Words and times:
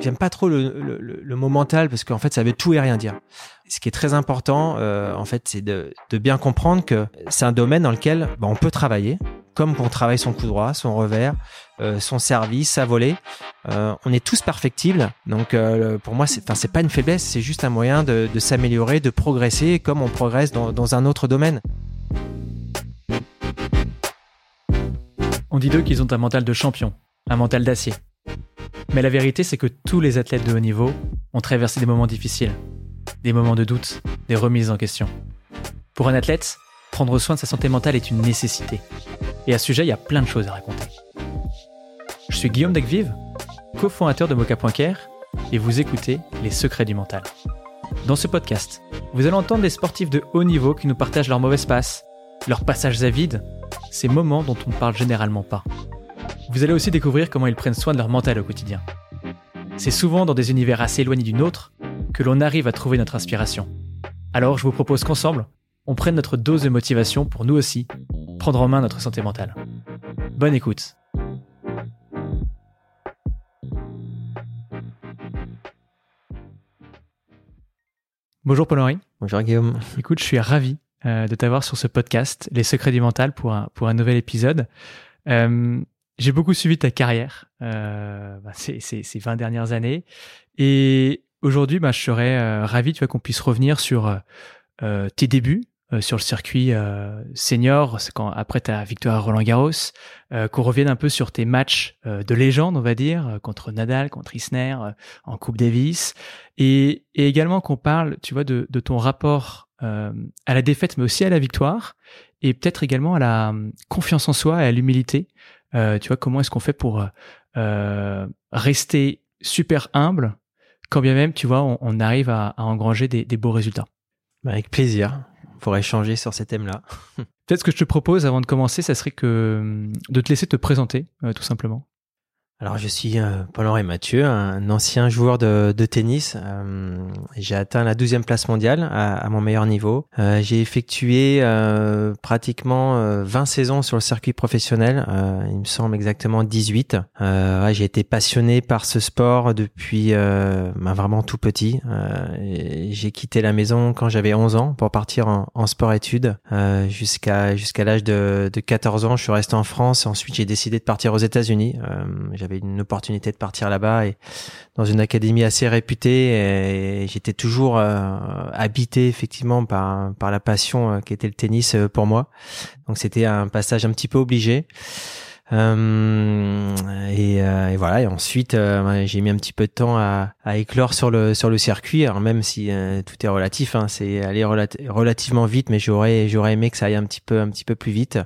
J'aime 0.00 0.16
pas 0.16 0.30
trop 0.30 0.48
le, 0.48 1.36
mot 1.36 1.48
mental 1.48 1.88
parce 1.88 2.04
qu'en 2.04 2.18
fait, 2.18 2.34
ça 2.34 2.42
veut 2.42 2.52
tout 2.52 2.74
et 2.74 2.80
rien 2.80 2.96
dire. 2.96 3.14
Ce 3.68 3.80
qui 3.80 3.88
est 3.88 3.92
très 3.92 4.14
important, 4.14 4.76
euh, 4.78 5.14
en 5.14 5.24
fait, 5.24 5.48
c'est 5.48 5.62
de, 5.62 5.94
de, 6.10 6.18
bien 6.18 6.38
comprendre 6.38 6.84
que 6.84 7.06
c'est 7.28 7.44
un 7.44 7.52
domaine 7.52 7.84
dans 7.84 7.90
lequel 7.90 8.28
bah, 8.38 8.48
on 8.50 8.56
peut 8.56 8.70
travailler, 8.70 9.18
comme 9.54 9.74
on 9.78 9.88
travaille 9.88 10.18
son 10.18 10.32
coup 10.32 10.46
droit, 10.46 10.74
son 10.74 10.94
revers, 10.94 11.34
euh, 11.80 12.00
son 12.00 12.18
service, 12.18 12.70
sa 12.70 12.84
volée. 12.84 13.16
Euh, 13.68 13.94
on 14.04 14.12
est 14.12 14.24
tous 14.24 14.42
perfectibles. 14.42 15.10
Donc, 15.26 15.54
euh, 15.54 15.98
pour 15.98 16.14
moi, 16.14 16.26
c'est, 16.26 16.42
c'est 16.54 16.72
pas 16.72 16.80
une 16.80 16.90
faiblesse, 16.90 17.22
c'est 17.22 17.40
juste 17.40 17.64
un 17.64 17.70
moyen 17.70 18.02
de, 18.04 18.28
de 18.32 18.40
s'améliorer, 18.40 19.00
de 19.00 19.10
progresser, 19.10 19.78
comme 19.78 20.02
on 20.02 20.08
progresse 20.08 20.52
dans, 20.52 20.72
dans 20.72 20.94
un 20.94 21.04
autre 21.06 21.28
domaine. 21.28 21.60
On 25.50 25.58
dit 25.58 25.68
d'eux 25.68 25.82
qu'ils 25.82 26.02
ont 26.02 26.10
un 26.10 26.18
mental 26.18 26.44
de 26.44 26.52
champion, 26.52 26.94
un 27.28 27.36
mental 27.36 27.64
d'acier. 27.64 27.92
Mais 28.94 29.00
la 29.00 29.08
vérité, 29.08 29.42
c'est 29.42 29.56
que 29.56 29.66
tous 29.66 30.00
les 30.00 30.18
athlètes 30.18 30.46
de 30.46 30.54
haut 30.54 30.60
niveau 30.60 30.92
ont 31.32 31.40
traversé 31.40 31.80
des 31.80 31.86
moments 31.86 32.06
difficiles, 32.06 32.52
des 33.22 33.32
moments 33.32 33.54
de 33.54 33.64
doute, 33.64 34.02
des 34.28 34.36
remises 34.36 34.70
en 34.70 34.76
question. 34.76 35.08
Pour 35.94 36.08
un 36.08 36.14
athlète, 36.14 36.58
prendre 36.90 37.18
soin 37.18 37.36
de 37.36 37.40
sa 37.40 37.46
santé 37.46 37.70
mentale 37.70 37.96
est 37.96 38.10
une 38.10 38.20
nécessité. 38.20 38.80
Et 39.46 39.54
à 39.54 39.58
ce 39.58 39.64
sujet, 39.64 39.84
il 39.84 39.88
y 39.88 39.92
a 39.92 39.96
plein 39.96 40.20
de 40.20 40.26
choses 40.26 40.46
à 40.46 40.52
raconter. 40.52 40.88
Je 42.28 42.36
suis 42.36 42.50
Guillaume 42.50 42.74
Degvive, 42.74 43.14
cofondateur 43.80 44.28
de 44.28 44.34
Mocha.care, 44.34 45.08
et 45.52 45.58
vous 45.58 45.80
écoutez 45.80 46.20
Les 46.42 46.50
secrets 46.50 46.84
du 46.84 46.94
mental. 46.94 47.22
Dans 48.06 48.16
ce 48.16 48.26
podcast, 48.26 48.82
vous 49.14 49.26
allez 49.26 49.36
entendre 49.36 49.62
des 49.62 49.70
sportifs 49.70 50.10
de 50.10 50.22
haut 50.34 50.44
niveau 50.44 50.74
qui 50.74 50.86
nous 50.86 50.94
partagent 50.94 51.28
leurs 51.28 51.40
mauvaises 51.40 51.66
passes, 51.66 52.04
leurs 52.46 52.64
passages 52.64 53.02
à 53.02 53.08
vide, 53.08 53.42
ces 53.90 54.08
moments 54.08 54.42
dont 54.42 54.56
on 54.66 54.70
ne 54.70 54.74
parle 54.74 54.96
généralement 54.96 55.42
pas. 55.42 55.64
Vous 56.52 56.62
allez 56.62 56.74
aussi 56.74 56.90
découvrir 56.90 57.30
comment 57.30 57.46
ils 57.46 57.54
prennent 57.54 57.72
soin 57.72 57.94
de 57.94 57.98
leur 57.98 58.10
mental 58.10 58.38
au 58.38 58.44
quotidien. 58.44 58.82
C'est 59.78 59.90
souvent 59.90 60.26
dans 60.26 60.34
des 60.34 60.50
univers 60.50 60.82
assez 60.82 61.00
éloignés 61.00 61.22
du 61.22 61.32
nôtre 61.32 61.72
que 62.12 62.22
l'on 62.22 62.42
arrive 62.42 62.68
à 62.68 62.72
trouver 62.72 62.98
notre 62.98 63.14
inspiration. 63.14 63.66
Alors 64.34 64.58
je 64.58 64.64
vous 64.64 64.70
propose 64.70 65.02
qu'ensemble, 65.02 65.46
on 65.86 65.94
prenne 65.94 66.14
notre 66.14 66.36
dose 66.36 66.62
de 66.62 66.68
motivation 66.68 67.24
pour 67.24 67.46
nous 67.46 67.54
aussi 67.54 67.86
prendre 68.38 68.60
en 68.60 68.68
main 68.68 68.82
notre 68.82 69.00
santé 69.00 69.22
mentale. 69.22 69.54
Bonne 70.32 70.52
écoute. 70.52 70.94
Bonjour 78.44 78.66
Paul-Henri. 78.66 78.98
Bonjour 79.22 79.40
Guillaume. 79.40 79.80
Écoute, 79.96 80.18
je 80.18 80.24
suis 80.24 80.38
ravi 80.38 80.76
euh, 81.06 81.26
de 81.26 81.34
t'avoir 81.34 81.64
sur 81.64 81.78
ce 81.78 81.86
podcast, 81.86 82.50
Les 82.52 82.62
secrets 82.62 82.92
du 82.92 83.00
mental, 83.00 83.32
pour 83.32 83.54
un, 83.54 83.70
pour 83.72 83.88
un 83.88 83.94
nouvel 83.94 84.18
épisode. 84.18 84.66
Euh, 85.28 85.80
j'ai 86.18 86.32
beaucoup 86.32 86.54
suivi 86.54 86.78
ta 86.78 86.90
carrière 86.90 87.46
euh, 87.62 88.38
bah, 88.40 88.52
ces, 88.54 88.80
ces, 88.80 89.02
ces, 89.02 89.18
20 89.18 89.36
dernières 89.36 89.72
années. 89.72 90.04
Et 90.58 91.24
aujourd'hui, 91.40 91.78
bah, 91.78 91.92
je 91.92 92.00
serais 92.00 92.38
euh, 92.38 92.66
ravi 92.66 92.92
qu'on 92.94 93.18
puisse 93.18 93.40
revenir 93.40 93.80
sur 93.80 94.20
euh, 94.82 95.08
tes 95.16 95.26
débuts 95.26 95.64
sur 96.00 96.16
le 96.16 96.22
circuit 96.22 96.72
senior, 97.34 97.98
quand, 98.14 98.30
après 98.30 98.60
ta 98.60 98.82
victoire 98.82 99.16
à 99.16 99.18
Roland 99.18 99.42
Garros, 99.42 99.92
qu'on 100.50 100.62
revienne 100.62 100.88
un 100.88 100.96
peu 100.96 101.10
sur 101.10 101.32
tes 101.32 101.44
matchs 101.44 101.98
de 102.06 102.34
légende, 102.34 102.78
on 102.78 102.80
va 102.80 102.94
dire, 102.94 103.38
contre 103.42 103.72
Nadal, 103.72 104.08
contre 104.08 104.34
Isner, 104.34 104.74
en 105.24 105.36
Coupe 105.36 105.58
Davis, 105.58 106.14
et, 106.56 107.04
et 107.14 107.28
également 107.28 107.60
qu'on 107.60 107.76
parle, 107.76 108.16
tu 108.22 108.32
vois, 108.32 108.44
de, 108.44 108.66
de 108.70 108.80
ton 108.80 108.96
rapport 108.96 109.68
euh, 109.82 110.12
à 110.46 110.54
la 110.54 110.62
défaite, 110.62 110.96
mais 110.96 111.02
aussi 111.02 111.24
à 111.24 111.30
la 111.30 111.40
victoire, 111.40 111.96
et 112.40 112.54
peut-être 112.54 112.84
également 112.84 113.16
à 113.16 113.18
la 113.18 113.48
hum, 113.48 113.72
confiance 113.88 114.28
en 114.28 114.32
soi 114.32 114.62
et 114.62 114.66
à 114.66 114.70
l'humilité. 114.70 115.26
Euh, 115.74 115.98
tu 115.98 116.08
vois, 116.08 116.16
comment 116.16 116.40
est-ce 116.40 116.50
qu'on 116.50 116.60
fait 116.60 116.72
pour 116.72 117.06
euh, 117.56 118.26
rester 118.52 119.22
super 119.40 119.88
humble, 119.94 120.36
quand 120.90 121.00
bien 121.00 121.14
même, 121.14 121.32
tu 121.32 121.46
vois, 121.46 121.62
on, 121.62 122.00
arrive 122.00 122.28
à, 122.28 122.54
engranger 122.58 123.08
des, 123.08 123.36
beaux 123.36 123.52
résultats? 123.52 123.86
Bah, 124.44 124.52
avec 124.52 124.70
plaisir. 124.70 125.24
On 125.54 125.58
pourrait 125.58 125.80
échanger 125.80 126.16
sur 126.16 126.34
ces 126.34 126.46
thèmes-là. 126.46 126.82
Peut-être 127.46 127.60
ce 127.60 127.64
que 127.64 127.72
je 127.72 127.76
te 127.76 127.84
propose 127.84 128.26
avant 128.26 128.40
de 128.40 128.46
commencer, 128.46 128.82
ça 128.82 128.94
serait 128.94 129.10
que 129.10 129.58
hum, 129.60 129.92
de 130.08 130.20
te 130.20 130.28
laisser 130.28 130.46
te 130.46 130.56
présenter, 130.56 131.06
tout 131.34 131.42
simplement. 131.42 131.88
Alors 132.62 132.78
je 132.78 132.86
suis 132.86 133.18
euh, 133.18 133.42
Paul-Henri 133.54 133.82
Mathieu, 133.82 134.24
un 134.24 134.70
ancien 134.70 135.08
joueur 135.08 135.36
de, 135.36 135.74
de 135.76 135.84
tennis. 135.84 136.36
Euh, 136.36 136.96
j'ai 137.36 137.56
atteint 137.56 137.82
la 137.82 137.96
12e 137.96 138.22
place 138.22 138.46
mondiale 138.46 138.88
à, 138.88 139.16
à 139.16 139.28
mon 139.30 139.40
meilleur 139.40 139.66
niveau. 139.66 140.06
Euh, 140.20 140.40
j'ai 140.42 140.60
effectué 140.60 141.40
euh, 141.42 142.14
pratiquement 142.22 143.22
20 143.24 143.46
saisons 143.46 143.82
sur 143.82 143.96
le 143.96 144.00
circuit 144.00 144.32
professionnel, 144.32 145.04
il 145.50 145.58
me 145.58 145.64
semble 145.64 145.96
exactement 145.96 146.44
18. 146.44 146.98
Ouais, 147.20 147.70
j'ai 147.72 147.82
été 147.82 148.04
passionné 148.04 148.60
par 148.60 148.84
ce 148.84 149.00
sport 149.00 149.54
depuis 149.54 150.12
bah, 150.12 150.94
vraiment 150.94 151.24
tout 151.24 151.38
petit. 151.38 151.80
j'ai 152.90 153.10
quitté 153.10 153.42
la 153.42 153.52
maison 153.52 153.92
quand 153.92 154.08
j'avais 154.08 154.34
11 154.34 154.54
ans 154.54 154.74
pour 154.74 154.92
partir 154.92 155.26
en, 155.26 155.48
en 155.54 155.66
sport-études. 155.66 156.36
jusqu'à 156.88 157.56
jusqu'à 157.56 157.82
l'âge 157.82 158.04
de, 158.04 158.50
de 158.52 158.60
14 158.60 159.04
ans, 159.04 159.16
je 159.16 159.24
suis 159.24 159.32
resté 159.32 159.54
en 159.54 159.64
France. 159.64 160.06
Ensuite, 160.06 160.36
j'ai 160.36 160.44
décidé 160.44 160.78
de 160.78 160.84
partir 160.84 161.12
aux 161.12 161.18
États-Unis. 161.18 161.76
j'avais 162.34 162.51
une 162.58 162.80
opportunité 162.80 163.32
de 163.32 163.36
partir 163.36 163.70
là-bas 163.70 164.06
et 164.06 164.16
dans 164.76 164.84
une 164.84 165.00
académie 165.00 165.44
assez 165.44 165.68
réputée 165.68 167.02
et 167.02 167.06
j'étais 167.08 167.32
toujours 167.32 167.78
euh, 167.78 168.18
habité 168.52 169.08
effectivement 169.08 169.64
par 169.64 170.14
par 170.14 170.30
la 170.30 170.40
passion 170.40 170.92
euh, 170.92 171.00
qui 171.00 171.12
était 171.12 171.26
le 171.26 171.34
tennis 171.34 171.74
euh, 171.74 171.88
pour 171.88 172.06
moi. 172.06 172.28
Donc 172.86 172.98
c'était 172.98 173.24
un 173.24 173.48
passage 173.48 173.84
un 173.84 173.90
petit 173.90 174.08
peu 174.08 174.18
obligé. 174.18 174.66
Euh, 175.52 176.74
et, 177.10 177.76
voilà. 177.76 178.00
Et 178.02 178.06
ensuite, 178.06 178.56
j'ai 179.04 179.20
mis 179.20 179.28
un 179.28 179.36
petit 179.36 179.52
peu 179.52 179.66
de 179.66 179.72
temps 179.72 179.98
à, 179.98 180.32
à, 180.44 180.56
éclore 180.56 180.94
sur 180.94 181.10
le 181.10 181.34
sur 181.34 181.50
le 181.50 181.58
circuit. 181.58 182.06
Alors 182.06 182.20
même 182.20 182.42
si 182.42 182.70
tout 183.04 183.26
est 183.26 183.28
relatif, 183.28 183.74
hein, 183.74 183.86
c'est 183.88 184.24
aller 184.24 184.44
relativement 184.44 185.44
vite, 185.44 185.68
mais 185.68 185.78
j'aurais 185.78 186.28
j'aurais 186.28 186.54
aimé 186.54 186.70
que 186.70 186.78
ça 186.78 186.86
aille 186.86 186.94
un 186.94 187.04
petit 187.04 187.20
peu 187.20 187.38
un 187.38 187.50
petit 187.50 187.64
peu 187.64 187.74
plus 187.74 187.92
vite. 187.92 188.18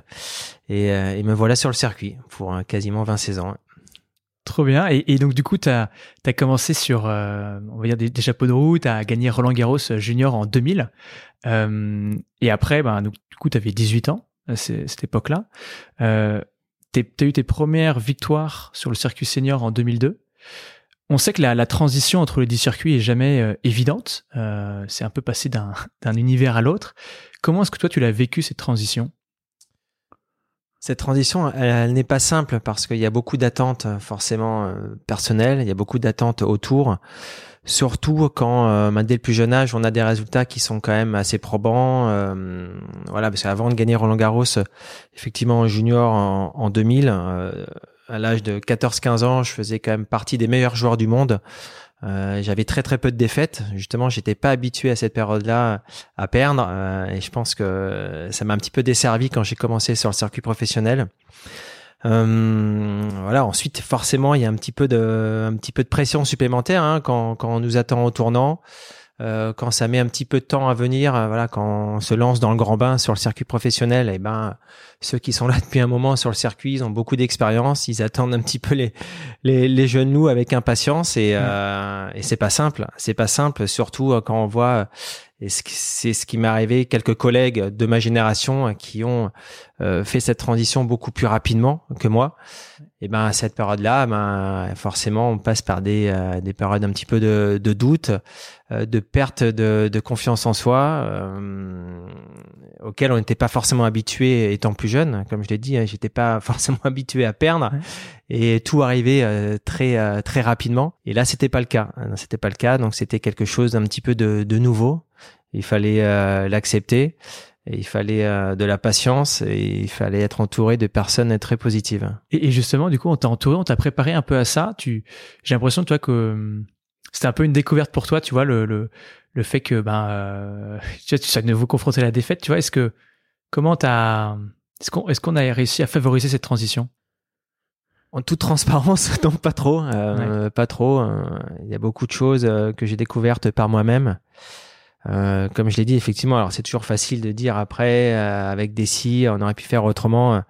Et, 0.69 0.89
me 1.23 1.33
voilà 1.33 1.57
sur 1.57 1.69
le 1.69 1.75
circuit 1.75 2.15
pour 2.29 2.55
quasiment 2.65 3.03
20 3.03 3.39
ans. 3.39 3.55
Trop 4.47 4.63
bien. 4.63 4.87
Et, 4.87 5.17
donc, 5.17 5.33
du 5.33 5.43
coup, 5.43 5.57
tu 5.57 5.67
as, 5.67 5.89
commencé 6.37 6.73
sur, 6.73 7.05
euh, 7.05 7.59
on 7.69 7.79
va 7.79 7.93
dire, 7.93 7.97
des, 7.97 8.21
chapeaux 8.21 8.47
de 8.47 8.53
roue, 8.53 8.79
tu 8.79 8.87
as 8.87 9.03
gagné 9.03 9.29
Roland 9.29 9.51
Garros 9.51 9.77
junior 9.97 10.33
en 10.33 10.45
2000. 10.45 10.89
Euh, 11.45 12.15
et 12.39 12.49
après, 12.49 12.81
ben, 12.81 13.01
du 13.01 13.09
coup, 13.41 13.49
tu 13.49 13.57
avais 13.57 13.71
18 13.71 14.07
ans 14.07 14.25
à 14.47 14.55
cette 14.55 15.03
époque-là. 15.03 15.49
Euh, 15.99 16.41
tu 16.93 17.05
as 17.19 17.25
eu 17.25 17.33
tes 17.33 17.43
premières 17.43 17.99
victoires 17.99 18.71
sur 18.73 18.89
le 18.89 18.95
circuit 18.95 19.25
senior 19.25 19.63
en 19.63 19.71
2002. 19.71 20.23
On 21.09 21.17
sait 21.17 21.33
que 21.33 21.41
la, 21.41 21.65
transition 21.65 22.21
entre 22.21 22.39
les 22.39 22.47
dix 22.47 22.57
circuits 22.57 22.95
est 22.95 23.01
jamais 23.01 23.41
euh, 23.41 23.53
évidente. 23.65 24.25
Euh, 24.37 24.85
c'est 24.87 25.03
un 25.03 25.09
peu 25.09 25.21
passé 25.21 25.49
d'un 25.49 25.73
univers 26.15 26.55
à 26.55 26.61
l'autre. 26.61 26.95
Comment 27.41 27.63
est-ce 27.63 27.71
que 27.71 27.79
toi, 27.79 27.89
tu 27.89 27.99
l'as 27.99 28.13
vécu, 28.13 28.41
cette 28.41 28.57
transition? 28.57 29.11
Cette 30.79 30.99
transition, 30.99 31.51
elle, 31.53 31.93
n'est 31.93 32.03
pas 32.03 32.19
simple 32.19 32.59
parce 32.59 32.87
qu'il 32.87 32.97
y 32.97 33.05
a 33.05 33.09
beaucoup 33.09 33.37
d'attentes 33.37 33.85
euh, 33.85 33.99
forcément 33.99 34.65
euh, 34.65 34.73
personnelles, 35.07 35.59
il 35.61 35.67
y 35.67 35.71
a 35.71 35.75
beaucoup 35.75 35.99
d'attentes 35.99 36.41
autour. 36.41 36.97
Surtout 37.65 38.29
quand, 38.33 38.69
euh, 38.69 38.91
bah, 38.91 39.03
dès 39.03 39.15
le 39.15 39.19
plus 39.19 39.33
jeune 39.33 39.53
âge, 39.53 39.75
on 39.75 39.83
a 39.83 39.91
des 39.91 40.03
résultats 40.03 40.45
qui 40.45 40.59
sont 40.59 40.79
quand 40.79 40.93
même 40.93 41.15
assez 41.15 41.37
probants. 41.37 42.07
Euh, 42.09 42.67
voilà, 43.07 43.29
parce 43.29 43.43
qu'avant 43.43 43.69
de 43.69 43.73
gagner 43.73 43.95
Roland 43.95 44.15
Garros, 44.15 44.45
effectivement 45.15 45.59
en 45.59 45.67
junior 45.67 46.13
en, 46.13 46.53
en 46.55 46.69
2000, 46.69 47.09
à 48.07 48.19
l'âge 48.19 48.43
de 48.43 48.59
14-15 48.59 49.23
ans, 49.25 49.43
je 49.43 49.51
faisais 49.51 49.79
quand 49.79 49.91
même 49.91 50.05
partie 50.05 50.37
des 50.37 50.47
meilleurs 50.47 50.75
joueurs 50.75 50.95
du 50.95 51.07
monde. 51.07 51.41
Euh, 52.03 52.41
j'avais 52.43 52.63
très 52.63 52.83
très 52.83 52.97
peu 52.97 53.11
de 53.11 53.17
défaites. 53.17 53.63
Justement, 53.73 54.09
j'étais 54.09 54.35
pas 54.35 54.51
habitué 54.51 54.91
à 54.91 54.95
cette 54.95 55.13
période-là 55.13 55.81
à 56.15 56.27
perdre, 56.27 56.65
euh, 56.69 57.07
et 57.07 57.21
je 57.21 57.31
pense 57.31 57.55
que 57.55 58.27
ça 58.31 58.45
m'a 58.45 58.53
un 58.53 58.57
petit 58.57 58.71
peu 58.71 58.83
desservi 58.83 59.29
quand 59.29 59.43
j'ai 59.43 59.55
commencé 59.55 59.95
sur 59.95 60.09
le 60.09 60.13
circuit 60.13 60.41
professionnel. 60.41 61.07
Euh, 62.05 63.09
voilà. 63.23 63.45
Ensuite, 63.45 63.79
forcément, 63.79 64.35
il 64.35 64.41
y 64.41 64.45
a 64.45 64.49
un 64.49 64.55
petit 64.55 64.71
peu 64.71 64.87
de, 64.87 65.49
un 65.51 65.55
petit 65.57 65.71
peu 65.71 65.83
de 65.83 65.89
pression 65.89 66.23
supplémentaire 66.25 66.83
hein, 66.83 67.01
quand, 67.01 67.35
quand 67.35 67.55
on 67.55 67.59
nous 67.59 67.77
attend 67.77 68.05
au 68.05 68.11
tournant. 68.11 68.61
Euh, 69.19 69.51
quand 69.51 69.71
ça 69.71 69.87
met 69.87 69.97
un 69.97 70.05
petit 70.05 70.25
peu 70.25 70.39
de 70.39 70.45
temps 70.45 70.69
à 70.69 70.75
venir, 70.75 71.15
euh, 71.15 71.27
voilà, 71.27 71.47
quand 71.47 71.95
on 71.95 71.99
se 72.01 72.13
lance 72.13 72.39
dans 72.39 72.51
le 72.51 72.57
grand 72.57 72.77
bain 72.77 72.99
sur 72.99 73.13
le 73.13 73.17
circuit 73.17 73.45
professionnel, 73.45 74.09
et 74.09 74.15
eh 74.15 74.19
ben 74.19 74.57
ceux 75.01 75.17
qui 75.17 75.33
sont 75.33 75.47
là 75.47 75.55
depuis 75.59 75.79
un 75.79 75.87
moment 75.87 76.15
sur 76.15 76.29
le 76.29 76.35
circuit, 76.35 76.73
ils 76.73 76.83
ont 76.83 76.91
beaucoup 76.91 77.15
d'expérience, 77.15 77.87
ils 77.87 78.03
attendent 78.03 78.35
un 78.35 78.41
petit 78.41 78.59
peu 78.59 78.75
les 78.75 78.93
les, 79.43 79.67
les 79.67 79.87
jeunes 79.87 80.13
loups 80.13 80.27
avec 80.27 80.53
impatience 80.53 81.17
et 81.17 81.31
euh, 81.33 82.11
et 82.13 82.21
c'est 82.21 82.37
pas 82.37 82.51
simple, 82.51 82.85
c'est 82.97 83.15
pas 83.15 83.27
simple, 83.27 83.67
surtout 83.67 84.21
quand 84.23 84.43
on 84.43 84.47
voit 84.47 84.87
Et 85.39 85.49
c'est 85.49 86.13
ce 86.13 86.25
qui 86.25 86.37
m'est 86.37 86.47
arrivé. 86.47 86.85
Quelques 86.85 87.13
collègues 87.13 87.59
de 87.59 87.85
ma 87.85 87.99
génération 87.99 88.73
qui 88.73 89.03
ont 89.03 89.31
euh, 89.81 90.03
fait 90.03 90.19
cette 90.19 90.39
transition 90.39 90.83
beaucoup 90.83 91.11
plus 91.11 91.27
rapidement 91.27 91.83
que 91.99 92.07
moi. 92.07 92.37
Et 92.99 93.07
ben 93.07 93.25
à 93.25 93.33
cette 93.33 93.53
période-là, 93.53 94.07
ben 94.07 94.73
forcément, 94.75 95.29
on 95.29 95.37
passe 95.37 95.61
par 95.61 95.83
des 95.83 96.11
euh, 96.11 96.41
des 96.41 96.53
périodes 96.53 96.83
un 96.83 96.89
petit 96.89 97.05
peu 97.05 97.19
de, 97.19 97.59
de 97.63 97.73
doute, 97.73 98.09
euh, 98.71 98.87
de 98.87 98.99
perte 98.99 99.43
de, 99.43 99.87
de 99.91 99.99
confiance 99.99 100.47
en 100.47 100.53
soi, 100.53 100.79
euh, 101.05 102.07
auquel 102.83 103.11
on 103.11 103.17
n'était 103.17 103.35
pas 103.35 103.49
forcément 103.49 103.85
habitué 103.85 104.51
étant 104.51 104.73
plus 104.73 104.87
jeune. 104.87 105.25
Comme 105.29 105.43
je 105.43 105.49
l'ai 105.49 105.59
dit, 105.59 105.77
hein, 105.77 105.85
j'étais 105.85 106.09
pas 106.09 106.39
forcément 106.41 106.79
habitué 106.83 107.23
à 107.23 107.33
perdre, 107.33 107.71
et 108.31 108.61
tout 108.61 108.81
arrivait 108.81 109.59
très 109.59 110.23
très 110.23 110.41
rapidement. 110.41 110.95
Et 111.05 111.13
là, 111.13 111.23
c'était 111.23 111.49
pas 111.49 111.59
le 111.59 111.67
cas. 111.67 111.89
C'était 112.15 112.37
pas 112.37 112.49
le 112.49 112.55
cas, 112.55 112.79
donc 112.79 112.95
c'était 112.95 113.19
quelque 113.19 113.45
chose 113.45 113.73
d'un 113.73 113.83
petit 113.83 114.01
peu 114.01 114.15
de, 114.15 114.43
de 114.43 114.57
nouveau. 114.57 115.03
Il 115.53 115.63
fallait 115.63 116.01
l'accepter 116.49 117.17
il 117.71 117.85
fallait 117.85 118.25
euh, 118.25 118.55
de 118.55 118.65
la 118.65 118.77
patience 118.77 119.41
et 119.41 119.81
il 119.81 119.89
fallait 119.89 120.21
être 120.21 120.41
entouré 120.41 120.77
de 120.77 120.87
personnes 120.87 121.37
très 121.39 121.57
positives. 121.57 122.15
Et, 122.31 122.51
justement, 122.51 122.89
du 122.89 122.97
coup, 122.99 123.09
on 123.09 123.17
t'a 123.17 123.27
entouré, 123.27 123.55
on 123.55 123.63
t'a 123.63 123.75
préparé 123.75 124.13
un 124.13 124.21
peu 124.21 124.37
à 124.37 124.45
ça. 124.45 124.73
Tu, 124.77 125.03
j'ai 125.43 125.55
l'impression, 125.55 125.83
toi, 125.83 125.99
que 125.99 126.31
hum, 126.33 126.65
c'était 127.11 127.27
un 127.27 127.33
peu 127.33 127.43
une 127.43 127.53
découverte 127.53 127.91
pour 127.91 128.07
toi, 128.07 128.21
tu 128.21 128.33
vois, 128.33 128.45
le, 128.45 128.65
le, 128.65 128.89
le 129.33 129.43
fait 129.43 129.59
que, 129.59 129.81
ben, 129.81 130.07
euh, 130.09 130.79
tu 131.05 131.15
vois, 131.15 131.19
tu 131.19 131.47
de 131.47 131.53
vous 131.53 131.67
confronter 131.67 132.01
à 132.01 132.05
la 132.05 132.11
défaite, 132.11 132.41
tu 132.41 132.51
vois, 132.51 132.57
est-ce 132.57 132.71
que, 132.71 132.93
comment 133.49 133.75
t'as, 133.75 134.37
est-ce 134.79 134.91
qu'on, 134.91 135.07
est-ce 135.09 135.19
qu'on 135.19 135.35
a 135.35 135.41
réussi 135.53 135.83
à 135.83 135.87
favoriser 135.87 136.29
cette 136.29 136.43
transition? 136.43 136.89
En 138.13 138.21
toute 138.21 138.39
transparence, 138.39 139.19
donc 139.21 139.41
pas 139.41 139.51
trop, 139.51 139.81
euh, 139.83 140.49
pas 140.49 140.67
trop. 140.67 140.99
Hein. 140.99 141.45
Il 141.63 141.69
y 141.69 141.75
a 141.75 141.79
beaucoup 141.79 142.07
de 142.07 142.13
choses 142.13 142.49
que 142.77 142.85
j'ai 142.85 142.95
découvertes 142.95 143.51
par 143.51 143.67
moi-même. 143.67 144.17
Euh, 145.05 145.47
comme 145.49 145.69
je 145.69 145.77
l'ai 145.77 145.85
dit, 145.85 145.95
effectivement, 145.95 146.37
alors 146.37 146.51
c'est 146.51 146.63
toujours 146.63 146.85
facile 146.85 147.21
de 147.21 147.31
dire 147.31 147.55
après, 147.57 148.13
euh, 148.13 148.51
avec 148.51 148.73
des 148.73 148.85
si, 148.85 149.25
on 149.29 149.41
aurait 149.41 149.53
pu 149.53 149.63
faire 149.63 149.83
autrement. 149.83 150.35
Euh, 150.35 150.41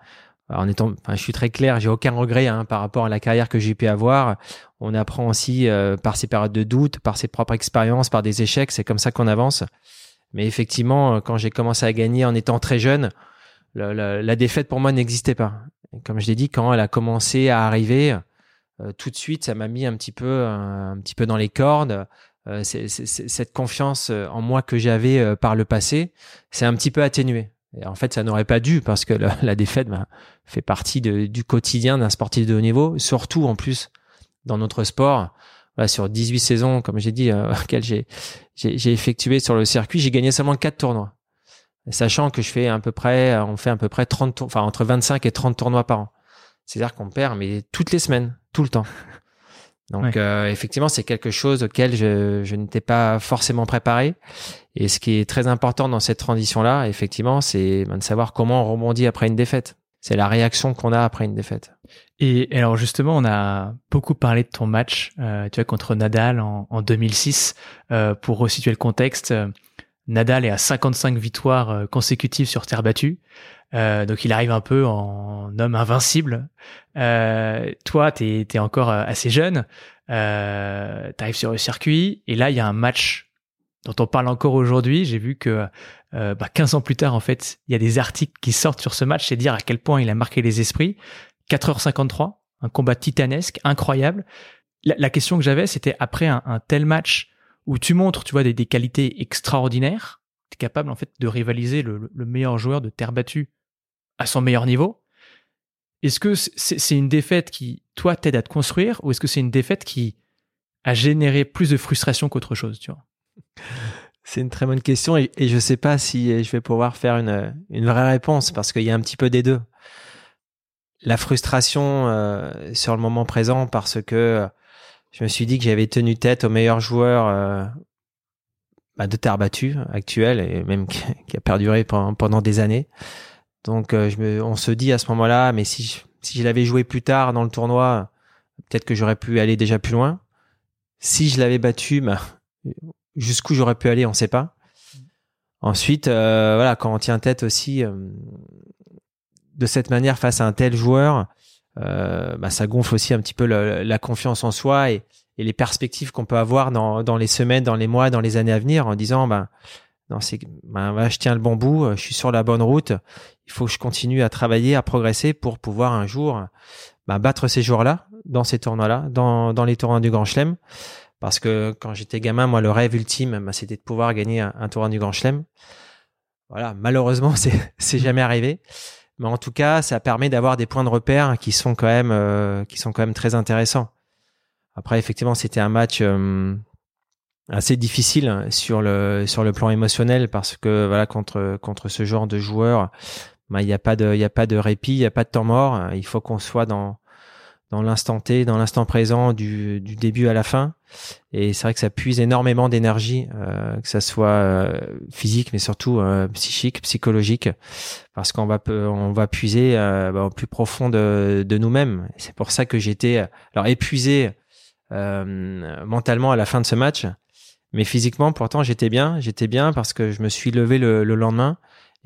en 0.49 0.67
étant, 0.67 0.93
enfin, 1.03 1.15
je 1.15 1.21
suis 1.21 1.33
très 1.33 1.49
clair, 1.49 1.79
j'ai 1.81 1.89
aucun 1.89 2.11
regret 2.11 2.47
hein, 2.47 2.63
par 2.63 2.79
rapport 2.79 3.05
à 3.05 3.09
la 3.09 3.19
carrière 3.19 3.49
que 3.49 3.59
j'ai 3.59 3.75
pu 3.75 3.85
avoir. 3.87 4.37
On 4.79 4.93
apprend 4.93 5.27
aussi 5.27 5.67
par 6.01 6.15
ces 6.15 6.27
périodes 6.27 6.53
de 6.53 6.63
doute, 6.63 7.01
par 7.01 7.17
ses 7.17 7.27
propres 7.27 7.53
expériences, 7.53 8.09
par 8.09 8.21
des 8.21 8.41
échecs. 8.41 8.71
C'est 8.71 8.85
comme 8.85 8.97
ça 8.97 9.11
qu'on 9.11 9.27
avance. 9.27 9.65
Mais 10.31 10.47
effectivement, 10.47 11.19
quand 11.19 11.35
j'ai 11.37 11.49
commencé 11.49 11.85
à 11.85 11.91
gagner 11.91 12.23
en 12.23 12.33
étant 12.33 12.59
très 12.59 12.79
jeune, 12.79 13.09
la, 13.75 14.35
défaite 14.37 14.69
pour 14.69 14.79
moi 14.79 14.93
n'existait 14.93 15.35
pas. 15.35 15.63
comme 16.05 16.21
je 16.21 16.27
l'ai 16.27 16.35
dit, 16.35 16.49
quand 16.49 16.71
elle 16.71 16.79
a 16.79 16.87
commencé 16.87 17.49
à 17.49 17.65
arriver, 17.65 18.17
tout 18.97 19.09
de 19.09 19.17
suite, 19.17 19.43
ça 19.43 19.53
m'a 19.53 19.67
mis 19.67 19.85
un 19.85 19.97
petit 19.97 20.13
peu, 20.13 20.45
un 20.45 20.97
petit 21.01 21.15
peu 21.15 21.25
dans 21.25 21.37
les 21.37 21.49
cordes. 21.49 22.07
Euh, 22.47 22.63
cette 22.63 23.51
confiance 23.51 24.09
euh, 24.09 24.27
en 24.27 24.41
moi 24.41 24.61
que 24.61 24.77
j'avais 24.77 25.19
euh, 25.19 25.35
par 25.35 25.55
le 25.55 25.65
passé, 25.65 26.13
c'est 26.49 26.65
un 26.65 26.73
petit 26.75 26.91
peu 26.91 27.03
atténué. 27.03 27.51
Et 27.79 27.85
en 27.85 27.95
fait, 27.95 28.13
ça 28.13 28.23
n'aurait 28.23 28.45
pas 28.45 28.59
dû 28.59 28.81
parce 28.81 29.03
que 29.03 29.13
la, 29.41 29.55
défaite 29.55 29.89
bah, 29.89 30.07
fait 30.45 30.61
partie 30.61 31.01
du 31.01 31.43
quotidien 31.43 31.97
d'un 31.97 32.09
sportif 32.09 32.45
de 32.45 32.55
haut 32.55 32.61
niveau, 32.61 32.97
surtout 32.97 33.45
en 33.45 33.55
plus 33.55 33.89
dans 34.45 34.57
notre 34.57 34.83
sport. 34.85 35.33
sur 35.87 36.07
18 36.07 36.39
saisons, 36.39 36.81
comme 36.81 36.99
j'ai 36.99 37.11
dit, 37.11 37.31
euh, 37.31 37.53
j'ai, 37.81 38.07
j'ai, 38.55 38.91
effectué 38.93 39.39
sur 39.39 39.55
le 39.55 39.65
circuit, 39.65 39.99
j'ai 39.99 40.11
gagné 40.11 40.31
seulement 40.31 40.55
4 40.55 40.77
tournois. 40.77 41.13
Sachant 41.89 42.29
que 42.29 42.41
je 42.41 42.49
fais 42.49 42.67
à 42.67 42.79
peu 42.79 42.91
près, 42.91 43.37
on 43.39 43.55
fait 43.55 43.69
à 43.69 43.77
peu 43.77 43.87
près 43.87 44.05
30 44.05 44.41
enfin 44.41 44.61
entre 44.61 44.83
25 44.83 45.25
et 45.25 45.31
30 45.31 45.55
tournois 45.57 45.85
par 45.85 45.99
an. 45.99 46.11
C'est-à-dire 46.65 46.93
qu'on 46.93 47.09
perd, 47.09 47.37
mais 47.37 47.61
toutes 47.71 47.91
les 47.91 47.99
semaines, 47.99 48.37
tout 48.51 48.61
le 48.63 48.67
temps. 48.67 48.85
Donc 49.91 50.17
euh, 50.17 50.49
effectivement, 50.49 50.89
c'est 50.89 51.03
quelque 51.03 51.31
chose 51.31 51.63
auquel 51.63 51.95
je, 51.95 52.41
je 52.43 52.55
n'étais 52.55 52.81
pas 52.81 53.19
forcément 53.19 53.65
préparé. 53.65 54.15
Et 54.75 54.89
ce 54.89 54.99
qui 54.99 55.19
est 55.19 55.29
très 55.29 55.47
important 55.47 55.87
dans 55.87 55.99
cette 55.99 56.19
transition-là, 56.19 56.87
effectivement, 56.87 57.41
c'est 57.41 57.85
ben, 57.85 57.97
de 57.97 58.03
savoir 58.03 58.33
comment 58.33 58.63
on 58.63 58.71
rebondit 58.73 59.07
après 59.07 59.27
une 59.27 59.35
défaite. 59.35 59.77
C'est 60.01 60.15
la 60.15 60.27
réaction 60.27 60.73
qu'on 60.73 60.93
a 60.93 61.03
après 61.03 61.25
une 61.25 61.35
défaite. 61.35 61.71
Et 62.19 62.47
alors 62.51 62.77
justement, 62.77 63.17
on 63.17 63.25
a 63.25 63.73
beaucoup 63.91 64.13
parlé 64.13 64.43
de 64.43 64.49
ton 64.49 64.67
match, 64.67 65.11
euh, 65.19 65.49
tu 65.49 65.57
vois, 65.57 65.65
contre 65.65 65.95
Nadal 65.95 66.39
en, 66.39 66.67
en 66.69 66.81
2006. 66.81 67.55
Euh, 67.91 68.13
pour 68.13 68.37
resituer 68.37 68.71
le 68.71 68.77
contexte, 68.77 69.31
euh, 69.31 69.47
Nadal 70.07 70.45
est 70.45 70.49
à 70.49 70.57
55 70.57 71.17
victoires 71.17 71.69
euh, 71.69 71.85
consécutives 71.85 72.47
sur 72.47 72.65
terre 72.65 72.83
battue. 72.83 73.19
Euh, 73.73 74.05
donc 74.05 74.23
il 74.23 74.31
arrive 74.31 74.51
un 74.51 74.61
peu 74.61 74.85
en 74.85 75.57
homme 75.59 75.75
invincible. 75.75 76.47
Euh, 76.95 77.71
toi, 77.85 78.11
t'es 78.11 78.47
es 78.53 78.59
encore 78.59 78.89
euh, 78.89 79.03
assez 79.05 79.29
jeune. 79.29 79.65
Euh, 80.09 81.11
T'arrives 81.13 81.35
sur 81.35 81.51
le 81.51 81.57
circuit 81.57 82.23
et 82.27 82.35
là 82.35 82.49
il 82.49 82.55
y 82.55 82.61
a 82.61 82.65
un 82.65 82.73
match 82.73 83.29
dont 83.85 83.95
on 83.99 84.07
parle 84.07 84.27
encore 84.27 84.53
aujourd'hui. 84.53 85.05
J'ai 85.05 85.17
vu 85.17 85.35
que 85.35 85.67
euh, 86.13 86.35
bah, 86.35 86.47
15 86.53 86.75
ans 86.75 86.81
plus 86.81 86.95
tard, 86.95 87.13
en 87.13 87.19
fait, 87.19 87.59
il 87.67 87.73
y 87.73 87.75
a 87.75 87.79
des 87.79 87.99
articles 87.99 88.33
qui 88.41 88.51
sortent 88.51 88.81
sur 88.81 88.93
ce 88.93 89.05
match, 89.05 89.27
c'est 89.27 89.35
dire 89.35 89.53
à 89.53 89.59
quel 89.59 89.79
point 89.79 90.01
il 90.01 90.09
a 90.09 90.15
marqué 90.15 90.41
les 90.41 90.61
esprits. 90.61 90.97
4h53, 91.51 92.35
un 92.61 92.69
combat 92.69 92.95
titanesque, 92.95 93.59
incroyable. 93.63 94.25
La, 94.83 95.09
question 95.09 95.37
que 95.37 95.43
j'avais, 95.43 95.67
c'était 95.67 95.95
après 95.99 96.27
un, 96.27 96.61
tel 96.67 96.85
match 96.85 97.29
où 97.67 97.77
tu 97.77 97.93
montres, 97.93 98.23
tu 98.23 98.31
vois, 98.31 98.43
des, 98.43 98.65
qualités 98.65 99.21
extraordinaires, 99.21 100.21
tu 100.49 100.55
es 100.55 100.57
capable 100.57 100.89
en 100.89 100.95
fait 100.95 101.11
de 101.19 101.27
rivaliser 101.27 101.83
le, 101.83 102.09
le 102.13 102.25
meilleur 102.25 102.57
joueur 102.57 102.81
de 102.81 102.89
terre 102.89 103.11
battue 103.11 103.51
à 104.17 104.25
son 104.25 104.41
meilleur 104.41 104.65
niveau. 104.65 105.03
Est-ce 106.01 106.19
que 106.19 106.33
c'est 106.35 106.97
une 106.97 107.09
défaite 107.09 107.51
qui, 107.51 107.83
toi, 107.95 108.15
t'aide 108.15 108.35
à 108.35 108.41
te 108.41 108.49
construire 108.49 108.99
ou 109.03 109.11
est-ce 109.11 109.19
que 109.19 109.27
c'est 109.27 109.39
une 109.39 109.51
défaite 109.51 109.83
qui 109.83 110.17
a 110.83 110.93
généré 110.93 111.43
plus 111.43 111.69
de 111.69 111.77
frustration 111.77 112.29
qu'autre 112.29 112.55
chose, 112.55 112.79
tu 112.79 112.91
vois? 112.91 113.05
C'est 114.23 114.41
une 114.41 114.49
très 114.49 114.65
bonne 114.65 114.81
question 114.81 115.17
et, 115.17 115.31
je 115.37 115.55
ne 115.55 115.59
sais 115.59 115.77
pas 115.77 115.97
si 115.97 116.43
je 116.43 116.51
vais 116.51 116.61
pouvoir 116.61 116.97
faire 116.97 117.15
une, 117.15 117.55
une 117.69 117.85
vraie 117.85 118.09
réponse 118.09 118.51
parce 118.51 118.73
qu'il 118.73 118.83
y 118.83 118.91
a 118.91 118.93
un 118.93 118.99
petit 118.99 119.17
peu 119.17 119.29
des 119.29 119.41
deux. 119.41 119.61
La 121.01 121.17
frustration 121.17 122.07
euh, 122.07 122.73
sur 122.73 122.95
le 122.95 123.01
moment 123.01 123.25
présent 123.25 123.67
parce 123.67 124.01
que 124.01 124.47
je 125.11 125.23
me 125.23 125.27
suis 125.27 125.45
dit 125.45 125.57
que 125.57 125.63
j'avais 125.63 125.87
tenu 125.87 126.15
tête 126.15 126.43
au 126.43 126.49
meilleur 126.49 126.79
joueur 126.79 127.27
euh, 127.27 127.65
bah, 128.97 129.07
de 129.07 129.15
terre 129.17 129.37
battue 129.37 129.75
actuel 129.91 130.39
et 130.39 130.63
même 130.63 130.87
qui, 131.27 131.37
a 131.37 131.41
perduré 131.41 131.83
pendant, 131.83 132.41
des 132.41 132.59
années. 132.59 132.87
Donc 133.63 133.93
euh, 133.93 134.41
on 134.41 134.55
se 134.55 134.71
dit 134.71 134.91
à 134.91 134.97
ce 134.97 135.07
moment-là, 135.09 135.51
mais 135.53 135.63
si 135.63 135.83
je, 135.83 135.99
si 136.21 136.37
je 136.37 136.43
l'avais 136.43 136.65
joué 136.65 136.83
plus 136.83 137.01
tard 137.01 137.33
dans 137.33 137.43
le 137.43 137.49
tournoi, 137.49 138.11
peut-être 138.69 138.85
que 138.85 138.95
j'aurais 138.95 139.15
pu 139.15 139.39
aller 139.39 139.55
déjà 139.55 139.79
plus 139.79 139.93
loin. 139.93 140.19
Si 140.99 141.29
je 141.29 141.39
l'avais 141.39 141.59
battu, 141.59 142.01
bah, 142.01 142.19
jusqu'où 143.15 143.53
j'aurais 143.53 143.75
pu 143.75 143.89
aller, 143.89 144.05
on 144.05 144.09
ne 144.09 144.15
sait 144.15 144.27
pas. 144.27 144.55
Ensuite, 145.61 146.07
euh, 146.07 146.53
voilà, 146.55 146.75
quand 146.75 146.93
on 146.93 146.99
tient 146.99 147.19
tête 147.19 147.43
aussi 147.43 147.83
euh, 147.83 147.93
de 149.55 149.65
cette 149.65 149.89
manière 149.89 150.19
face 150.19 150.39
à 150.39 150.45
un 150.45 150.53
tel 150.53 150.75
joueur, 150.75 151.27
bah, 151.79 152.49
ça 152.49 152.67
gonfle 152.67 152.95
aussi 152.95 153.13
un 153.13 153.19
petit 153.19 153.33
peu 153.33 153.45
la, 153.45 153.99
confiance 153.99 154.43
en 154.43 154.51
soi 154.51 154.91
et, 154.91 155.03
et 155.37 155.43
les 155.43 155.53
perspectives 155.53 156.11
qu'on 156.11 156.25
peut 156.25 156.37
avoir 156.37 156.71
dans, 156.71 157.03
dans, 157.03 157.17
les 157.17 157.27
semaines, 157.27 157.63
dans 157.63 157.75
les 157.75 157.87
mois, 157.87 158.09
dans 158.09 158.21
les 158.21 158.37
années 158.37 158.51
à 158.51 158.59
venir, 158.59 158.87
en 158.87 158.95
disant, 158.95 159.27
ben, 159.27 159.47
non, 160.09 160.19
c'est, 160.19 160.39
ben, 160.63 161.09
je 161.09 161.17
tiens 161.17 161.33
le 161.33 161.41
bon 161.41 161.55
bout, 161.55 161.91
je 161.95 162.01
suis 162.01 162.13
sur 162.13 162.31
la 162.31 162.43
bonne 162.43 162.61
route 162.61 162.93
il 163.47 163.53
faut 163.53 163.65
que 163.65 163.71
je 163.71 163.79
continue 163.79 164.21
à 164.21 164.29
travailler, 164.29 164.75
à 164.75 164.83
progresser 164.83 165.33
pour 165.33 165.57
pouvoir 165.57 165.93
un 165.93 166.05
jour 166.05 166.45
bah, 167.07 167.17
battre 167.17 167.47
ces 167.47 167.61
joueurs-là 167.61 168.07
dans 168.25 168.43
ces 168.43 168.59
tournois-là, 168.59 169.07
dans, 169.09 169.53
dans 169.53 169.63
les 169.63 169.77
tournois 169.77 170.01
du 170.01 170.11
Grand 170.11 170.25
Chelem. 170.25 170.57
Parce 171.19 171.39
que 171.39 171.73
quand 171.79 171.93
j'étais 171.93 172.19
gamin, 172.19 172.45
moi, 172.45 172.61
le 172.61 172.69
rêve 172.69 172.93
ultime, 172.93 173.39
bah, 173.39 173.53
c'était 173.53 173.77
de 173.77 173.81
pouvoir 173.81 174.13
gagner 174.13 174.41
un, 174.41 174.69
tournoi 174.69 174.89
du 174.89 174.99
Grand 174.99 175.13
Chelem. 175.13 175.45
Voilà, 176.49 176.73
malheureusement, 176.73 177.33
c'est 177.77 177.99
jamais 177.99 178.21
arrivé. 178.21 178.61
Mais 179.19 179.27
en 179.27 179.37
tout 179.37 179.51
cas, 179.51 179.81
ça 179.81 179.99
permet 179.99 180.29
d'avoir 180.29 180.57
des 180.57 180.65
points 180.65 180.83
de 180.83 180.89
repère 180.89 181.37
qui 181.39 181.51
sont 181.51 181.75
quand 181.75 181.87
même 181.87 182.11
euh, 182.11 182.65
qui 182.65 182.77
sont 182.77 182.91
quand 182.91 183.01
même 183.01 183.15
très 183.15 183.35
intéressants. 183.35 183.89
Après, 184.75 184.99
effectivement, 184.99 185.33
c'était 185.33 185.59
un 185.59 185.69
match 185.69 185.99
euh, 186.01 186.55
assez 187.49 187.77
difficile 187.77 188.45
sur 188.49 188.81
le 188.81 189.25
sur 189.25 189.43
le 189.43 189.53
plan 189.53 189.69
émotionnel 189.69 190.29
parce 190.29 190.55
que 190.57 190.85
voilà 190.87 191.07
contre 191.07 191.57
contre 191.61 191.89
ce 191.89 192.05
genre 192.05 192.27
de 192.27 192.37
joueurs 192.37 192.91
bah, 193.49 193.61
il 193.61 193.65
n'y 193.65 193.73
a 193.73 193.79
pas 193.79 193.95
de, 193.95 194.13
il 194.13 194.19
y 194.19 194.23
a 194.23 194.29
pas 194.29 194.45
de 194.45 194.57
répit, 194.57 194.93
il 194.93 194.99
n'y 194.99 195.05
a 195.05 195.11
pas 195.11 195.23
de 195.23 195.29
temps 195.29 195.43
mort. 195.43 195.93
Il 195.93 196.05
faut 196.05 196.21
qu'on 196.21 196.39
soit 196.39 196.65
dans, 196.65 196.99
dans 197.69 197.81
l'instant 197.81 198.19
T, 198.19 198.45
dans 198.45 198.57
l'instant 198.57 198.85
présent, 198.85 199.33
du, 199.33 199.81
du 199.81 199.95
début 199.95 200.27
à 200.27 200.33
la 200.33 200.43
fin. 200.43 200.73
Et 201.33 201.53
c'est 201.53 201.63
vrai 201.63 201.73
que 201.73 201.79
ça 201.79 201.89
puise 201.89 202.19
énormément 202.19 202.69
d'énergie, 202.69 203.27
euh, 203.35 203.79
que 203.81 203.87
ça 203.87 203.99
soit 203.99 204.27
euh, 204.27 204.79
physique, 205.11 205.51
mais 205.51 205.59
surtout 205.59 205.99
euh, 205.99 206.27
psychique, 206.29 206.81
psychologique, 206.81 207.49
parce 208.13 208.31
qu'on 208.31 208.45
va 208.45 208.59
on 208.67 209.11
va 209.11 209.27
puiser 209.27 209.75
bah, 209.75 210.23
au 210.23 210.29
plus 210.29 210.47
profond 210.47 210.89
de, 210.89 211.45
de 211.47 211.57
nous-mêmes. 211.57 212.07
C'est 212.17 212.33
pour 212.33 212.51
ça 212.51 212.65
que 212.65 212.79
j'étais 212.79 213.27
alors 213.53 213.67
épuisé 213.67 214.31
mentalement 214.89 216.31
à 216.31 216.37
la 216.37 216.45
fin 216.45 216.61
de 216.61 216.65
ce 216.65 216.75
match, 216.75 217.05
mais 217.73 217.83
physiquement 217.83 218.31
pourtant 218.31 218.63
j'étais 218.63 218.89
bien, 218.89 219.19
j'étais 219.19 219.47
bien 219.47 219.73
parce 219.73 219.91
que 219.91 220.11
je 220.11 220.23
me 220.23 220.29
suis 220.29 220.51
levé 220.51 220.77
le, 220.77 221.03
le 221.03 221.15
lendemain 221.15 221.57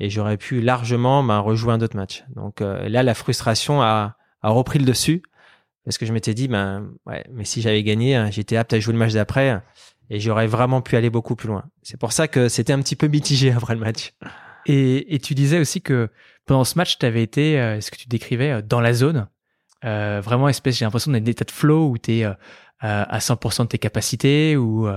et 0.02 0.10
j'aurais 0.10 0.36
pu 0.36 0.60
largement 0.60 1.22
ben, 1.22 1.38
rejouer 1.38 1.72
un 1.72 1.80
autre 1.80 1.96
match. 1.96 2.24
Donc 2.34 2.60
euh, 2.60 2.88
là, 2.88 3.02
la 3.02 3.14
frustration 3.14 3.82
a, 3.82 4.16
a, 4.42 4.50
repris 4.50 4.80
le 4.80 4.84
dessus 4.84 5.22
parce 5.84 5.98
que 5.98 6.06
je 6.06 6.12
m'étais 6.12 6.34
dit, 6.34 6.48
ben 6.48 6.90
ouais, 7.06 7.24
mais 7.30 7.44
si 7.44 7.60
j'avais 7.60 7.82
gagné, 7.82 8.14
hein, 8.14 8.30
j'étais 8.30 8.56
apte 8.56 8.72
à 8.72 8.80
jouer 8.80 8.92
le 8.92 8.98
match 8.98 9.12
d'après. 9.12 9.60
et 10.10 10.20
j'aurais 10.20 10.46
vraiment 10.46 10.80
pu 10.80 10.96
aller 10.96 11.10
beaucoup 11.10 11.36
plus 11.36 11.48
loin. 11.48 11.64
C'est 11.82 11.98
pour 11.98 12.12
ça 12.12 12.28
que 12.28 12.48
c'était 12.48 12.72
un 12.72 12.80
petit 12.80 12.96
peu 12.96 13.08
mitigé 13.08 13.50
après 13.56 13.74
le 13.74 13.80
match. 13.80 14.12
Et, 14.66 15.18
tu 15.22 15.34
disais 15.34 15.58
aussi 15.58 15.82
que 15.82 16.08
pendant 16.46 16.64
ce 16.64 16.76
match, 16.76 16.98
tu 16.98 17.06
avais 17.06 17.22
été, 17.22 17.60
euh, 17.60 17.80
ce 17.80 17.90
que 17.90 17.96
tu 17.96 18.08
décrivais, 18.08 18.50
euh, 18.52 18.62
dans 18.62 18.80
la 18.80 18.92
zone. 18.92 19.28
Euh, 19.84 20.20
vraiment, 20.20 20.48
espèce, 20.48 20.78
j'ai 20.78 20.84
l'impression 20.84 21.10
d'être 21.12 21.26
état 21.26 21.44
de 21.44 21.50
flow 21.50 21.88
où 21.90 21.98
tu 21.98 22.18
es 22.18 22.24
euh, 22.24 22.34
à 22.80 23.18
100% 23.18 23.64
de 23.64 23.68
tes 23.68 23.78
capacités, 23.78 24.56
ou 24.56 24.88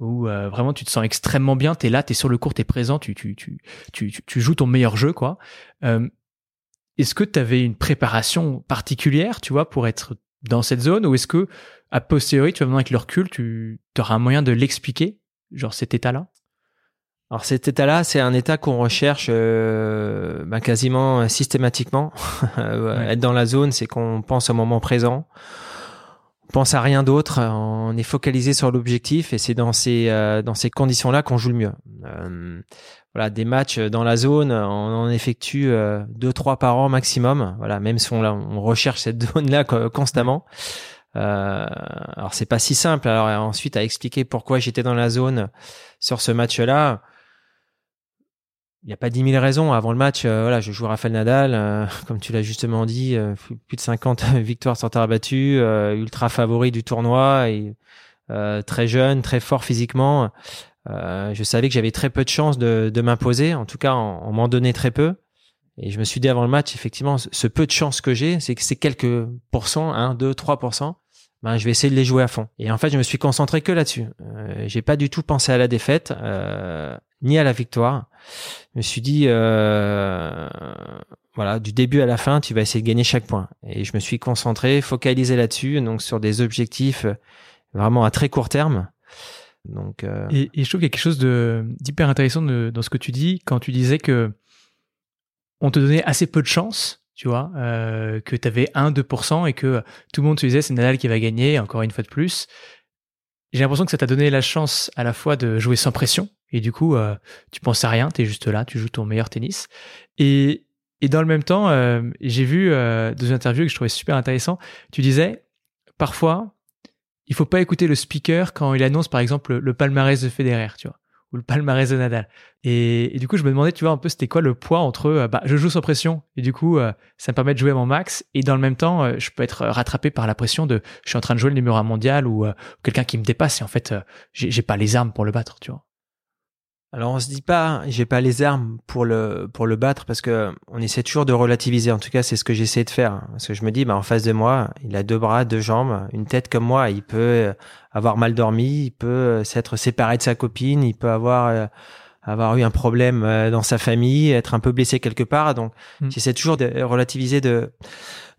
où 0.00 0.24
vraiment 0.24 0.72
tu 0.72 0.84
te 0.84 0.90
sens 0.90 1.04
extrêmement 1.04 1.54
bien, 1.54 1.74
tu 1.76 1.86
es 1.86 1.90
là, 1.90 2.02
tu 2.02 2.12
es 2.12 2.14
sur 2.14 2.28
le 2.28 2.36
court, 2.36 2.52
tu 2.52 2.60
es 2.60 2.64
présent, 2.64 2.98
tu, 2.98 3.14
tu, 3.14 3.36
tu, 3.36 3.58
tu, 3.92 4.12
tu 4.12 4.40
joues 4.40 4.56
ton 4.56 4.66
meilleur 4.66 4.96
jeu. 4.96 5.12
quoi. 5.12 5.38
est-ce 5.82 7.14
que 7.14 7.24
tu 7.24 7.38
avais 7.38 7.64
une 7.64 7.76
préparation 7.76 8.60
particulière, 8.66 9.40
tu 9.40 9.52
vois, 9.52 9.70
pour 9.70 9.86
être 9.86 10.16
dans 10.48 10.62
cette 10.62 10.80
zone, 10.80 11.06
ou 11.06 11.14
est-ce 11.14 11.26
que, 11.26 11.48
a 11.90 12.00
posteriori, 12.00 12.52
tu 12.52 12.60
vas 12.60 12.66
maintenant 12.66 12.78
avec 12.78 12.90
le 12.90 12.98
recul, 12.98 13.28
tu 13.30 13.80
auras 13.98 14.14
un 14.14 14.18
moyen 14.18 14.42
de 14.42 14.52
l'expliquer, 14.52 15.18
genre 15.52 15.74
cet 15.74 15.94
état-là? 15.94 16.28
Alors 17.30 17.44
cet 17.44 17.68
état-là, 17.68 18.04
c'est 18.04 18.20
un 18.20 18.34
état 18.34 18.58
qu'on 18.58 18.78
recherche 18.78 19.28
euh, 19.30 20.44
bah, 20.44 20.60
quasiment 20.60 21.26
systématiquement. 21.28 22.12
Être 22.58 23.18
dans 23.18 23.32
la 23.32 23.46
zone, 23.46 23.72
c'est 23.72 23.86
qu'on 23.86 24.22
pense 24.22 24.50
au 24.50 24.54
moment 24.54 24.78
présent, 24.78 25.26
pense 26.54 26.72
à 26.72 26.80
rien 26.80 27.02
d'autre, 27.02 27.40
on 27.40 27.96
est 27.96 28.04
focalisé 28.04 28.54
sur 28.54 28.70
l'objectif 28.70 29.32
et 29.32 29.38
c'est 29.38 29.54
dans 29.54 29.72
ces 29.72 30.08
euh, 30.08 30.40
ces 30.54 30.70
conditions-là 30.70 31.24
qu'on 31.24 31.36
joue 31.36 31.48
le 31.48 31.56
mieux. 31.56 31.72
Euh, 32.04 32.62
voilà, 33.12 33.28
des 33.28 33.44
matchs 33.44 33.80
dans 33.80 34.04
la 34.04 34.16
zone, 34.16 34.52
on 34.52 34.94
en 34.94 35.08
effectue 35.08 35.66
euh, 35.66 36.04
deux 36.10 36.32
trois 36.32 36.60
par 36.60 36.76
an 36.76 36.88
maximum. 36.88 37.56
Voilà, 37.58 37.80
même 37.80 37.98
si 37.98 38.12
on, 38.12 38.22
on 38.22 38.62
recherche 38.62 39.00
cette 39.00 39.20
zone-là 39.34 39.64
constamment. 39.64 40.44
Euh, 41.16 41.66
alors 42.16 42.34
c'est 42.34 42.46
pas 42.46 42.60
si 42.60 42.76
simple. 42.76 43.08
Alors 43.08 43.26
ensuite 43.42 43.76
à 43.76 43.82
expliquer 43.82 44.24
pourquoi 44.24 44.60
j'étais 44.60 44.84
dans 44.84 44.94
la 44.94 45.10
zone 45.10 45.48
sur 45.98 46.20
ce 46.20 46.30
match-là 46.30 47.02
il 48.84 48.88
n'y 48.88 48.92
a 48.92 48.98
pas 48.98 49.08
dix 49.08 49.22
mille 49.22 49.38
raisons. 49.38 49.72
Avant 49.72 49.92
le 49.92 49.98
match, 49.98 50.24
euh, 50.24 50.42
voilà, 50.42 50.60
je 50.60 50.70
joue 50.70 50.86
Rafael 50.86 51.12
Nadal, 51.12 51.54
euh, 51.54 51.86
comme 52.06 52.20
tu 52.20 52.32
l'as 52.32 52.42
justement 52.42 52.84
dit, 52.84 53.16
euh, 53.16 53.34
plus 53.66 53.76
de 53.76 53.80
50 53.80 54.24
victoires 54.36 54.76
sans 54.76 54.90
terre 54.90 55.08
battue, 55.08 55.58
ultra 55.94 56.28
favori 56.28 56.70
du 56.70 56.84
tournoi, 56.84 57.48
et, 57.50 57.74
très 58.66 58.86
jeune, 58.86 59.22
très 59.22 59.40
fort 59.40 59.64
physiquement. 59.64 60.30
je 60.86 61.42
savais 61.42 61.68
que 61.68 61.74
j'avais 61.74 61.90
très 61.90 62.10
peu 62.10 62.24
de 62.24 62.28
chances 62.28 62.58
de, 62.58 62.90
de 62.92 63.00
m'imposer, 63.00 63.54
en 63.54 63.66
tout 63.66 63.78
cas, 63.78 63.94
on, 63.94 64.32
m'en 64.32 64.48
donnait 64.48 64.72
très 64.72 64.90
peu. 64.90 65.14
Et 65.76 65.90
je 65.90 65.98
me 65.98 66.04
suis 66.04 66.20
dit 66.20 66.28
avant 66.28 66.42
le 66.42 66.48
match, 66.48 66.74
effectivement, 66.74 67.16
ce 67.18 67.46
peu 67.48 67.66
de 67.66 67.70
chance 67.72 68.00
que 68.00 68.14
j'ai, 68.14 68.38
c'est 68.38 68.54
que 68.54 68.62
c'est 68.62 68.76
quelques 68.76 69.26
pourcents, 69.50 69.92
1, 69.92 70.14
2, 70.14 70.32
3%. 70.32 70.94
Ben, 71.44 71.58
je 71.58 71.64
vais 71.66 71.72
essayer 71.72 71.90
de 71.90 71.94
les 71.94 72.06
jouer 72.06 72.22
à 72.22 72.28
fond. 72.28 72.48
Et 72.58 72.70
en 72.70 72.78
fait, 72.78 72.88
je 72.88 72.96
me 72.96 73.02
suis 73.02 73.18
concentré 73.18 73.60
que 73.60 73.70
là-dessus. 73.70 74.06
Euh, 74.22 74.64
j'ai 74.66 74.80
pas 74.80 74.96
du 74.96 75.10
tout 75.10 75.22
pensé 75.22 75.52
à 75.52 75.58
la 75.58 75.68
défaite, 75.68 76.10
euh, 76.16 76.96
ni 77.24 77.38
à 77.38 77.44
la 77.44 77.52
victoire. 77.52 78.08
Je 78.74 78.78
me 78.78 78.82
suis 78.82 79.00
dit, 79.00 79.24
euh, 79.26 80.48
voilà, 81.34 81.58
du 81.58 81.72
début 81.72 82.00
à 82.00 82.06
la 82.06 82.16
fin, 82.16 82.40
tu 82.40 82.54
vas 82.54 82.60
essayer 82.60 82.82
de 82.82 82.86
gagner 82.86 83.04
chaque 83.04 83.26
point. 83.26 83.48
Et 83.66 83.84
je 83.84 83.92
me 83.94 84.00
suis 84.00 84.18
concentré, 84.18 84.80
focalisé 84.80 85.36
là-dessus, 85.36 85.80
donc 85.80 86.02
sur 86.02 86.20
des 86.20 86.40
objectifs 86.40 87.06
vraiment 87.72 88.04
à 88.04 88.10
très 88.10 88.28
court 88.28 88.48
terme. 88.48 88.88
Donc, 89.64 90.04
euh... 90.04 90.28
et, 90.30 90.50
je 90.54 90.68
trouve 90.68 90.80
qu'il 90.80 90.82
y 90.82 90.86
a 90.86 90.90
quelque 90.90 91.00
chose 91.00 91.18
d'hyper 91.18 92.08
intéressant 92.08 92.42
dans 92.42 92.82
ce 92.82 92.90
que 92.90 92.98
tu 92.98 93.12
dis 93.12 93.40
quand 93.44 93.58
tu 93.58 93.72
disais 93.72 93.98
que 93.98 94.32
on 95.60 95.70
te 95.70 95.78
donnait 95.78 96.04
assez 96.04 96.26
peu 96.26 96.42
de 96.42 96.46
chance 96.46 97.04
tu 97.14 97.28
vois, 97.28 97.52
euh, 97.56 98.20
que 98.20 98.34
tu 98.36 98.48
avais 98.48 98.68
1-2% 98.74 99.48
et 99.48 99.52
que 99.52 99.82
tout 100.12 100.20
le 100.20 100.28
monde 100.28 100.40
se 100.40 100.46
disait 100.46 100.62
c'est 100.62 100.74
Nadal 100.74 100.98
qui 100.98 101.08
va 101.08 101.18
gagner, 101.20 101.58
encore 101.58 101.82
une 101.82 101.90
fois 101.90 102.02
de 102.02 102.08
plus. 102.08 102.46
J'ai 103.54 103.60
l'impression 103.60 103.84
que 103.84 103.92
ça 103.92 103.98
t'a 103.98 104.06
donné 104.06 104.30
la 104.30 104.40
chance 104.40 104.90
à 104.96 105.04
la 105.04 105.12
fois 105.12 105.36
de 105.36 105.60
jouer 105.60 105.76
sans 105.76 105.92
pression, 105.92 106.28
et 106.50 106.60
du 106.60 106.72
coup, 106.72 106.96
euh, 106.96 107.14
tu 107.52 107.60
penses 107.60 107.84
à 107.84 107.88
rien, 107.88 108.08
tu 108.10 108.22
es 108.22 108.24
juste 108.24 108.48
là, 108.48 108.64
tu 108.64 108.80
joues 108.80 108.88
ton 108.88 109.04
meilleur 109.04 109.30
tennis. 109.30 109.68
Et, 110.18 110.66
et 111.00 111.08
dans 111.08 111.20
le 111.20 111.26
même 111.28 111.44
temps, 111.44 111.68
euh, 111.68 112.02
j'ai 112.20 112.44
vu 112.44 112.72
euh, 112.72 113.14
deux 113.14 113.32
interviews 113.32 113.64
que 113.64 113.70
je 113.70 113.74
trouvais 113.76 113.88
super 113.88 114.16
intéressant. 114.16 114.58
Tu 114.90 115.02
disais, 115.02 115.44
parfois, 115.98 116.56
il 117.28 117.36
faut 117.36 117.46
pas 117.46 117.60
écouter 117.60 117.86
le 117.86 117.94
speaker 117.94 118.54
quand 118.54 118.74
il 118.74 118.82
annonce, 118.82 119.06
par 119.06 119.20
exemple, 119.20 119.54
le 119.56 119.74
palmarès 119.74 120.20
de 120.20 120.28
Federer, 120.28 120.74
tu 120.76 120.88
vois 120.88 120.98
le 121.36 121.42
palmarès 121.42 121.88
de 121.88 121.96
Nadal. 121.96 122.28
Et, 122.62 123.16
du 123.18 123.28
coup, 123.28 123.36
je 123.36 123.42
me 123.42 123.50
demandais, 123.50 123.72
tu 123.72 123.84
vois, 123.84 123.92
un 123.92 123.96
peu, 123.96 124.08
c'était 124.08 124.28
quoi 124.28 124.40
le 124.40 124.54
poids 124.54 124.80
entre, 124.80 125.06
euh, 125.06 125.28
bah, 125.28 125.42
je 125.44 125.56
joue 125.56 125.70
sans 125.70 125.80
pression, 125.80 126.22
et 126.36 126.42
du 126.42 126.52
coup, 126.52 126.78
euh, 126.78 126.92
ça 127.18 127.32
me 127.32 127.34
permet 127.34 127.54
de 127.54 127.58
jouer 127.58 127.72
à 127.72 127.74
mon 127.74 127.86
max, 127.86 128.24
et 128.34 128.42
dans 128.42 128.54
le 128.54 128.60
même 128.60 128.76
temps, 128.76 129.04
euh, 129.04 129.14
je 129.18 129.30
peux 129.30 129.42
être 129.42 129.66
rattrapé 129.66 130.10
par 130.10 130.26
la 130.26 130.34
pression 130.34 130.66
de, 130.66 130.82
je 131.04 131.10
suis 131.10 131.16
en 131.16 131.20
train 131.20 131.34
de 131.34 131.40
jouer 131.40 131.50
le 131.50 131.54
numéro 131.54 131.76
un 131.76 131.82
mondial 131.82 132.26
ou 132.26 132.46
quelqu'un 132.82 133.04
qui 133.04 133.18
me 133.18 133.24
dépasse, 133.24 133.60
et 133.60 133.64
en 133.64 133.68
fait, 133.68 133.94
j'ai 134.32 134.62
pas 134.62 134.76
les 134.76 134.96
armes 134.96 135.12
pour 135.12 135.24
le 135.24 135.32
battre, 135.32 135.58
tu 135.60 135.70
vois. 135.70 135.84
Alors 136.94 137.12
on 137.12 137.18
se 137.18 137.26
dit 137.28 137.42
pas, 137.42 137.82
j'ai 137.88 138.06
pas 138.06 138.20
les 138.20 138.42
armes 138.42 138.78
pour 138.86 139.04
le 139.04 139.48
pour 139.52 139.66
le 139.66 139.74
battre 139.74 140.04
parce 140.04 140.20
que 140.20 140.54
on 140.68 140.80
essaie 140.80 141.02
toujours 141.02 141.26
de 141.26 141.32
relativiser. 141.32 141.90
En 141.90 141.98
tout 141.98 142.08
cas, 142.08 142.22
c'est 142.22 142.36
ce 142.36 142.44
que 142.44 142.54
j'essaie 142.54 142.84
de 142.84 142.90
faire 142.90 143.22
parce 143.32 143.48
que 143.48 143.52
je 143.52 143.64
me 143.64 143.72
dis, 143.72 143.84
bah 143.84 143.96
en 143.96 144.02
face 144.02 144.22
de 144.22 144.30
moi, 144.30 144.70
il 144.84 144.94
a 144.94 145.02
deux 145.02 145.18
bras, 145.18 145.44
deux 145.44 145.58
jambes, 145.58 146.06
une 146.12 146.24
tête 146.24 146.48
comme 146.48 146.62
moi. 146.62 146.90
Il 146.90 147.02
peut 147.02 147.52
avoir 147.90 148.16
mal 148.16 148.34
dormi, 148.34 148.84
il 148.84 148.90
peut 148.92 149.42
s'être 149.42 149.76
séparé 149.76 150.18
de 150.18 150.22
sa 150.22 150.36
copine, 150.36 150.84
il 150.84 150.94
peut 150.94 151.10
avoir 151.10 151.48
euh, 151.48 151.66
avoir 152.24 152.56
eu 152.56 152.62
un 152.62 152.70
problème 152.70 153.22
euh, 153.24 153.50
dans 153.50 153.62
sa 153.62 153.78
famille, 153.78 154.30
être 154.30 154.54
un 154.54 154.60
peu 154.60 154.72
blessé 154.72 155.00
quelque 155.00 155.22
part. 155.22 155.54
Donc 155.54 155.72
mm. 156.00 156.10
j'essaie 156.10 156.34
toujours 156.34 156.56
de 156.56 156.82
relativiser 156.82 157.40
de 157.40 157.72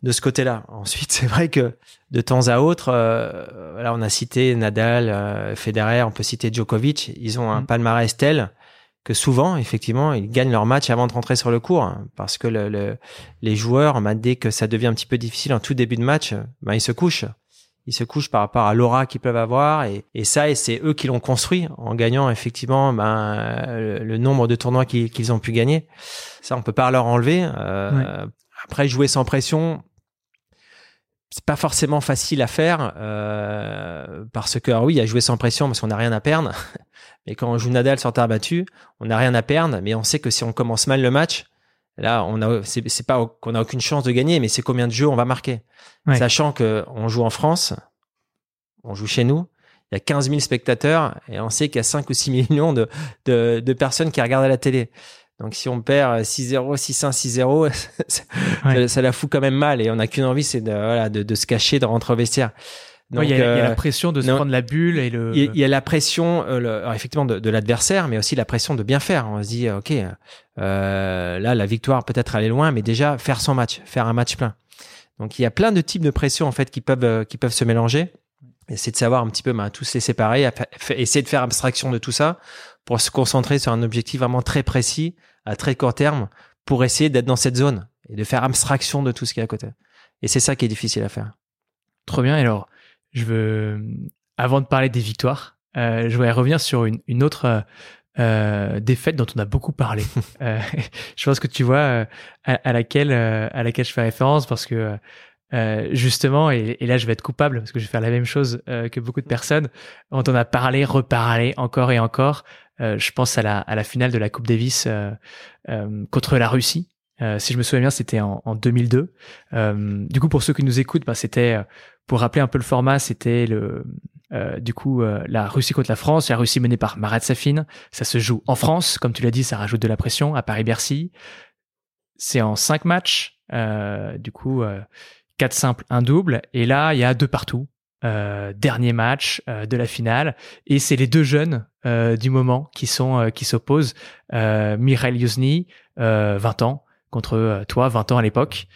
de 0.03 0.11
ce 0.11 0.21
côté-là. 0.21 0.63
Ensuite, 0.67 1.11
c'est 1.13 1.25
vrai 1.25 1.49
que 1.49 1.77
de 2.11 2.21
temps 2.21 2.47
à 2.47 2.59
autre, 2.59 2.89
euh, 2.89 3.71
voilà, 3.73 3.93
on 3.93 4.01
a 4.01 4.09
cité 4.09 4.55
Nadal, 4.55 5.09
euh, 5.09 5.55
Federer, 5.55 6.03
on 6.03 6.11
peut 6.11 6.23
citer 6.23 6.51
Djokovic. 6.51 7.11
Ils 7.19 7.39
ont 7.39 7.51
un 7.51 7.61
mm. 7.61 7.65
palmarès 7.65 8.15
tel 8.15 8.51
que 9.03 9.13
souvent, 9.13 9.55
effectivement, 9.55 10.13
ils 10.13 10.29
gagnent 10.29 10.51
leur 10.51 10.65
match 10.65 10.89
avant 10.89 11.05
de 11.05 11.13
rentrer 11.13 11.35
sur 11.35 11.51
le 11.51 11.59
court, 11.59 11.83
hein, 11.83 12.07
parce 12.15 12.39
que 12.39 12.47
le, 12.47 12.97
les 13.43 13.55
joueurs, 13.55 14.01
bah, 14.01 14.15
dès 14.15 14.35
que 14.35 14.49
ça 14.49 14.65
devient 14.65 14.87
un 14.87 14.95
petit 14.95 15.05
peu 15.05 15.19
difficile 15.19 15.53
en 15.53 15.59
tout 15.59 15.75
début 15.75 15.95
de 15.95 16.01
match, 16.01 16.33
bah, 16.63 16.73
ils 16.73 16.81
se 16.81 16.91
couchent. 16.91 17.25
Ils 17.87 17.93
se 17.93 18.03
couchent 18.03 18.31
par 18.31 18.41
rapport 18.41 18.65
à 18.65 18.73
l'aura 18.73 19.05
qu'ils 19.05 19.21
peuvent 19.21 19.35
avoir, 19.35 19.85
et, 19.85 20.05
et 20.15 20.23
ça, 20.23 20.49
et 20.49 20.55
c'est 20.55 20.81
eux 20.83 20.93
qui 20.93 21.07
l'ont 21.07 21.19
construit 21.19 21.67
en 21.77 21.93
gagnant 21.93 22.29
effectivement 22.29 22.93
ben, 22.93 23.65
le, 23.77 24.17
nombre 24.17 24.47
de 24.47 24.55
tournois 24.55 24.85
qu'ils 24.85 25.31
ont 25.31 25.39
pu 25.39 25.51
gagner. 25.51 25.87
Ça, 26.41 26.57
on 26.57 26.63
peut 26.63 26.71
pas 26.71 26.89
leur 26.89 27.05
enlever. 27.05 27.47
Euh, 27.57 28.25
Après, 28.63 28.87
jouer 28.87 29.07
sans 29.07 29.23
pression, 29.23 29.83
c'est 31.29 31.43
pas 31.43 31.55
forcément 31.57 32.01
facile 32.01 32.41
à 32.41 32.47
faire 32.47 32.93
euh, 32.97 34.23
parce 34.31 34.59
que 34.59 34.71
oui, 34.71 34.93
il 34.93 34.97
y 34.97 35.01
a 35.01 35.05
jouer 35.05 35.21
sans 35.21 35.37
pression 35.37 35.67
parce 35.67 35.81
qu'on 35.81 35.87
n'a 35.87 35.97
rien 35.97 36.11
à 36.11 36.21
perdre. 36.21 36.51
Mais 37.27 37.35
quand 37.35 37.51
on 37.51 37.57
joue 37.57 37.69
Nadal 37.69 37.99
sur 37.99 38.13
terre 38.13 38.27
battue, 38.27 38.65
on 38.99 39.05
n'a 39.05 39.17
rien 39.17 39.33
à 39.33 39.41
perdre, 39.41 39.79
mais 39.81 39.95
on 39.95 40.03
sait 40.03 40.19
que 40.19 40.29
si 40.29 40.43
on 40.43 40.53
commence 40.53 40.85
mal 40.85 41.01
le 41.01 41.09
match, 41.09 41.45
là, 41.97 42.23
on 42.25 42.41
a 42.41 42.63
c'est 42.63 43.05
pas 43.05 43.25
qu'on 43.41 43.55
a 43.55 43.61
aucune 43.61 43.81
chance 43.81 44.03
de 44.03 44.11
gagner, 44.11 44.39
mais 44.39 44.47
c'est 44.47 44.61
combien 44.61 44.87
de 44.87 44.93
jeux 44.93 45.07
on 45.07 45.15
va 45.15 45.25
marquer. 45.25 45.61
Sachant 46.13 46.51
que 46.51 46.85
on 46.87 47.07
joue 47.07 47.23
en 47.23 47.29
France, 47.29 47.73
on 48.83 48.93
joue 48.93 49.07
chez 49.07 49.23
nous, 49.23 49.47
il 49.91 49.95
y 49.95 49.97
a 49.97 49.99
15 49.99 50.29
000 50.29 50.39
spectateurs 50.39 51.19
et 51.29 51.39
on 51.39 51.49
sait 51.49 51.69
qu'il 51.69 51.77
y 51.77 51.79
a 51.79 51.83
5 51.83 52.09
ou 52.09 52.13
6 52.13 52.31
millions 52.31 52.73
de, 52.73 52.87
de, 53.25 53.59
de 53.59 53.73
personnes 53.73 54.11
qui 54.11 54.21
regardent 54.21 54.45
à 54.45 54.49
la 54.49 54.57
télé. 54.57 54.91
Donc 55.39 55.53
si 55.53 55.67
on 55.67 55.81
perd 55.81 56.21
6-0, 56.21 56.75
6-1, 56.77 57.11
6-0, 58.07 58.87
ça, 58.87 59.01
la 59.01 59.11
fout 59.11 59.29
quand 59.31 59.41
même 59.41 59.55
mal 59.55 59.81
et 59.81 59.91
on 59.91 59.95
n'a 59.95 60.07
qu'une 60.07 60.23
envie, 60.23 60.43
c'est 60.43 60.61
de, 60.61 60.71
voilà, 60.71 61.09
de, 61.09 61.23
de, 61.23 61.35
se 61.35 61.45
cacher, 61.45 61.79
de 61.79 61.85
rentrer 61.85 62.13
au 62.13 62.15
vestiaire. 62.15 62.51
Il, 63.11 63.17
y 63.17 63.19
a, 63.19 63.23
il, 63.23 63.29
y 63.29 63.41
a, 63.41 63.57
la 63.63 63.69
euh, 63.71 63.75
pression 63.75 64.11
de 64.11 64.19
se 64.19 64.31
prendre 64.31 64.51
la 64.51 64.61
bulle 64.61 64.97
et 64.97 65.11
le. 65.11 65.31
Il 65.35 65.55
y 65.55 65.63
a 65.63 65.67
la 65.67 65.81
pression, 65.81 66.43
euh, 66.47 66.91
effectivement, 66.91 67.25
de, 67.25 67.37
de 67.37 67.49
l'adversaire, 67.51 68.07
mais 68.07 68.17
aussi 68.17 68.35
la 68.35 68.45
pression 68.45 68.73
de 68.73 68.81
bien 68.81 68.99
faire. 68.99 69.27
On 69.29 69.43
se 69.43 69.47
dit, 69.47 69.69
ok, 69.69 69.93
euh, 70.57 71.39
là, 71.39 71.55
la 71.55 71.65
victoire 71.67 72.03
peut-être 72.03 72.35
aller 72.35 72.47
loin, 72.47 72.71
mais 72.71 72.81
déjà 72.81 73.17
faire 73.19 73.41
son 73.41 73.53
match, 73.53 73.81
faire 73.85 74.07
un 74.07 74.13
match 74.13 74.35
plein. 74.37 74.55
Donc 75.19 75.37
il 75.37 75.43
y 75.43 75.45
a 75.45 75.51
plein 75.51 75.71
de 75.71 75.81
types 75.81 76.01
de 76.01 76.09
pression 76.09 76.47
en 76.47 76.51
fait 76.51 76.71
qui 76.71 76.81
peuvent 76.81 77.25
qui 77.25 77.37
peuvent 77.37 77.53
se 77.53 77.63
mélanger. 77.63 78.11
Et 78.67 78.77
c'est 78.77 78.89
de 78.89 78.97
savoir 78.97 79.21
un 79.21 79.29
petit 79.29 79.43
peu, 79.43 79.53
ben, 79.53 79.69
tous 79.69 79.93
les 79.93 79.99
séparer, 79.99 80.49
essayer 80.89 81.21
de 81.21 81.27
faire 81.27 81.43
abstraction 81.43 81.91
de 81.91 81.99
tout 81.99 82.11
ça 82.11 82.39
pour 82.83 82.99
se 82.99 83.11
concentrer 83.11 83.59
sur 83.59 83.71
un 83.71 83.83
objectif 83.83 84.19
vraiment 84.19 84.41
très 84.41 84.63
précis, 84.63 85.15
à 85.45 85.55
très 85.55 85.75
court 85.75 85.93
terme, 85.93 86.29
pour 86.65 86.83
essayer 86.83 87.11
d'être 87.11 87.25
dans 87.25 87.35
cette 87.35 87.57
zone 87.57 87.87
et 88.09 88.15
de 88.15 88.23
faire 88.23 88.43
abstraction 88.43 89.03
de 89.03 89.11
tout 89.11 89.27
ce 89.27 89.35
qui 89.35 89.39
est 89.39 89.43
à 89.43 89.47
côté. 89.47 89.67
Et 90.23 90.27
c'est 90.27 90.39
ça 90.39 90.55
qui 90.55 90.65
est 90.65 90.67
difficile 90.67 91.03
à 91.03 91.09
faire. 91.09 91.33
Trop 92.07 92.23
bien. 92.23 92.35
Alors, 92.35 92.67
je 93.15 93.25
veux, 93.25 93.81
avant 94.37 94.61
de 94.61 94.67
parler 94.67 94.89
des 94.89 94.99
victoires, 94.99 95.57
euh, 95.77 96.09
je 96.09 96.15
voudrais 96.15 96.31
revenir 96.31 96.59
sur 96.59 96.85
une, 96.85 96.99
une 97.07 97.23
autre 97.23 97.65
euh, 98.19 98.79
défaite 98.79 99.15
dont 99.15 99.25
on 99.35 99.39
a 99.39 99.45
beaucoup 99.45 99.71
parlé. 99.71 100.03
euh, 100.41 100.59
je 101.15 101.25
pense 101.25 101.39
que 101.39 101.47
tu 101.47 101.63
vois 101.63 101.77
euh, 101.77 102.05
à, 102.43 102.53
à, 102.53 102.73
laquelle 102.73 103.11
euh, 103.11 103.47
à 103.51 103.63
laquelle 103.63 103.85
je 103.85 103.93
fais 103.93 104.03
référence 104.03 104.45
parce 104.45 104.65
que 104.65 104.97
euh, 105.53 105.89
justement, 105.91 106.51
et, 106.51 106.77
et, 106.79 106.87
là 106.87 106.97
je 106.97 107.05
vais 107.05 107.13
être 107.13 107.21
coupable 107.21 107.59
parce 107.59 107.71
que 107.71 107.79
je 107.79 107.85
vais 107.85 107.91
faire 107.91 108.01
la 108.01 108.09
même 108.09 108.25
chose 108.25 108.61
euh, 108.67 108.89
que 108.89 108.99
beaucoup 108.99 109.21
de 109.21 109.27
personnes, 109.27 109.69
on 110.11 110.21
en 110.21 110.35
a 110.35 110.45
parlé, 110.45 110.85
reparlé 110.85 111.53
encore 111.57 111.91
et 111.91 111.99
encore. 111.99 112.43
Euh, 112.81 112.97
je 112.97 113.11
pense 113.11 113.37
à 113.37 113.41
la, 113.41 113.59
à 113.59 113.75
la 113.75 113.83
finale 113.83 114.11
de 114.11 114.17
la 114.17 114.29
Coupe 114.29 114.47
Davis 114.47 114.87
contre 116.11 116.37
la 116.37 116.47
Russie. 116.49 116.89
Si 117.37 117.53
je 117.53 117.57
me 117.57 117.63
souviens 117.63 117.81
bien, 117.81 117.89
c'était 117.89 118.19
en, 118.19 118.41
en, 118.45 118.55
2002. 118.55 119.13
du 119.53 120.19
coup, 120.19 120.29
pour 120.29 120.43
ceux 120.43 120.53
qui 120.53 120.63
nous 120.63 120.79
écoutent, 120.79 121.05
bah, 121.05 121.15
c'était 121.15 121.59
pour 122.07 122.19
rappeler 122.19 122.41
un 122.41 122.47
peu 122.47 122.57
le 122.57 122.63
format, 122.63 122.99
c'était 122.99 123.45
le 123.47 123.85
du 124.59 124.73
coup 124.73 125.01
la 125.01 125.47
Russie 125.47 125.73
contre 125.73 125.89
la 125.89 125.95
France, 125.95 126.29
la 126.29 126.37
Russie 126.37 126.59
menée 126.59 126.77
par 126.77 126.97
Marat 126.97 127.21
Safin. 127.21 127.65
Ça 127.91 128.05
se 128.05 128.17
joue 128.19 128.43
en 128.47 128.55
France, 128.55 128.97
comme 128.97 129.13
tu 129.13 129.23
l'as 129.23 129.31
dit, 129.31 129.43
ça 129.43 129.57
rajoute 129.57 129.81
de 129.81 129.87
la 129.87 129.97
pression 129.97 130.35
à 130.35 130.43
Paris-Bercy. 130.43 131.11
C'est 132.17 132.41
en 132.41 132.55
cinq 132.55 132.85
matchs, 132.85 133.39
du 134.19 134.31
coup 134.31 134.63
quatre 135.37 135.53
simples, 135.53 135.85
un 135.89 136.01
double, 136.01 136.41
et 136.53 136.65
là 136.65 136.93
il 136.93 136.99
y 136.99 137.03
a 137.03 137.13
deux 137.13 137.27
partout. 137.27 137.67
dernier 138.03 138.93
match 138.93 139.41
de 139.47 139.77
la 139.77 139.85
finale 139.85 140.35
et 140.67 140.79
c'est 140.79 140.95
les 140.95 141.07
deux 141.07 141.23
jeunes 141.23 141.65
du 142.19 142.29
moment 142.29 142.69
qui 142.75 142.87
sont 142.87 143.31
qui 143.33 143.45
s'opposent 143.45 143.93
Mikhail 144.33 145.17
Yuzny 145.17 145.67
20 145.97 146.61
ans 146.61 146.84
contre 147.09 147.63
toi 147.67 147.89
20 147.89 148.11
ans 148.11 148.17
à 148.17 148.21
l'époque 148.21 148.67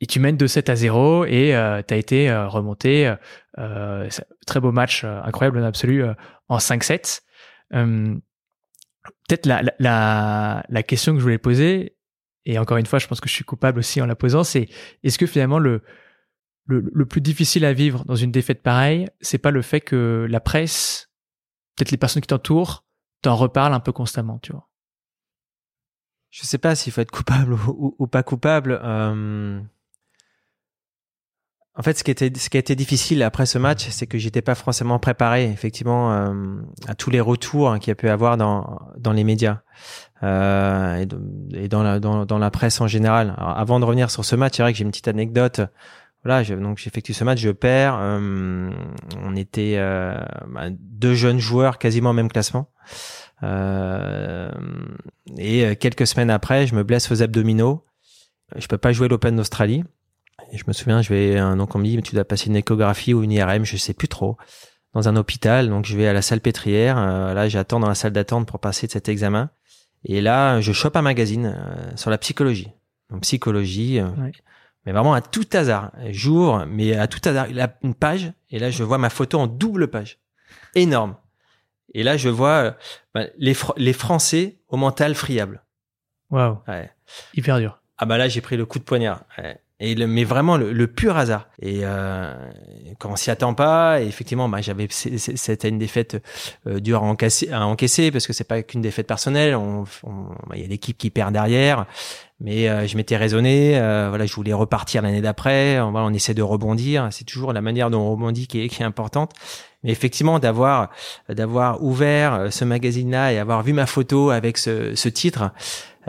et 0.00 0.06
tu 0.06 0.20
mènes 0.20 0.36
de 0.36 0.46
7 0.46 0.68
à 0.68 0.76
0 0.76 1.24
et 1.24 1.54
euh, 1.54 1.82
tu 1.86 1.94
as 1.94 1.96
été 1.96 2.28
euh, 2.30 2.48
remonté. 2.48 3.14
Euh, 3.58 4.08
très 4.46 4.60
beau 4.60 4.72
match, 4.72 5.04
incroyable 5.04 5.58
en 5.58 5.64
absolu, 5.64 6.04
en 6.48 6.58
5-7. 6.58 7.22
Peut-être 7.70 9.46
la, 9.46 10.82
question 10.86 11.12
que 11.14 11.18
je 11.18 11.22
voulais 11.22 11.38
poser, 11.38 11.96
et 12.44 12.58
encore 12.58 12.76
une 12.76 12.86
fois, 12.86 12.98
je 12.98 13.06
pense 13.06 13.20
que 13.20 13.28
je 13.28 13.34
suis 13.34 13.44
coupable 13.44 13.78
aussi 13.78 14.00
en 14.02 14.06
la 14.06 14.14
posant, 14.14 14.44
c'est 14.44 14.68
est-ce 15.02 15.18
que 15.18 15.26
finalement 15.26 15.58
le, 15.58 15.82
le, 16.66 16.84
le, 16.92 17.06
plus 17.06 17.20
difficile 17.20 17.64
à 17.64 17.72
vivre 17.72 18.04
dans 18.04 18.14
une 18.14 18.30
défaite 18.30 18.62
pareille, 18.62 19.08
c'est 19.20 19.38
pas 19.38 19.50
le 19.50 19.62
fait 19.62 19.80
que 19.80 20.26
la 20.28 20.40
presse, 20.40 21.10
peut-être 21.76 21.90
les 21.90 21.96
personnes 21.96 22.22
qui 22.22 22.28
t'entourent, 22.28 22.84
t'en 23.22 23.34
reparlent 23.34 23.74
un 23.74 23.80
peu 23.80 23.92
constamment, 23.92 24.38
tu 24.40 24.52
vois? 24.52 24.68
Je 26.30 26.44
sais 26.44 26.58
pas 26.58 26.74
s'il 26.74 26.92
faut 26.92 27.00
être 27.00 27.10
coupable 27.10 27.56
ou, 27.66 28.06
pas 28.06 28.22
coupable. 28.22 28.80
Euh 28.82 29.60
en 31.78 31.82
fait, 31.82 31.98
ce 31.98 32.04
qui, 32.04 32.12
ce 32.12 32.48
qui 32.48 32.56
a 32.56 32.60
été 32.60 32.74
difficile 32.74 33.22
après 33.22 33.44
ce 33.44 33.58
match, 33.58 33.88
c'est 33.90 34.06
que 34.06 34.16
j'étais 34.16 34.40
pas 34.40 34.54
forcément 34.54 34.98
préparé, 34.98 35.44
effectivement, 35.44 36.10
euh, 36.10 36.32
à 36.88 36.94
tous 36.94 37.10
les 37.10 37.20
retours 37.20 37.78
qu'il 37.78 37.88
y 37.88 37.92
a 37.92 37.94
pu 37.94 38.08
avoir 38.08 38.38
dans, 38.38 38.78
dans 38.96 39.12
les 39.12 39.24
médias 39.24 39.60
euh, 40.22 41.04
et, 41.52 41.68
dans, 41.68 41.82
la, 41.82 42.00
dans, 42.00 42.38
la 42.38 42.50
presse 42.50 42.80
en 42.80 42.86
général. 42.86 43.34
Alors, 43.36 43.58
avant 43.58 43.78
de 43.78 43.84
revenir 43.84 44.10
sur 44.10 44.24
ce 44.24 44.36
match, 44.36 44.56
c'est 44.56 44.62
vrai 44.62 44.72
que 44.72 44.78
j'ai 44.78 44.84
une 44.84 44.90
petite 44.90 45.08
anecdote. 45.08 45.60
Voilà, 46.24 46.42
je, 46.42 46.54
donc 46.54 46.78
j'effectue 46.78 47.12
ce 47.12 47.24
match, 47.24 47.40
je 47.40 47.50
perds. 47.50 47.98
Euh, 48.00 48.70
on 49.22 49.36
était 49.36 49.74
euh, 49.76 50.16
bah, 50.48 50.70
deux 50.70 51.14
jeunes 51.14 51.38
joueurs, 51.38 51.76
quasiment 51.76 52.10
au 52.10 52.14
même 52.14 52.30
classement. 52.30 52.70
Euh, 53.42 54.50
et 55.36 55.76
quelques 55.76 56.06
semaines 56.06 56.30
après, 56.30 56.66
je 56.66 56.74
me 56.74 56.82
blesse 56.82 57.10
aux 57.10 57.22
abdominaux. 57.22 57.84
Je 58.54 58.66
peux 58.66 58.78
pas 58.78 58.92
jouer 58.92 59.08
l'Open 59.08 59.36
d'Australie. 59.36 59.84
Et 60.52 60.58
je 60.58 60.64
me 60.66 60.72
souviens, 60.72 61.02
je 61.02 61.12
vais, 61.12 61.56
donc 61.56 61.74
on 61.74 61.78
me 61.78 61.84
dit, 61.84 62.00
tu 62.02 62.14
dois 62.14 62.24
passer 62.24 62.48
une 62.48 62.56
échographie 62.56 63.14
ou 63.14 63.22
une 63.22 63.32
IRM, 63.32 63.64
je 63.64 63.76
sais 63.76 63.94
plus 63.94 64.08
trop, 64.08 64.36
dans 64.96 65.08
un 65.08 65.16
hôpital. 65.16 65.68
Donc 65.68 65.84
je 65.84 65.96
vais 65.96 66.06
à 66.06 66.12
la 66.12 66.22
salle 66.22 66.40
pétrière. 66.40 66.98
Euh, 66.98 67.34
là, 67.34 67.48
j'attends 67.48 67.80
dans 67.80 67.88
la 67.88 67.94
salle 67.94 68.12
d'attente 68.12 68.48
pour 68.48 68.60
passer 68.60 68.86
de 68.86 68.92
cet 68.92 69.08
examen. 69.08 69.50
Et 70.04 70.20
là, 70.20 70.60
je 70.60 70.72
chope 70.72 70.96
un 70.96 71.02
magazine 71.02 71.54
euh, 71.56 71.96
sur 71.96 72.10
la 72.10 72.18
psychologie. 72.18 72.70
Donc 73.10 73.22
psychologie, 73.22 74.00
euh, 74.00 74.08
mais 74.84 74.92
vraiment 74.92 75.14
à 75.14 75.20
tout 75.20 75.46
hasard. 75.52 75.92
J'ouvre, 76.10 76.64
mais 76.66 76.96
à 76.96 77.06
tout 77.08 77.20
hasard, 77.28 77.48
il 77.48 77.60
a 77.60 77.76
une 77.82 77.94
page. 77.94 78.32
Et 78.50 78.58
là, 78.58 78.70
je 78.70 78.82
vois 78.84 78.98
ma 78.98 79.10
photo 79.10 79.38
en 79.38 79.46
double 79.46 79.88
page. 79.88 80.18
Énorme. 80.74 81.16
Et 81.96 82.02
là, 82.02 82.18
je 82.18 82.28
vois 82.28 82.76
bah, 83.14 83.24
les, 83.38 83.56
les 83.78 83.92
Français 83.94 84.58
au 84.68 84.76
mental 84.76 85.14
friable. 85.14 85.64
Waouh. 86.30 86.58
Ouais. 86.68 86.90
Hyper 87.34 87.58
dur. 87.58 87.80
Ah 87.96 88.04
bah 88.04 88.18
là, 88.18 88.28
j'ai 88.28 88.42
pris 88.42 88.58
le 88.58 88.66
coup 88.66 88.78
de 88.78 88.84
poignard. 88.84 89.22
Ouais. 89.38 89.58
Et 89.78 89.94
le, 89.94 90.06
mais 90.06 90.24
vraiment 90.24 90.56
le, 90.56 90.72
le, 90.72 90.86
pur 90.86 91.16
hasard. 91.16 91.48
Et 91.60 91.80
euh, 91.82 92.34
quand 92.98 93.10
on 93.10 93.16
s'y 93.16 93.30
attend 93.30 93.52
pas, 93.52 94.00
et 94.00 94.06
effectivement, 94.06 94.48
bah, 94.48 94.62
j'avais 94.62 94.88
c'était 94.90 95.68
une 95.68 95.78
défaite 95.78 96.22
euh, 96.66 96.80
dure 96.80 97.02
à 97.02 97.06
encaisser, 97.06 97.50
à 97.50 97.66
encaisser 97.66 98.10
parce 98.10 98.26
que 98.26 98.32
c'est 98.32 98.44
pas 98.44 98.62
qu'une 98.62 98.80
défaite 98.80 99.06
personnelle. 99.06 99.54
On, 99.54 99.84
bah, 100.04 100.54
il 100.54 100.62
y 100.62 100.64
a 100.64 100.68
l'équipe 100.68 100.96
qui 100.96 101.10
perd 101.10 101.32
derrière, 101.32 101.84
mais 102.40 102.68
euh, 102.70 102.86
je 102.86 102.96
m'étais 102.96 103.18
raisonné. 103.18 103.78
Euh, 103.78 104.06
voilà, 104.08 104.24
je 104.24 104.34
voulais 104.34 104.54
repartir 104.54 105.02
l'année 105.02 105.20
d'après. 105.20 105.78
On, 105.80 105.90
voilà, 105.90 106.06
on 106.06 106.12
essaie 106.14 106.34
de 106.34 106.42
rebondir. 106.42 107.08
C'est 107.10 107.24
toujours 107.24 107.52
la 107.52 107.60
manière 107.60 107.90
dont 107.90 108.00
on 108.00 108.10
rebondit 108.12 108.46
qui 108.46 108.62
est, 108.62 108.68
qui 108.68 108.82
est 108.82 108.86
importante. 108.86 109.32
Mais 109.86 109.92
effectivement, 109.92 110.38
d'avoir 110.38 110.90
d'avoir 111.30 111.82
ouvert 111.82 112.34
euh, 112.34 112.50
ce 112.50 112.66
magazine-là 112.66 113.32
et 113.32 113.38
avoir 113.38 113.62
vu 113.62 113.72
ma 113.72 113.86
photo 113.86 114.28
avec 114.28 114.58
ce, 114.58 114.94
ce 114.94 115.08
titre 115.08 115.52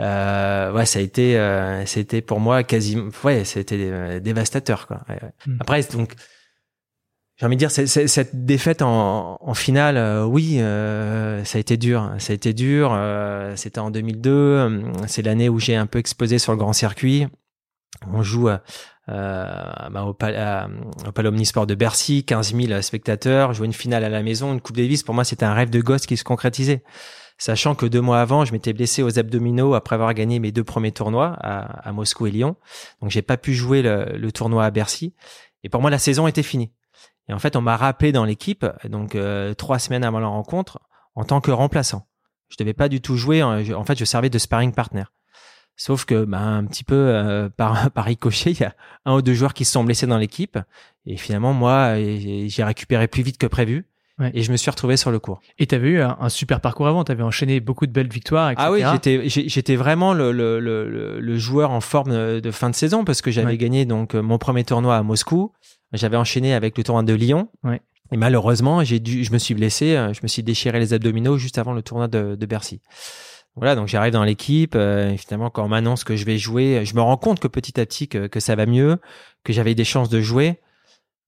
euh, 0.00 0.72
ouais, 0.72 0.86
ça 0.86 1.00
a 1.00 1.02
été, 1.02 1.36
euh, 1.36 1.84
c'était 1.86 2.20
pour 2.20 2.40
moi 2.40 2.62
quasiment, 2.62 3.10
ouais, 3.24 3.44
c'était 3.44 3.76
euh, 3.78 4.20
dévastateur, 4.20 4.86
quoi. 4.86 5.00
Hmm. 5.46 5.56
Après, 5.60 5.82
donc, 5.92 6.12
j'ai 7.36 7.46
envie 7.46 7.56
de 7.56 7.66
dire, 7.66 7.70
cette 7.70 8.44
défaite 8.44 8.82
en, 8.82 9.38
en 9.40 9.54
finale, 9.54 9.96
euh, 9.96 10.24
oui, 10.24 10.58
euh, 10.60 11.44
ça 11.44 11.58
a 11.58 11.60
été 11.60 11.76
dur. 11.76 12.12
Ça 12.18 12.32
a 12.32 12.34
été 12.34 12.52
dur. 12.52 12.98
C'était 13.54 13.78
en 13.78 13.90
2002. 13.90 14.82
C'est 15.06 15.22
l'année 15.22 15.48
où 15.48 15.60
j'ai 15.60 15.76
un 15.76 15.86
peu 15.86 16.00
exposé 16.00 16.38
sur 16.38 16.50
le 16.50 16.58
grand 16.58 16.72
circuit. 16.72 17.28
On 18.12 18.22
joue 18.22 18.48
bah, 19.08 20.04
au, 20.04 20.10
au 20.10 20.14
Palais 20.14 21.30
de 21.30 21.74
Bercy, 21.74 22.24
15 22.24 22.54
000 22.54 22.82
spectateurs, 22.82 23.52
jouer 23.54 23.66
une 23.66 23.72
finale 23.72 24.04
à 24.04 24.08
la 24.08 24.22
maison, 24.22 24.52
une 24.52 24.60
Coupe 24.60 24.76
Davis. 24.76 25.02
Pour 25.02 25.14
moi, 25.14 25.24
c'était 25.24 25.46
un 25.46 25.54
rêve 25.54 25.70
de 25.70 25.80
gosse 25.80 26.06
qui 26.06 26.16
se 26.16 26.24
concrétisait 26.24 26.82
sachant 27.38 27.74
que 27.74 27.86
deux 27.86 28.00
mois 28.00 28.20
avant, 28.20 28.44
je 28.44 28.52
m'étais 28.52 28.72
blessé 28.72 29.02
aux 29.02 29.18
abdominaux 29.18 29.74
après 29.74 29.94
avoir 29.94 30.12
gagné 30.12 30.40
mes 30.40 30.52
deux 30.52 30.64
premiers 30.64 30.92
tournois 30.92 31.36
à, 31.40 31.92
Moscou 31.92 32.26
et 32.26 32.30
Lyon. 32.30 32.56
Donc 33.00 33.10
j'ai 33.10 33.22
pas 33.22 33.36
pu 33.36 33.54
jouer 33.54 33.80
le, 33.82 34.30
tournoi 34.32 34.64
à 34.64 34.70
Bercy. 34.70 35.14
Et 35.62 35.68
pour 35.68 35.80
moi, 35.80 35.90
la 35.90 35.98
saison 35.98 36.26
était 36.26 36.42
finie. 36.42 36.72
Et 37.28 37.32
en 37.32 37.38
fait, 37.38 37.56
on 37.56 37.60
m'a 37.60 37.76
rappelé 37.76 38.12
dans 38.12 38.24
l'équipe, 38.24 38.66
donc 38.84 39.14
euh, 39.14 39.54
trois 39.54 39.78
semaines 39.78 40.04
avant 40.04 40.18
la 40.18 40.28
rencontre, 40.28 40.80
en 41.14 41.24
tant 41.24 41.40
que 41.40 41.50
remplaçant. 41.50 42.06
Je 42.48 42.56
devais 42.58 42.74
pas 42.74 42.88
du 42.88 43.00
tout 43.00 43.16
jouer. 43.16 43.42
En 43.42 43.84
fait, 43.84 43.98
je 43.98 44.04
servais 44.04 44.30
de 44.30 44.38
sparring 44.38 44.72
partner. 44.72 45.04
Sauf 45.78 46.04
que, 46.04 46.24
bah, 46.24 46.40
un 46.40 46.64
petit 46.64 46.84
peu 46.84 46.94
euh, 46.94 47.48
par, 47.56 47.90
par 47.92 48.04
ricochet, 48.04 48.50
il 48.50 48.60
y 48.60 48.64
a 48.64 48.74
un 49.06 49.14
ou 49.14 49.22
deux 49.22 49.32
joueurs 49.32 49.54
qui 49.54 49.64
se 49.64 49.72
sont 49.72 49.84
blessés 49.84 50.06
dans 50.06 50.18
l'équipe. 50.18 50.58
Et 51.06 51.16
finalement, 51.16 51.54
moi, 51.54 51.94
j'ai 51.96 52.64
récupéré 52.64 53.08
plus 53.08 53.22
vite 53.22 53.38
que 53.38 53.46
prévu. 53.46 53.86
Et 54.34 54.42
je 54.42 54.50
me 54.50 54.56
suis 54.56 54.68
retrouvé 54.68 54.96
sur 54.96 55.12
le 55.12 55.20
cours. 55.20 55.38
Et 55.60 55.68
tu 55.68 55.76
avais 55.76 55.90
eu 55.90 56.00
un, 56.00 56.28
super 56.28 56.60
parcours 56.60 56.88
avant, 56.88 57.04
tu 57.04 57.12
avais 57.12 57.22
enchaîné 57.22 57.60
beaucoup 57.60 57.86
de 57.86 57.92
belles 57.92 58.08
victoires, 58.08 58.50
etc. 58.50 58.66
Ah 58.66 58.72
oui, 58.72 58.82
j'étais, 59.46 59.76
vraiment 59.76 60.12
le, 60.12 60.32
le, 60.32 60.58
le, 60.58 61.20
le, 61.20 61.38
joueur 61.38 61.70
en 61.70 61.80
forme 61.80 62.40
de 62.40 62.50
fin 62.50 62.68
de 62.68 62.74
saison 62.74 63.04
parce 63.04 63.22
que 63.22 63.30
j'avais 63.30 63.56
gagné 63.56 63.84
donc 63.84 64.14
mon 64.14 64.38
premier 64.38 64.64
tournoi 64.64 64.96
à 64.96 65.04
Moscou. 65.04 65.52
J'avais 65.92 66.16
enchaîné 66.16 66.52
avec 66.52 66.76
le 66.76 66.82
tournoi 66.82 67.04
de 67.04 67.14
Lyon. 67.14 67.48
Ouais. 67.62 67.80
Et 68.10 68.16
malheureusement, 68.16 68.82
j'ai 68.84 69.00
dû, 69.00 69.24
je 69.24 69.32
me 69.32 69.38
suis 69.38 69.54
blessé, 69.54 69.96
euh, 69.96 70.12
je 70.12 70.20
me 70.22 70.28
suis 70.28 70.42
déchiré 70.42 70.78
les 70.78 70.94
abdominaux 70.94 71.36
juste 71.36 71.58
avant 71.58 71.72
le 71.72 71.82
tournoi 71.82 72.08
de, 72.08 72.36
de 72.36 72.46
Bercy. 72.46 72.80
Voilà, 73.58 73.74
donc 73.74 73.88
j'arrive 73.88 74.12
dans 74.12 74.24
l'équipe. 74.24 74.74
Euh, 74.74 75.16
finalement, 75.16 75.50
quand 75.50 75.64
on 75.64 75.68
m'annonce 75.68 76.04
que 76.04 76.16
je 76.16 76.24
vais 76.24 76.38
jouer, 76.38 76.84
je 76.84 76.94
me 76.94 77.00
rends 77.00 77.16
compte 77.16 77.40
que 77.40 77.48
petit 77.48 77.80
à 77.80 77.86
petit 77.86 78.08
que, 78.08 78.26
que 78.26 78.40
ça 78.40 78.54
va 78.54 78.66
mieux, 78.66 78.98
que 79.44 79.52
j'avais 79.52 79.74
des 79.74 79.84
chances 79.84 80.08
de 80.08 80.20
jouer. 80.20 80.60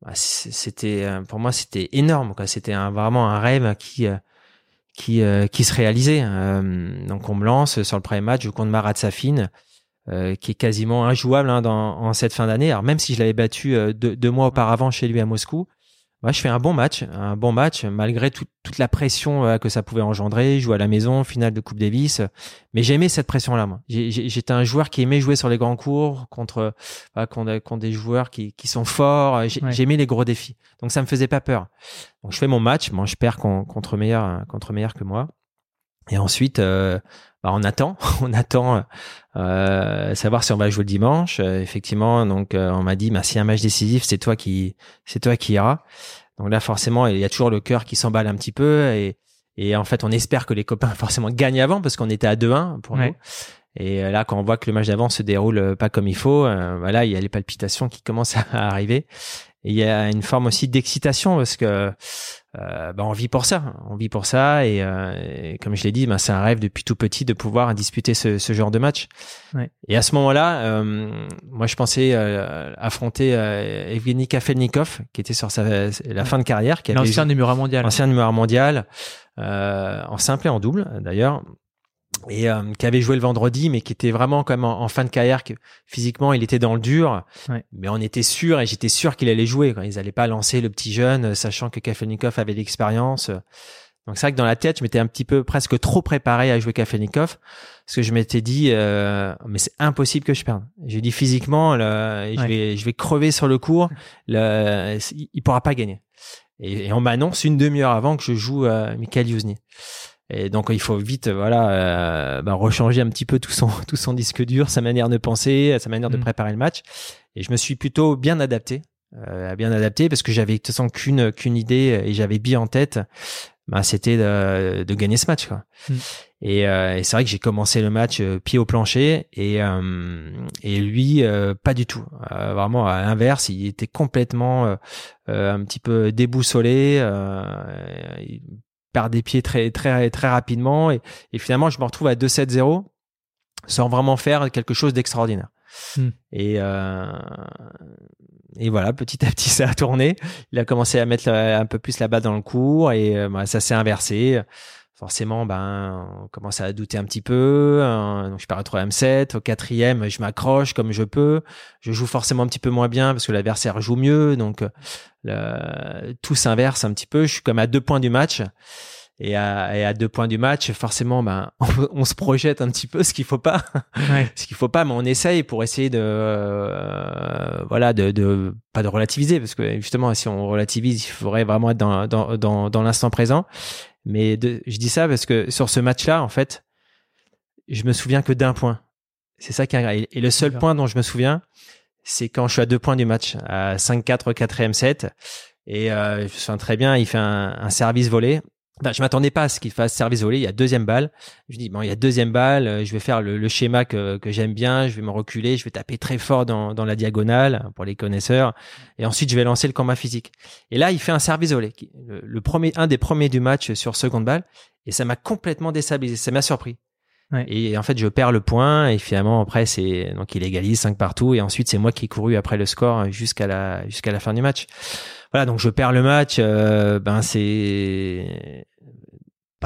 Bah, 0.03 0.13
c'était 0.15 1.05
euh, 1.05 1.21
pour 1.23 1.39
moi 1.39 1.53
c'était 1.53 1.91
énorme 1.93 2.35
c'était 2.47 2.73
vraiment 2.73 3.29
un 3.29 3.39
rêve 3.39 3.77
qui 3.79 4.07
euh, 4.07 4.17
qui 4.95 5.21
euh, 5.21 5.47
qui 5.47 5.63
se 5.63 5.75
réalisait 5.75 6.23
donc 7.07 7.29
on 7.29 7.35
me 7.35 7.45
lance 7.45 7.83
sur 7.83 7.99
le 7.99 8.03
premier 8.03 8.23
match 8.23 8.43
je 8.43 8.49
compte 8.49 8.71
Marat 8.71 8.95
Safin 8.95 9.49
qui 10.09 10.51
est 10.51 10.59
quasiment 10.59 11.07
injouable 11.07 11.51
hein, 11.51 11.61
dans, 11.61 11.99
en 11.99 12.13
cette 12.15 12.33
fin 12.33 12.47
d'année 12.47 12.73
alors 12.73 12.83
même 12.83 12.99
si 12.99 13.15
je 13.15 13.19
l'avais 13.19 13.35
battu 13.35 13.77
deux, 13.95 14.31
mois 14.31 14.47
auparavant 14.47 14.91
chez 14.91 15.07
lui 15.07 15.21
à 15.21 15.27
Moscou 15.27 15.69
moi, 16.23 16.33
je 16.33 16.41
fais 16.41 16.51
un 16.51 16.59
bon 16.59 16.75
match, 16.75 17.03
un 17.13 17.35
bon 17.35 17.51
match, 17.51 17.85
malgré 17.85 18.31
toute 18.31 18.77
la 18.79 18.89
pression 18.89 19.47
euh, 19.47 19.57
que 19.57 19.71
ça 19.71 19.83
pouvait 19.83 20.03
engendrer. 20.03 20.61
Je 20.61 20.65
joue 20.65 20.73
à 20.75 20.79
la 20.79 20.87
maison, 20.87 21.25
finale 21.25 21.53
de 21.53 21.61
Coupe 21.61 21.79
Davis. 21.79 22.21
Mais 22.75 22.83
j'aimais 22.83 23.09
cette 23.09 23.27
pression-là, 23.27 23.67
moi. 23.67 23.81
J'étais 23.89 24.53
un 24.53 24.65
joueur 24.65 24.91
qui 24.91 25.01
aimait 25.01 25.21
jouer 25.21 25.35
sur 25.35 25.49
les 25.49 25.57
grands 25.57 25.77
cours 25.77 26.29
contre, 26.29 26.75
contre, 27.31 27.77
des 27.79 27.93
joueurs 27.93 28.29
qui, 28.29 28.53
qui 28.53 28.69
sont 28.69 28.85
forts. 28.85 29.43
J'aimais 29.71 29.97
les 29.97 30.07
gros 30.07 30.25
défis. 30.27 30.57
Donc, 30.83 30.93
ça 30.93 31.01
me 31.01 31.07
faisait 31.07 31.29
pas 31.29 31.41
peur. 31.41 31.69
Donc, 32.23 32.33
je 32.33 32.39
fais 32.39 32.47
mon 32.49 32.61
match. 32.61 32.91
Bon, 32.91 33.07
je 33.07 33.17
perds 33.17 33.39
contre 33.39 33.97
meilleur, 33.97 34.47
contre 34.47 34.75
meilleur 34.75 34.93
que 34.93 35.05
moi. 35.05 35.29
Et 36.11 36.19
ensuite, 36.19 36.59
euh, 36.59 36.99
bah, 37.43 37.51
on 37.53 37.63
attend, 37.63 37.97
on 38.23 38.33
attend 38.33 38.85
euh, 39.37 40.15
savoir 40.15 40.45
si 40.45 40.53
on 40.53 40.57
va 40.57 40.71
jouer 40.71 40.85
le 40.85 40.89
dimanche. 40.89 41.41
Euh, 41.41 41.61
effectivement, 41.61 42.27
donc 42.27 42.55
euh, 42.55 42.71
on 42.71 42.83
m'a 42.83 42.97
dit, 42.97 43.11
bah, 43.11 43.23
si 43.23 43.39
un 43.39 43.45
match 43.45 43.63
décisif, 43.63 44.03
c'est 44.03 44.19
toi 44.19 44.37
qui, 44.37 44.77
c'est 45.05 45.21
toi 45.21 45.37
qui 45.37 45.55
iras. 45.55 45.79
Donc 46.39 46.51
là, 46.51 46.61
forcément, 46.61 47.07
il 47.07 47.19
y 47.19 47.25
a 47.25 47.29
toujours 47.29 47.51
le 47.51 47.61
cœur 47.61 47.85
qui 47.85 47.97
s'emballe 47.97 48.27
un 48.27 48.35
petit 48.35 48.53
peu 48.53 48.93
et, 48.95 49.19
et 49.57 49.77
en 49.77 49.85
fait, 49.85 50.05
on 50.05 50.11
espère 50.11 50.47
que 50.47 50.55
les 50.55 50.65
copains 50.65 50.89
forcément 50.95 51.31
gagnent 51.31 51.61
avant 51.61 51.81
parce 51.81 51.97
qu'on 51.97 52.11
était 52.11 52.27
à 52.27 52.37
2-1 52.37 52.81
pour 52.81 52.97
nous. 52.97 53.15
Et 53.77 54.03
là, 54.03 54.25
quand 54.25 54.37
on 54.37 54.43
voit 54.43 54.57
que 54.57 54.69
le 54.69 54.75
match 54.75 54.89
d'avant 54.89 55.09
se 55.09 55.23
déroule 55.23 55.77
pas 55.77 55.89
comme 55.89 56.09
il 56.09 56.17
faut, 56.17 56.41
voilà, 56.43 57.05
il 57.05 57.13
y 57.13 57.17
a 57.17 57.21
les 57.21 57.29
palpitations 57.29 57.89
qui 57.89 58.03
commencent 58.03 58.37
à 58.53 58.69
arriver. 58.69 59.07
il 59.63 59.75
y 59.75 59.85
a 59.85 60.09
une 60.09 60.23
forme 60.23 60.47
aussi 60.47 60.67
d'excitation 60.67 61.37
parce 61.37 61.57
que 61.57 61.93
euh, 62.59 62.93
bah, 62.93 63.05
on 63.05 63.13
vit 63.13 63.29
pour 63.29 63.45
ça, 63.45 63.75
on 63.89 63.97
vit 63.97 64.09
pour 64.09 64.27
ça 64.27 64.67
et, 64.67 64.83
euh, 64.83 65.55
comme 65.63 65.77
je 65.77 65.85
l'ai 65.85 65.93
dit, 65.93 66.07
bah, 66.07 66.19
c'est 66.19 66.33
un 66.33 66.43
rêve 66.43 66.59
depuis 66.59 66.83
tout 66.83 66.97
petit 66.97 67.25
de 67.25 67.33
pouvoir 67.33 67.75
disputer 67.75 68.13
ce, 68.15 68.39
ce 68.39 68.53
genre 68.53 68.73
de 68.73 68.79
match. 68.79 69.07
Ouais. 69.55 69.71
Et 69.87 69.97
à 69.97 70.03
ce 70.03 70.15
moment-là, 70.17 70.63
euh, 70.63 71.11
moi 71.49 71.67
je 71.67 71.77
pensais 71.77 72.11
euh, 72.13 72.73
affronter 72.77 73.35
euh, 73.35 73.95
Evgeny 73.95 74.27
Kafelnikov 74.27 75.01
qui 75.13 75.21
était 75.21 75.35
sur 75.35 75.51
sa, 75.51 75.63
la 75.63 76.25
fin 76.25 76.39
de 76.39 76.45
carrière, 76.45 76.83
qui 76.83 76.93
l'ancien 76.93 77.25
numéro 77.25 77.55
mondial, 77.55 77.87
ancien 77.87 78.07
numéro 78.07 78.33
mondial 78.33 78.87
en 79.37 80.19
simple 80.19 80.49
et 80.49 80.51
en 80.51 80.61
double 80.61 81.01
d'ailleurs 81.01 81.43
et 82.29 82.51
euh, 82.51 82.63
qui 82.79 82.87
avait 82.87 83.01
joué 83.01 83.17
le 83.17 83.23
vendredi, 83.23 83.71
mais 83.71 83.81
qui 83.81 83.93
était 83.93 84.11
vraiment 84.11 84.45
comme 84.45 84.65
en, 84.65 84.89
fin 84.89 85.05
de 85.05 85.09
carrière, 85.09 85.45
que 85.45 85.55
physiquement 85.87 86.33
il 86.33 86.43
était 86.43 86.59
dans 86.59 86.75
le 86.75 86.81
dur, 86.81 87.25
mais 87.73 87.89
on 87.89 87.97
était 87.97 88.23
sûr 88.23 88.61
et 88.61 88.67
j'étais 88.67 88.89
sûr 88.89 89.17
qu'il 89.17 89.29
allait 89.29 89.47
jouer. 89.47 89.75
Quand 89.75 89.83
ils 89.83 89.99
allaient 89.99 90.13
pas 90.13 90.27
lancer 90.27 90.61
le 90.61 90.71
petit 90.71 90.93
jeune, 90.93 91.27
euh, 91.27 91.35
sachant 91.35 91.71
que 91.71 91.81
Kafelnikov 91.81 92.39
avait 92.39 92.53
l'expérience. 92.53 93.31
Donc 94.07 94.17
c'est 94.17 94.27
vrai 94.27 94.33
que 94.33 94.39
dans 94.39 94.45
la 94.45 94.57
tête, 94.57 94.79
je 94.79 94.83
m'étais 94.83 94.99
un 94.99 95.07
petit 95.07 95.25
peu 95.25 95.45
presque 95.45 95.79
trop 95.79 96.03
préparé 96.03 96.51
à 96.51 96.59
jouer 96.59 96.73
Kafelnikov, 96.73 97.37
parce 97.87 97.97
que 97.97 98.03
je 98.03 98.13
m'étais 98.13 98.41
dit, 98.41 98.71
euh, 98.73 99.35
mais 99.47 99.59
c'est 99.59 99.75
impossible 99.79 100.25
que 100.25 100.35
je 100.35 100.45
perde. 100.45 100.65
J'ai 100.87 101.01
dit 101.01 101.13
physiquement, 101.13 101.75
je 101.77 102.47
vais, 102.47 102.77
je 102.77 102.85
vais 102.85 102.93
crever 102.93 103.31
sur 103.31 103.47
le 103.47 103.59
cours, 103.59 103.89
le, 104.27 104.99
il 105.33 105.43
pourra 105.43 105.61
pas 105.61 105.75
gagner. 105.75 106.03
Et, 106.61 106.93
on 106.93 107.01
m'annonce 107.01 107.45
une 107.45 107.57
demi-heure 107.57 107.93
avant 107.93 108.17
que 108.17 108.23
je 108.23 108.35
joue 108.35 108.67
euh, 108.67 108.97
Michael 108.97 109.29
Yuzny. 109.29 109.57
Et 110.31 110.49
donc 110.49 110.69
il 110.71 110.81
faut 110.81 110.97
vite 110.97 111.29
voilà 111.29 111.71
euh, 111.71 112.43
bah, 112.43 112.55
rechanger 112.55 113.01
un 113.01 113.09
petit 113.09 113.25
peu 113.25 113.39
tout 113.39 113.51
son 113.51 113.69
tout 113.89 113.97
son 113.97 114.15
disque 114.15 114.45
dur, 114.45 114.71
sa 114.71 114.81
manière 114.81 115.09
de 115.09 115.19
penser, 115.19 115.77
sa 115.79 115.91
manière 115.91 116.11
de 116.11 116.17
mm. 116.17 116.21
préparer 116.21 116.51
le 116.51 116.57
match. 116.57 116.83
Et 117.37 117.43
je 117.43 117.51
me 117.51 117.57
suis 117.57 117.77
plutôt 117.77 118.17
bien 118.17 118.41
adapté, 118.41 118.83
euh, 119.29 119.55
bien 119.57 119.73
adapté 119.73 120.09
parce 120.09 120.23
que 120.23 120.33
j'avais 120.33 120.55
de 120.55 120.59
toute 120.59 120.69
façon 120.69 120.89
qu'une 120.89 121.33
qu'une 121.33 121.57
idée 121.57 122.03
et 122.05 122.13
j'avais 122.15 122.39
bien 122.39 122.61
en 122.61 122.67
tête. 122.67 123.01
Bah, 123.69 123.85
c'était 123.85 124.17
de, 124.17 124.83
de, 124.83 124.95
gagner 124.95 125.17
ce 125.17 125.27
match 125.29 125.47
quoi. 125.47 125.63
Mm. 125.89 125.95
Et, 126.43 126.67
euh, 126.67 126.97
et 126.97 127.05
c'est 127.05 127.17
vrai 127.17 127.25
que 127.25 127.31
j'ai 127.31 127.39
commencé 127.39 127.83
le 127.83 127.91
match 127.91 128.21
euh, 128.21 128.41
pied 128.41 128.59
au 128.59 128.65
plancher 128.65 129.29
et 129.33 129.63
euh, 129.63 130.33
et 130.63 130.81
lui 130.81 131.23
pas 131.63 131.75
du 131.75 131.87
tout. 131.87 132.05
vraiment 132.31 132.87
à 132.87 133.03
l'inverse, 133.03 133.49
il 133.49 133.67
était 133.67 133.87
complètement 133.87 134.77
un 135.27 135.65
petit 135.65 135.81
peu 135.81 136.13
déboussolé. 136.13 136.97
il 138.21 138.41
perd 138.93 139.13
des 139.13 139.23
pieds 139.23 139.43
très 139.43 139.71
très 139.71 140.11
très 140.11 140.29
rapidement 140.29 140.91
et, 140.91 141.01
et 141.33 141.39
finalement 141.39 141.71
je 141.71 141.79
me 141.79 141.85
retrouve 141.85 142.09
à 142.09 142.15
2-7-0 142.15 142.85
sans 143.67 143.89
vraiment 143.89 144.17
faire 144.17 144.51
quelque 144.51 144.75
chose 144.75 144.95
d'extraordinaire. 144.95 145.49
Hmm. 145.97 146.09
Et 146.33 146.57
euh, 146.59 147.13
et 148.59 148.71
voilà, 148.71 148.93
petit 148.93 149.25
à 149.25 149.31
petit 149.31 149.49
ça 149.51 149.69
a 149.69 149.75
tourné. 149.75 150.17
Il 150.53 150.59
a 150.59 150.65
commencé 150.65 150.99
à 150.99 151.07
mettre 151.07 151.29
un 151.29 151.67
peu 151.67 151.79
plus 151.79 151.99
la 151.99 152.09
balle 152.09 152.23
dans 152.23 152.35
le 152.35 152.43
cours 152.43 152.93
et 152.93 153.17
euh, 153.17 153.29
bah, 153.29 153.47
ça 153.47 153.61
s'est 153.61 153.75
inversé. 153.75 154.41
Forcément, 155.01 155.47
ben 155.47 156.07
on 156.23 156.29
commence 156.29 156.61
à 156.61 156.75
douter 156.75 156.99
un 156.99 157.05
petit 157.05 157.23
peu. 157.23 157.81
Hein. 157.83 158.29
donc 158.29 158.39
je 158.39 158.47
perds 158.47 158.59
à 158.59 158.63
3 158.63 158.85
M7. 158.85 159.35
Au 159.35 159.41
quatrième, 159.41 160.07
je 160.11 160.21
m'accroche 160.21 160.75
comme 160.75 160.93
je 160.93 161.05
peux. 161.05 161.41
Je 161.81 161.91
joue 161.91 162.07
forcément 162.07 162.43
un 162.43 162.47
petit 162.47 162.59
peu 162.59 162.69
moins 162.69 162.89
bien 162.89 163.15
parce 163.15 163.27
que 163.27 163.33
l'adversaire 163.33 163.81
joue 163.81 163.97
mieux. 163.97 164.37
Donc 164.37 164.63
le, 165.25 166.13
tout 166.21 166.35
s'inverse 166.35 166.85
un 166.85 166.93
petit 166.93 167.07
peu. 167.07 167.23
Je 167.23 167.33
suis 167.33 167.43
comme 167.43 167.59
à 167.59 167.67
deux 167.67 167.81
points 167.81 167.99
du 167.99 168.11
match. 168.11 168.43
Et 169.23 169.37
à, 169.37 169.77
et 169.77 169.85
à, 169.85 169.93
deux 169.93 170.09
points 170.09 170.29
du 170.29 170.39
match, 170.39 170.73
forcément, 170.73 171.23
ben, 171.23 171.51
on, 171.93 172.07
se 172.07 172.15
projette 172.15 172.63
un 172.63 172.71
petit 172.71 172.87
peu, 172.87 173.03
ce 173.03 173.13
qu'il 173.13 173.27
faut 173.27 173.37
pas, 173.37 173.63
ouais. 174.11 174.33
ce 174.35 174.47
qu'il 174.47 174.57
faut 174.57 174.71
pas, 174.71 174.87
mais 174.87 174.95
on 174.95 175.05
essaye 175.05 175.43
pour 175.43 175.63
essayer 175.63 175.91
de, 175.91 175.99
euh, 176.01 177.63
voilà, 177.69 177.93
de, 177.93 178.13
de, 178.13 178.55
pas 178.73 178.83
de 178.83 178.89
relativiser, 178.89 179.39
parce 179.39 179.55
que 179.55 179.75
justement, 179.75 180.15
si 180.15 180.27
on 180.27 180.49
relativise, 180.49 181.05
il 181.05 181.11
faudrait 181.11 181.45
vraiment 181.45 181.71
être 181.71 181.77
dans, 181.77 182.07
dans, 182.07 182.39
dans, 182.39 182.71
dans 182.71 182.83
l'instant 182.83 183.11
présent. 183.11 183.45
Mais 184.11 184.37
de, 184.37 184.63
je 184.67 184.79
dis 184.79 184.89
ça 184.89 185.09
parce 185.09 185.27
que 185.27 185.51
sur 185.51 185.71
ce 185.71 185.81
match-là, 185.81 186.23
en 186.23 186.29
fait, 186.29 186.65
je 187.69 187.85
me 187.85 187.93
souviens 187.93 188.23
que 188.23 188.33
d'un 188.33 188.53
point. 188.53 188.81
C'est 189.39 189.53
ça 189.53 189.67
qui 189.67 189.77
est 189.77 190.09
Et 190.13 190.21
le 190.21 190.31
seul 190.31 190.53
point 190.53 190.75
dont 190.75 190.87
je 190.87 190.97
me 190.97 191.03
souviens, 191.03 191.43
c'est 192.05 192.29
quand 192.29 192.49
je 192.49 192.55
suis 192.55 192.63
à 192.63 192.67
deux 192.67 192.79
points 192.79 192.97
du 192.97 193.07
match, 193.07 193.37
à 193.47 193.77
5-4 193.77 194.31
au 194.31 194.35
quatrième 194.35 194.75
set. 194.75 195.07
Et 195.67 195.91
euh, 195.93 196.19
je 196.19 196.23
me 196.25 196.29
souviens 196.29 196.57
très 196.59 196.77
bien, 196.77 196.97
il 196.97 197.07
fait 197.07 197.19
un, 197.19 197.57
un 197.59 197.71
service 197.71 198.09
volé 198.09 198.41
ben, 198.83 198.93
je 198.93 199.03
m'attendais 199.03 199.31
pas 199.31 199.45
à 199.45 199.49
ce 199.49 199.61
qu'il 199.61 199.71
fasse 199.71 199.93
service 199.93 200.23
volé. 200.23 200.39
Il 200.39 200.43
y 200.43 200.47
a 200.47 200.53
deuxième 200.53 200.85
balle. 200.85 201.11
Je 201.49 201.59
dis 201.59 201.69
bon, 201.69 201.83
il 201.83 201.89
y 201.89 201.91
a 201.91 201.97
deuxième 201.97 202.33
balle. 202.33 202.67
Euh, 202.67 202.85
je 202.85 202.93
vais 202.93 203.01
faire 203.01 203.21
le, 203.21 203.49
schéma 203.49 203.85
que, 203.85 204.17
que 204.17 204.31
j'aime 204.31 204.55
bien. 204.55 204.89
Je 204.89 204.97
vais 204.97 205.03
me 205.03 205.11
reculer. 205.11 205.57
Je 205.57 205.65
vais 205.65 205.71
taper 205.71 205.99
très 205.99 206.19
fort 206.19 206.47
dans, 206.47 206.73
dans 206.73 206.85
la 206.85 206.97
diagonale 206.97 207.71
pour 207.75 207.85
les 207.85 207.95
connaisseurs. 207.95 208.55
Et 208.99 209.05
ensuite, 209.05 209.31
je 209.31 209.37
vais 209.37 209.45
lancer 209.45 209.67
le 209.67 209.73
combat 209.73 209.97
physique. 209.97 210.33
Et 210.71 210.79
là, 210.79 210.91
il 210.91 210.99
fait 210.99 211.13
un 211.13 211.19
service 211.19 211.53
volé. 211.53 211.73
Le, 211.95 212.41
premier, 212.41 212.73
un 212.77 212.87
des 212.87 212.99
premiers 212.99 213.29
du 213.29 213.41
match 213.41 213.73
sur 213.73 213.97
seconde 213.97 214.25
balle. 214.25 214.45
Et 214.87 214.93
ça 214.93 215.05
m'a 215.05 215.17
complètement 215.17 215.73
déstabilisé. 215.73 216.17
Ça 216.17 216.31
m'a 216.31 216.43
surpris. 216.43 216.77
Ouais. 217.33 217.45
Et 217.49 217.77
en 217.77 217.83
fait, 217.83 217.99
je 217.99 218.09
perds 218.09 218.33
le 218.33 218.41
point. 218.41 218.89
Et 218.89 218.99
finalement, 218.99 219.43
après, 219.43 219.67
c'est 219.67 220.15
donc 220.17 220.35
il 220.35 220.43
égalise 220.43 220.81
5 220.81 220.97
partout. 220.97 221.35
Et 221.35 221.43
ensuite, 221.43 221.69
c'est 221.69 221.79
moi 221.79 221.93
qui 221.93 222.07
ai 222.07 222.09
couru 222.09 222.37
après 222.37 222.57
le 222.57 222.67
score 222.67 223.11
jusqu'à 223.13 223.47
la 223.47 223.87
jusqu'à 223.89 224.11
la 224.11 224.21
fin 224.21 224.33
du 224.33 224.43
match 224.43 224.67
voilà 225.33 225.47
donc 225.47 225.59
je 225.59 225.69
perds 225.69 225.93
le 225.93 226.03
match 226.03 226.37
euh, 226.39 226.99
ben 226.99 227.23
c'est 227.23 228.67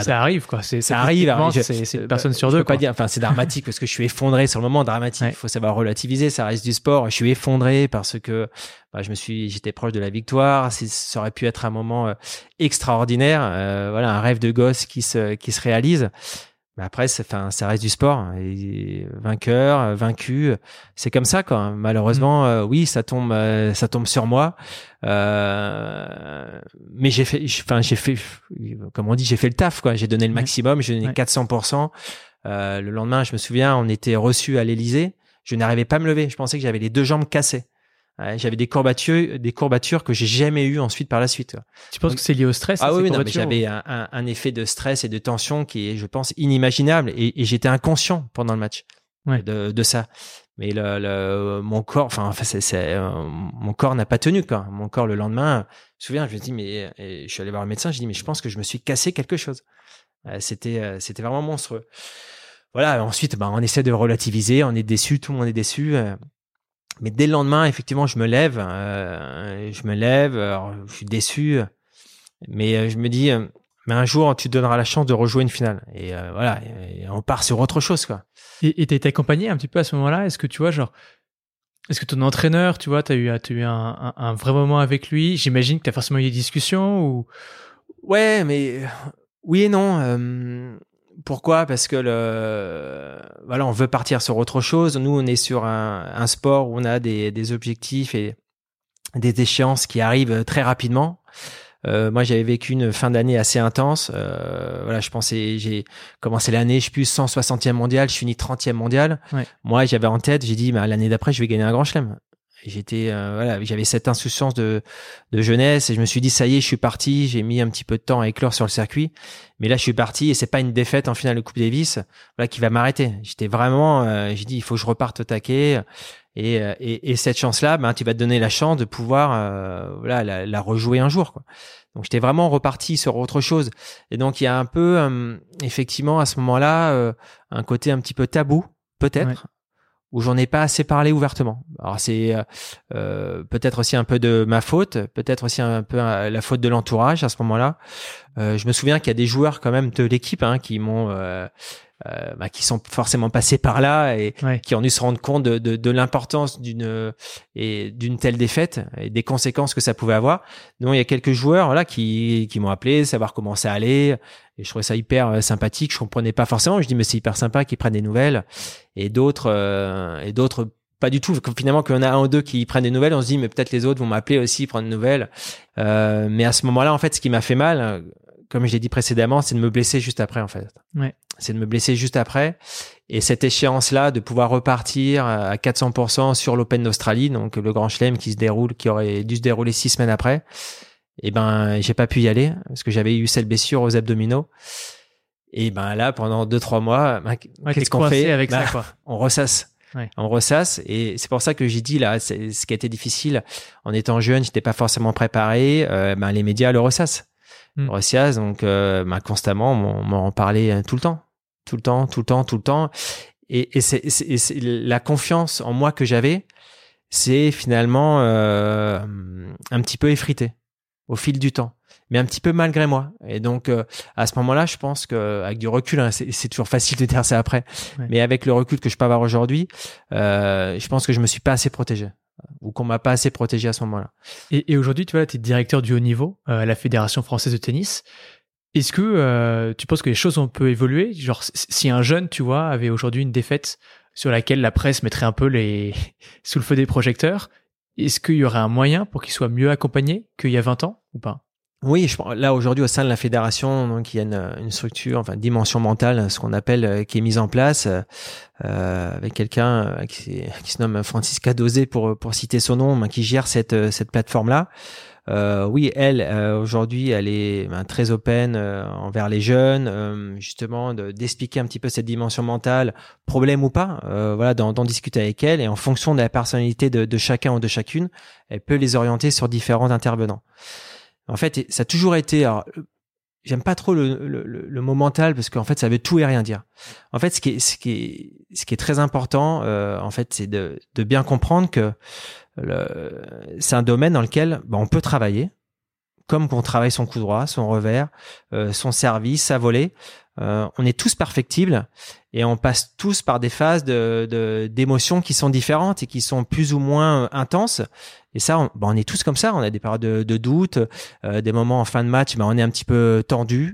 ça 0.02 0.20
arrive 0.20 0.46
quoi. 0.46 0.62
C'est 0.62 0.80
ça 0.80 1.00
arrive 1.00 1.32
c'est 1.52 1.94
une 1.94 2.08
personne 2.08 2.32
sur 2.32 2.50
deux 2.50 2.58
peux 2.58 2.64
pas 2.64 2.76
dire 2.76 2.90
enfin 2.90 3.06
c'est 3.06 3.20
dramatique 3.20 3.64
parce 3.64 3.78
que 3.78 3.86
je 3.86 3.92
suis 3.92 4.04
effondré 4.04 4.48
sur 4.48 4.60
le 4.60 4.64
moment 4.64 4.82
dramatique 4.82 5.28
il 5.28 5.34
faut 5.34 5.46
savoir 5.46 5.76
relativiser 5.76 6.30
ça 6.30 6.46
reste 6.46 6.64
du 6.64 6.72
sport. 6.72 7.08
Je 7.10 7.14
suis 7.14 7.30
effondré 7.30 7.86
parce 7.86 8.18
que 8.18 8.48
bah, 8.92 9.02
je 9.02 9.10
me 9.10 9.14
suis 9.14 9.48
j'étais 9.50 9.70
proche 9.70 9.92
de 9.92 10.00
la 10.00 10.10
victoire 10.10 10.72
ça 10.72 11.20
aurait 11.20 11.30
pu 11.30 11.46
être 11.46 11.64
un 11.64 11.70
moment 11.70 12.08
euh, 12.08 12.14
extraordinaire 12.58 13.40
euh, 13.44 13.90
voilà 13.92 14.10
un 14.10 14.20
rêve 14.20 14.40
de 14.40 14.50
gosse 14.50 14.86
qui 14.86 15.00
se 15.00 15.34
qui 15.34 15.52
se 15.52 15.60
réalise 15.60 16.10
mais 16.76 16.82
après, 16.82 17.06
ça, 17.06 17.22
enfin, 17.24 17.50
ça 17.50 17.68
reste 17.68 17.82
du 17.82 17.88
sport. 17.88 18.26
Et 18.36 19.06
vainqueur, 19.22 19.94
vaincu, 19.94 20.54
c'est 20.96 21.10
comme 21.10 21.24
ça, 21.24 21.42
quoi. 21.42 21.70
Malheureusement, 21.70 22.42
mm. 22.42 22.46
euh, 22.46 22.64
oui, 22.64 22.86
ça 22.86 23.02
tombe, 23.02 23.30
euh, 23.32 23.72
ça 23.74 23.86
tombe 23.86 24.06
sur 24.06 24.26
moi. 24.26 24.56
Euh, 25.04 26.60
mais 26.94 27.10
j'ai 27.10 27.24
fait, 27.24 27.44
enfin, 27.44 27.80
j'ai 27.80 27.96
fait, 27.96 28.16
comme 28.92 29.08
on 29.08 29.14
dit, 29.14 29.24
j'ai 29.24 29.36
fait 29.36 29.48
le 29.48 29.54
taf, 29.54 29.80
quoi. 29.80 29.94
J'ai 29.94 30.08
donné 30.08 30.26
le 30.26 30.34
maximum, 30.34 30.82
j'ai 30.82 30.98
donné 30.98 31.12
400%. 31.12 31.90
le 32.44 32.90
lendemain, 32.90 33.22
je 33.22 33.32
me 33.32 33.38
souviens, 33.38 33.76
on 33.76 33.88
était 33.88 34.16
reçu 34.16 34.58
à 34.58 34.64
l'Élysée. 34.64 35.14
Je 35.44 35.54
n'arrivais 35.56 35.84
pas 35.84 35.96
à 35.96 35.98
me 36.00 36.06
lever. 36.06 36.28
Je 36.28 36.36
pensais 36.36 36.56
que 36.56 36.62
j'avais 36.62 36.78
les 36.78 36.90
deux 36.90 37.04
jambes 37.04 37.28
cassées 37.28 37.64
j'avais 38.36 38.56
des 38.56 38.68
courbatures, 38.68 39.38
des 39.38 39.52
courbatures 39.52 40.04
que 40.04 40.12
j'ai 40.12 40.26
jamais 40.26 40.64
eu 40.66 40.78
ensuite 40.78 41.08
par 41.08 41.20
la 41.20 41.28
suite. 41.28 41.56
Tu 41.92 42.00
penses 42.00 42.14
que 42.14 42.20
c'est 42.20 42.34
lié 42.34 42.44
au 42.44 42.52
stress 42.52 42.80
Ah 42.82 42.94
oui, 42.94 43.10
non, 43.10 43.18
mais 43.18 43.30
j'avais 43.30 43.66
un, 43.66 43.82
un, 43.84 44.26
effet 44.26 44.52
de 44.52 44.64
stress 44.64 45.04
et 45.04 45.08
de 45.08 45.18
tension 45.18 45.64
qui 45.64 45.90
est, 45.90 45.96
je 45.96 46.06
pense, 46.06 46.32
inimaginable. 46.36 47.12
Et, 47.16 47.40
et 47.40 47.44
j'étais 47.44 47.68
inconscient 47.68 48.28
pendant 48.32 48.54
le 48.54 48.60
match 48.60 48.84
ouais. 49.26 49.42
de, 49.42 49.72
de, 49.72 49.82
ça. 49.82 50.06
Mais 50.56 50.70
le, 50.70 50.98
le, 50.98 51.60
mon 51.62 51.82
corps, 51.82 52.06
enfin, 52.06 52.30
c'est, 52.42 52.60
c'est, 52.60 52.94
euh, 52.94 53.10
mon 53.28 53.72
corps 53.72 53.94
n'a 53.94 54.06
pas 54.06 54.18
tenu 54.18 54.44
quoi. 54.44 54.66
Mon 54.70 54.88
corps 54.88 55.06
le 55.06 55.16
lendemain, 55.16 55.66
je 55.98 56.04
me 56.04 56.06
souviens, 56.06 56.28
je 56.28 56.34
me 56.34 56.40
dis 56.40 56.52
mais, 56.52 56.92
je 56.98 57.26
suis 57.28 57.42
allé 57.42 57.50
voir 57.50 57.62
le 57.62 57.68
médecin, 57.68 57.90
je 57.90 57.98
dis 57.98 58.06
mais 58.06 58.14
je 58.14 58.24
pense 58.24 58.40
que 58.40 58.48
je 58.48 58.58
me 58.58 58.62
suis 58.62 58.80
cassé 58.80 59.12
quelque 59.12 59.36
chose. 59.36 59.62
Euh, 60.26 60.38
c'était, 60.40 60.80
euh, 60.80 61.00
c'était 61.00 61.22
vraiment 61.22 61.42
monstrueux. 61.42 61.86
Voilà. 62.72 63.04
Ensuite, 63.04 63.36
bah, 63.36 63.50
on 63.52 63.60
essaie 63.60 63.82
de 63.82 63.92
relativiser, 63.92 64.64
on 64.64 64.74
est 64.74 64.82
déçu, 64.82 65.20
tout 65.20 65.32
le 65.32 65.38
monde 65.38 65.48
est 65.48 65.52
déçu. 65.52 65.94
Mais 67.00 67.10
dès 67.10 67.26
le 67.26 67.32
lendemain, 67.32 67.64
effectivement, 67.66 68.06
je 68.06 68.18
me 68.18 68.26
lève, 68.26 68.58
euh, 68.58 69.72
je 69.72 69.86
me 69.86 69.94
lève, 69.94 70.34
je 70.86 70.92
suis 70.92 71.06
déçu, 71.06 71.60
mais 72.48 72.76
euh, 72.76 72.88
je 72.88 72.98
me 72.98 73.08
dis, 73.08 73.30
euh, 73.30 73.46
mais 73.86 73.94
un 73.94 74.04
jour, 74.04 74.34
tu 74.36 74.48
te 74.48 74.52
donneras 74.52 74.76
la 74.76 74.84
chance 74.84 75.06
de 75.06 75.12
rejouer 75.12 75.42
une 75.42 75.48
finale. 75.48 75.84
Et 75.94 76.12
voilà, 76.32 76.60
on 77.10 77.20
part 77.20 77.42
sur 77.42 77.58
autre 77.58 77.80
chose, 77.80 78.06
quoi. 78.06 78.24
Et 78.62 78.86
t'as 78.86 78.96
été 78.96 79.08
accompagné 79.08 79.50
un 79.50 79.56
petit 79.56 79.68
peu 79.68 79.78
à 79.78 79.84
ce 79.84 79.94
moment-là? 79.96 80.24
Est-ce 80.24 80.38
que 80.38 80.46
tu 80.46 80.58
vois, 80.58 80.70
genre, 80.70 80.92
est-ce 81.90 82.00
que 82.00 82.06
ton 82.06 82.22
entraîneur, 82.22 82.78
tu 82.78 82.88
vois, 82.88 83.02
t'as 83.02 83.14
eu, 83.14 83.28
as 83.28 83.40
eu 83.50 83.62
un, 83.62 84.14
un, 84.16 84.34
vrai 84.34 84.52
moment 84.52 84.78
avec 84.78 85.10
lui? 85.10 85.36
J'imagine 85.36 85.78
que 85.78 85.84
t'as 85.84 85.92
forcément 85.92 86.18
eu 86.18 86.22
des 86.22 86.30
discussions 86.30 87.06
ou? 87.06 87.26
Ouais, 88.02 88.42
mais 88.44 88.80
oui 89.42 89.64
et 89.64 89.68
non. 89.68 90.78
Pourquoi? 91.24 91.66
Parce 91.66 91.88
que 91.88 91.96
le, 91.96 93.18
voilà, 93.46 93.66
on 93.66 93.72
veut 93.72 93.88
partir 93.88 94.22
sur 94.22 94.36
autre 94.36 94.60
chose. 94.60 94.96
Nous, 94.96 95.10
on 95.10 95.26
est 95.26 95.36
sur 95.36 95.64
un, 95.64 96.10
un 96.14 96.26
sport 96.26 96.68
où 96.68 96.78
on 96.78 96.84
a 96.84 96.98
des, 96.98 97.30
des, 97.30 97.52
objectifs 97.52 98.14
et 98.14 98.36
des 99.14 99.40
échéances 99.40 99.86
qui 99.86 100.00
arrivent 100.00 100.44
très 100.44 100.62
rapidement. 100.62 101.20
Euh, 101.86 102.10
moi, 102.10 102.24
j'avais 102.24 102.42
vécu 102.42 102.72
une 102.72 102.92
fin 102.92 103.10
d'année 103.10 103.38
assez 103.38 103.58
intense. 103.58 104.10
Euh, 104.14 104.80
voilà, 104.84 105.00
je 105.00 105.10
pensais, 105.10 105.58
j'ai 105.58 105.84
commencé 106.20 106.50
l'année, 106.50 106.76
je 106.76 106.84
suis 106.84 106.90
plus 106.90 107.10
160e 107.10 107.72
mondial, 107.72 108.08
je 108.08 108.16
finis 108.16 108.34
30e 108.34 108.72
mondial. 108.72 109.20
Ouais. 109.32 109.46
Moi, 109.64 109.84
j'avais 109.84 110.06
en 110.06 110.18
tête, 110.18 110.44
j'ai 110.44 110.56
dit, 110.56 110.72
bah, 110.72 110.86
l'année 110.86 111.08
d'après, 111.08 111.32
je 111.32 111.40
vais 111.40 111.48
gagner 111.48 111.62
un 111.62 111.72
grand 111.72 111.84
chelem. 111.84 112.16
J'étais 112.64 113.10
euh, 113.10 113.34
voilà, 113.34 113.62
j'avais 113.62 113.84
cette 113.84 114.08
insouciance 114.08 114.54
de, 114.54 114.82
de 115.32 115.42
jeunesse 115.42 115.90
et 115.90 115.94
je 115.94 116.00
me 116.00 116.06
suis 116.06 116.20
dit 116.20 116.30
ça 116.30 116.46
y 116.46 116.56
est, 116.56 116.60
je 116.60 116.66
suis 116.66 116.76
parti. 116.76 117.28
J'ai 117.28 117.42
mis 117.42 117.60
un 117.60 117.68
petit 117.68 117.84
peu 117.84 117.96
de 117.96 118.02
temps 118.02 118.20
à 118.20 118.28
éclore 118.28 118.54
sur 118.54 118.64
le 118.64 118.70
circuit, 118.70 119.12
mais 119.58 119.68
là 119.68 119.76
je 119.76 119.82
suis 119.82 119.92
parti 119.92 120.30
et 120.30 120.34
c'est 120.34 120.46
pas 120.46 120.60
une 120.60 120.72
défaite 120.72 121.08
en 121.08 121.14
finale 121.14 121.36
de 121.36 121.40
Coupe 121.40 121.58
Davis 121.58 121.98
voilà 122.36 122.48
qui 122.48 122.60
va 122.60 122.70
m'arrêter. 122.70 123.12
J'étais 123.22 123.46
vraiment, 123.46 124.02
euh, 124.02 124.32
j'ai 124.34 124.44
dit 124.44 124.56
il 124.56 124.62
faut 124.62 124.74
que 124.74 124.80
je 124.80 124.86
reparte 124.86 125.20
au 125.20 125.24
taquet. 125.24 125.82
Et, 126.36 126.60
euh, 126.60 126.74
et, 126.80 127.12
et 127.12 127.16
cette 127.16 127.38
chance-là, 127.38 127.76
ben, 127.76 127.94
tu 127.94 128.02
vas 128.02 128.12
te 128.12 128.18
donner 128.18 128.40
la 128.40 128.48
chance 128.48 128.76
de 128.76 128.84
pouvoir 128.84 129.30
euh, 129.32 129.94
voilà, 129.98 130.24
la, 130.24 130.46
la, 130.46 130.60
rejouer 130.60 130.98
un 130.98 131.08
jour. 131.08 131.32
Quoi. 131.32 131.44
Donc 131.94 132.04
j'étais 132.04 132.18
vraiment 132.18 132.50
reparti 132.50 132.96
sur 132.96 133.16
autre 133.16 133.40
chose. 133.40 133.70
Et 134.10 134.16
donc 134.16 134.40
il 134.40 134.44
y 134.44 134.46
a 134.48 134.58
un 134.58 134.64
peu, 134.64 135.38
effectivement, 135.62 136.18
à 136.18 136.26
ce 136.26 136.40
moment-là, 136.40 137.14
un 137.52 137.62
côté 137.62 137.92
un 137.92 138.00
petit 138.00 138.14
peu 138.14 138.26
tabou, 138.26 138.64
peut-être, 138.98 139.46
où 140.14 140.20
j'en 140.20 140.36
ai 140.36 140.46
pas 140.46 140.62
assez 140.62 140.84
parlé 140.84 141.10
ouvertement. 141.10 141.64
Alors 141.80 141.98
c'est 141.98 142.34
euh, 142.34 142.44
euh, 142.94 143.42
peut-être 143.42 143.80
aussi 143.80 143.96
un 143.96 144.04
peu 144.04 144.20
de 144.20 144.44
ma 144.46 144.60
faute, 144.60 144.96
peut-être 145.12 145.42
aussi 145.42 145.60
un 145.60 145.82
peu 145.82 145.98
euh, 145.98 146.30
la 146.30 146.40
faute 146.40 146.60
de 146.60 146.68
l'entourage 146.68 147.24
à 147.24 147.28
ce 147.28 147.36
moment-là. 147.40 147.78
Euh, 148.38 148.56
je 148.56 148.66
me 148.68 148.72
souviens 148.72 149.00
qu'il 149.00 149.08
y 149.08 149.10
a 149.10 149.14
des 149.14 149.26
joueurs 149.26 149.60
quand 149.60 149.72
même 149.72 149.90
de 149.90 150.04
l'équipe 150.04 150.44
hein, 150.44 150.58
qui 150.60 150.78
m'ont 150.78 151.10
euh, 151.10 151.48
euh, 152.06 152.34
bah, 152.38 152.48
qui 152.48 152.64
sont 152.64 152.80
forcément 152.88 153.30
passés 153.30 153.58
par 153.58 153.80
là 153.80 154.16
et 154.16 154.34
qui 154.62 154.74
ont 154.74 154.80
dû 154.80 154.90
se 154.90 155.00
rendre 155.00 155.20
compte 155.20 155.42
de, 155.42 155.58
de, 155.58 155.74
de 155.74 155.90
l'importance 155.90 156.60
d'une 156.60 157.12
et 157.56 157.90
d'une 157.90 158.16
telle 158.18 158.36
défaite 158.36 158.80
et 158.96 159.10
des 159.10 159.22
conséquences 159.24 159.74
que 159.74 159.80
ça 159.80 159.94
pouvait 159.94 160.14
avoir. 160.14 160.42
Donc 160.80 160.94
il 160.94 160.98
y 160.98 161.00
a 161.00 161.04
quelques 161.04 161.32
joueurs 161.32 161.74
là 161.74 161.84
qui, 161.84 162.48
qui 162.50 162.60
m'ont 162.60 162.70
appelé, 162.70 163.04
savoir 163.04 163.32
comment 163.32 163.56
ça 163.56 163.72
allait. 163.72 164.20
Et 164.58 164.64
je 164.64 164.68
trouvais 164.68 164.82
ça 164.82 164.96
hyper 164.96 165.28
euh, 165.28 165.40
sympathique. 165.40 165.92
Je 165.92 165.98
comprenais 165.98 166.32
pas 166.32 166.46
forcément. 166.46 166.80
Je 166.80 166.88
dis 166.88 166.94
mais 166.94 167.04
c'est 167.04 167.18
hyper 167.18 167.36
sympa 167.36 167.64
qu'ils 167.64 167.78
prennent 167.78 167.92
des 167.94 168.02
nouvelles. 168.02 168.44
Et 168.96 169.08
d'autres 169.08 169.50
euh, 169.50 170.20
et 170.20 170.32
d'autres 170.32 170.70
pas 171.00 171.10
du 171.10 171.20
tout. 171.20 171.34
Finalement, 171.56 171.82
qu'on 171.82 172.02
a 172.02 172.10
un 172.10 172.20
ou 172.20 172.28
deux 172.28 172.42
qui 172.42 172.64
prennent 172.66 172.84
des 172.84 172.90
nouvelles, 172.90 173.14
on 173.14 173.22
se 173.22 173.26
dit 173.26 173.38
mais 173.38 173.48
peut-être 173.48 173.72
les 173.72 173.84
autres 173.84 174.00
vont 174.00 174.06
m'appeler 174.06 174.38
aussi 174.38 174.66
prendre 174.66 174.88
des 174.88 174.94
nouvelles. 174.94 175.30
Euh, 175.78 176.28
mais 176.30 176.44
à 176.44 176.52
ce 176.52 176.64
moment-là, 176.66 176.94
en 176.94 176.98
fait, 176.98 177.14
ce 177.14 177.20
qui 177.20 177.30
m'a 177.30 177.40
fait 177.40 177.56
mal, 177.56 178.04
comme 178.48 178.66
je 178.66 178.72
l'ai 178.72 178.80
dit 178.80 178.88
précédemment, 178.88 179.42
c'est 179.42 179.54
de 179.54 179.60
me 179.60 179.70
blesser 179.70 180.00
juste 180.00 180.20
après, 180.20 180.40
en 180.40 180.48
fait. 180.48 180.68
Ouais 180.94 181.14
c'est 181.38 181.52
de 181.52 181.58
me 181.58 181.66
blesser 181.66 181.96
juste 181.96 182.16
après. 182.16 182.58
Et 183.08 183.20
cette 183.20 183.44
échéance-là, 183.44 184.10
de 184.10 184.20
pouvoir 184.20 184.50
repartir 184.50 185.26
à 185.26 185.56
400% 185.56 186.34
sur 186.34 186.56
l'Open 186.56 186.82
d'Australie, 186.82 187.30
donc 187.30 187.56
le 187.56 187.72
Grand 187.72 187.88
Chelem 187.88 188.16
qui 188.16 188.32
se 188.32 188.36
déroule, 188.36 188.74
qui 188.74 188.88
aurait 188.88 189.24
dû 189.24 189.36
se 189.36 189.42
dérouler 189.42 189.72
six 189.72 189.90
semaines 189.90 190.10
après, 190.10 190.44
et 191.22 191.28
eh 191.28 191.30
ben 191.30 191.80
j'ai 191.80 191.94
pas 191.94 192.06
pu 192.06 192.20
y 192.20 192.28
aller 192.28 192.52
parce 192.66 192.82
que 192.82 192.90
j'avais 192.90 193.16
eu 193.16 193.26
cette 193.26 193.46
blessure 193.46 193.82
aux 193.82 193.96
abdominaux. 193.96 194.48
Et 195.52 195.70
ben 195.70 195.94
là, 195.94 196.12
pendant 196.12 196.46
deux 196.46 196.58
trois 196.58 196.80
mois, 196.80 197.20
ben, 197.20 197.36
qu'est-ce 197.36 197.88
qu'on 197.88 198.08
fait 198.08 198.32
avec 198.32 198.50
ça, 198.50 198.64
ben, 198.64 198.70
quoi. 198.70 198.84
On 199.06 199.18
ressasse. 199.18 199.70
On 200.16 200.28
ressasse 200.28 200.82
et 200.86 201.16
c'est 201.18 201.28
pour 201.28 201.40
ça 201.40 201.54
que 201.54 201.68
j'ai 201.68 201.80
dit 201.80 202.00
là, 202.00 202.18
ce 202.18 202.34
qui 202.34 202.72
a 202.72 202.74
été 202.74 202.88
difficile 202.88 203.44
en 203.84 203.92
étant 203.92 204.18
jeune, 204.18 204.42
j'étais 204.42 204.60
pas 204.60 204.72
forcément 204.72 205.12
préparé. 205.12 205.86
Euh, 205.88 206.16
ben 206.16 206.32
les 206.32 206.42
médias 206.42 206.72
le 206.72 206.80
ressassent, 206.80 207.28
mm. 207.76 207.88
ressassent 207.88 208.34
donc 208.34 208.64
euh, 208.64 209.04
ben, 209.04 209.20
constamment, 209.20 209.70
on 209.70 210.02
m'en 210.02 210.32
parlait 210.32 210.82
tout 210.82 210.96
le 210.96 211.00
temps 211.00 211.24
tout 211.64 211.76
le 211.76 211.82
temps, 211.82 212.06
tout 212.06 212.20
le 212.20 212.26
temps, 212.26 212.44
tout 212.44 212.56
le 212.56 212.62
temps. 212.62 212.90
Et, 213.48 213.76
et 213.76 213.80
c'est 213.80 214.60
la 214.60 215.00
confiance 215.00 215.60
en 215.60 215.72
moi 215.72 215.92
que 215.92 216.04
j'avais, 216.04 216.46
c'est 217.10 217.50
finalement 217.50 218.22
euh, 218.22 219.04
un 219.70 219.80
petit 219.82 219.98
peu 219.98 220.10
effrité 220.10 220.52
au 221.08 221.16
fil 221.16 221.38
du 221.38 221.52
temps, 221.52 221.76
mais 222.10 222.18
un 222.18 222.24
petit 222.24 222.40
peu 222.40 222.52
malgré 222.52 222.86
moi. 222.86 223.12
Et 223.26 223.40
donc 223.40 223.68
euh, 223.68 223.84
à 224.16 224.26
ce 224.26 224.34
moment-là, 224.36 224.66
je 224.66 224.76
pense 224.76 225.06
que 225.06 225.42
avec 225.44 225.58
du 225.58 225.68
recul, 225.68 226.00
hein, 226.00 226.10
c'est 226.10 226.48
toujours 226.48 226.68
facile 226.68 226.98
de 226.98 227.04
dire 227.06 227.24
ça 227.24 227.38
après, 227.38 227.64
mais 228.08 228.20
avec 228.20 228.46
le 228.46 228.52
recul 228.52 228.80
que 228.80 228.88
je 228.88 228.96
peux 228.96 229.04
avoir 229.04 229.20
aujourd'hui, 229.20 229.68
euh, 230.12 230.78
je 230.78 230.88
pense 230.88 231.06
que 231.06 231.12
je 231.12 231.20
me 231.20 231.26
suis 231.26 231.40
pas 231.40 231.52
assez 231.52 231.70
protégé 231.70 232.10
ou 232.60 232.72
qu'on 232.72 232.84
m'a 232.84 232.98
pas 232.98 233.12
assez 233.12 233.30
protégé 233.30 233.68
à 233.68 233.72
ce 233.72 233.84
moment-là. 233.84 234.12
Et, 234.50 234.72
et 234.72 234.76
aujourd'hui, 234.76 235.06
tu 235.06 235.16
vois, 235.16 235.26
tu 235.26 235.36
es 235.36 235.40
directeur 235.40 235.82
du 235.82 235.92
haut 235.92 236.00
niveau 236.00 236.38
euh, 236.48 236.60
à 236.60 236.66
la 236.66 236.74
Fédération 236.74 237.22
française 237.22 237.52
de 237.52 237.58
tennis. 237.58 238.02
Est-ce 238.74 238.92
que 238.92 239.02
euh, 239.02 239.72
tu 239.76 239.86
penses 239.86 240.02
que 240.02 240.10
les 240.10 240.16
choses 240.16 240.38
ont 240.38 240.48
peu 240.48 240.68
évolué? 240.68 241.12
Genre, 241.12 241.42
si 241.42 241.90
un 241.90 242.02
jeune, 242.02 242.28
tu 242.28 242.42
vois, 242.42 242.68
avait 242.68 242.90
aujourd'hui 242.90 243.22
une 243.22 243.32
défaite 243.32 243.78
sur 244.14 244.30
laquelle 244.30 244.60
la 244.60 244.72
presse 244.72 245.02
mettrait 245.02 245.26
un 245.26 245.32
peu 245.32 245.46
les 245.46 245.94
sous 246.42 246.58
le 246.58 246.64
feu 246.64 246.76
des 246.76 246.86
projecteurs, 246.86 247.50
est-ce 247.96 248.20
qu'il 248.20 248.36
y 248.36 248.44
aurait 248.44 248.58
un 248.58 248.68
moyen 248.68 249.06
pour 249.06 249.22
qu'il 249.22 249.32
soit 249.32 249.48
mieux 249.48 249.70
accompagné 249.70 250.26
qu'il 250.38 250.50
y 250.50 250.58
a 250.58 250.60
20 250.60 250.84
ans 250.84 251.02
ou 251.14 251.18
pas? 251.18 251.44
Oui, 251.86 252.08
je, 252.08 252.16
là 252.34 252.54
aujourd'hui 252.54 252.82
au 252.82 252.86
sein 252.86 253.04
de 253.04 253.10
la 253.10 253.16
fédération, 253.16 253.86
donc 253.86 254.14
il 254.14 254.16
y 254.16 254.20
a 254.20 254.22
une, 254.22 254.70
structure, 254.70 255.18
enfin 255.18 255.36
dimension 255.36 255.80
mentale, 255.80 256.30
ce 256.30 256.40
qu'on 256.40 256.54
appelle, 256.54 256.84
euh, 256.86 257.04
qui 257.04 257.18
est 257.18 257.20
mise 257.20 257.36
en 257.36 257.46
place 257.46 257.86
euh, 257.86 259.16
avec 259.16 259.34
quelqu'un 259.34 259.88
euh, 259.88 260.06
qui, 260.06 260.44
se 260.64 260.80
nomme 260.80 261.02
Francis 261.02 261.40
Cadosé 261.40 261.84
pour 261.84 262.16
citer 262.32 262.58
son 262.58 262.76
nom, 262.76 263.06
qui 263.08 263.22
gère 263.22 263.46
cette 263.46 263.90
cette 263.90 264.10
plateforme 264.10 264.48
là. 264.48 264.70
Euh, 265.30 265.64
oui, 265.64 265.90
elle 265.94 266.20
euh, 266.20 266.60
aujourd'hui, 266.60 267.10
elle 267.10 267.28
est 267.28 267.66
ben, 267.68 267.84
très 267.84 268.10
open 268.10 268.56
euh, 268.56 268.86
envers 268.86 269.28
les 269.28 269.40
jeunes, 269.40 270.36
justement 270.38 270.92
d'expliquer 270.94 271.60
un 271.60 271.66
petit 271.66 271.78
peu 271.78 271.88
cette 271.88 272.04
dimension 272.04 272.42
mentale, 272.42 272.94
problème 273.26 273.64
ou 273.64 273.70
pas, 273.70 274.00
voilà, 274.04 274.54
d'en 274.54 274.84
discuter 274.84 275.20
avec 275.20 275.42
elle 275.42 275.60
et 275.60 275.68
en 275.68 275.76
fonction 275.76 276.14
de 276.14 276.20
la 276.20 276.28
personnalité 276.28 276.90
de, 276.90 277.04
de, 277.04 277.18
chacun 277.18 277.52
ou 277.52 277.60
de 277.60 277.68
chacune, 277.68 278.08
elle 278.48 278.60
peut 278.60 278.76
les 278.76 278.96
orienter 278.96 279.30
sur 279.30 279.48
différents 279.48 279.90
intervenants. 279.90 280.42
En 281.26 281.36
fait, 281.36 281.64
ça 281.70 281.82
a 281.82 281.84
toujours 281.84 282.16
été. 282.16 282.44
Alors, 282.44 282.64
j'aime 283.44 283.62
pas 283.62 283.74
trop 283.74 283.94
le, 283.94 284.26
le, 284.26 284.42
le, 284.44 284.80
mot 284.80 284.94
mental 284.94 285.34
parce 285.34 285.50
qu'en 285.50 285.64
fait 285.64 285.78
ça 285.78 285.88
veut 285.88 285.98
tout 285.98 286.18
et 286.18 286.26
rien 286.26 286.42
dire. 286.42 286.62
En 287.12 287.18
fait, 287.18 287.30
ce 287.30 287.40
qui 287.40 287.50
est, 287.50 287.58
ce 287.58 287.76
qui 287.76 287.90
est, 287.92 288.56
ce 288.56 288.64
qui 288.64 288.74
est 288.74 288.78
très 288.78 288.98
important, 288.98 289.62
euh, 289.62 290.00
en 290.00 290.10
fait, 290.10 290.32
c'est 290.34 290.46
de, 290.46 290.80
de 290.94 291.04
bien 291.04 291.22
comprendre 291.22 291.70
que 291.70 291.92
c'est 293.58 293.76
un 293.76 293.82
domaine 293.82 294.12
dans 294.12 294.22
lequel 294.22 294.60
bah, 294.64 294.78
on 294.78 294.86
peut 294.86 295.00
travailler, 295.00 295.50
comme 296.26 296.48
qu'on 296.48 296.62
travaille 296.62 296.90
son 296.90 297.06
coup 297.06 297.18
droit, 297.18 297.46
son 297.46 297.68
revers, 297.68 298.08
euh, 298.52 298.72
son 298.72 298.92
service, 298.92 299.42
sa 299.42 299.58
volée. 299.58 299.92
Euh, 300.40 300.68
on 300.78 300.86
est 300.86 300.98
tous 300.98 301.14
perfectibles 301.14 301.88
et 302.34 302.44
on 302.44 302.58
passe 302.58 302.94
tous 302.98 303.22
par 303.22 303.40
des 303.40 303.48
phases 303.48 303.84
de 303.84 304.68
d'émotions 304.70 305.22
qui 305.22 305.32
sont 305.32 305.48
différentes 305.48 306.02
et 306.02 306.06
qui 306.06 306.20
sont 306.20 306.44
plus 306.44 306.74
ou 306.74 306.78
moins 306.78 307.30
intenses. 307.32 307.80
Et 308.34 308.40
ça, 308.40 308.58
on, 308.58 308.70
bah, 308.74 308.88
on 308.90 308.96
est 308.96 309.08
tous 309.08 309.22
comme 309.22 309.36
ça. 309.36 309.54
On 309.54 309.60
a 309.60 309.70
des 309.70 309.78
périodes 309.78 310.02
de, 310.02 310.22
de 310.24 310.36
doute, 310.36 310.78
euh, 311.24 311.40
des 311.40 311.52
moments 311.52 311.80
en 311.80 311.84
fin 311.86 312.04
de 312.04 312.08
match, 312.08 312.36
bah, 312.36 312.44
on 312.46 312.58
est 312.58 312.62
un 312.62 312.70
petit 312.70 312.84
peu 312.84 313.24
tendu. 313.26 313.72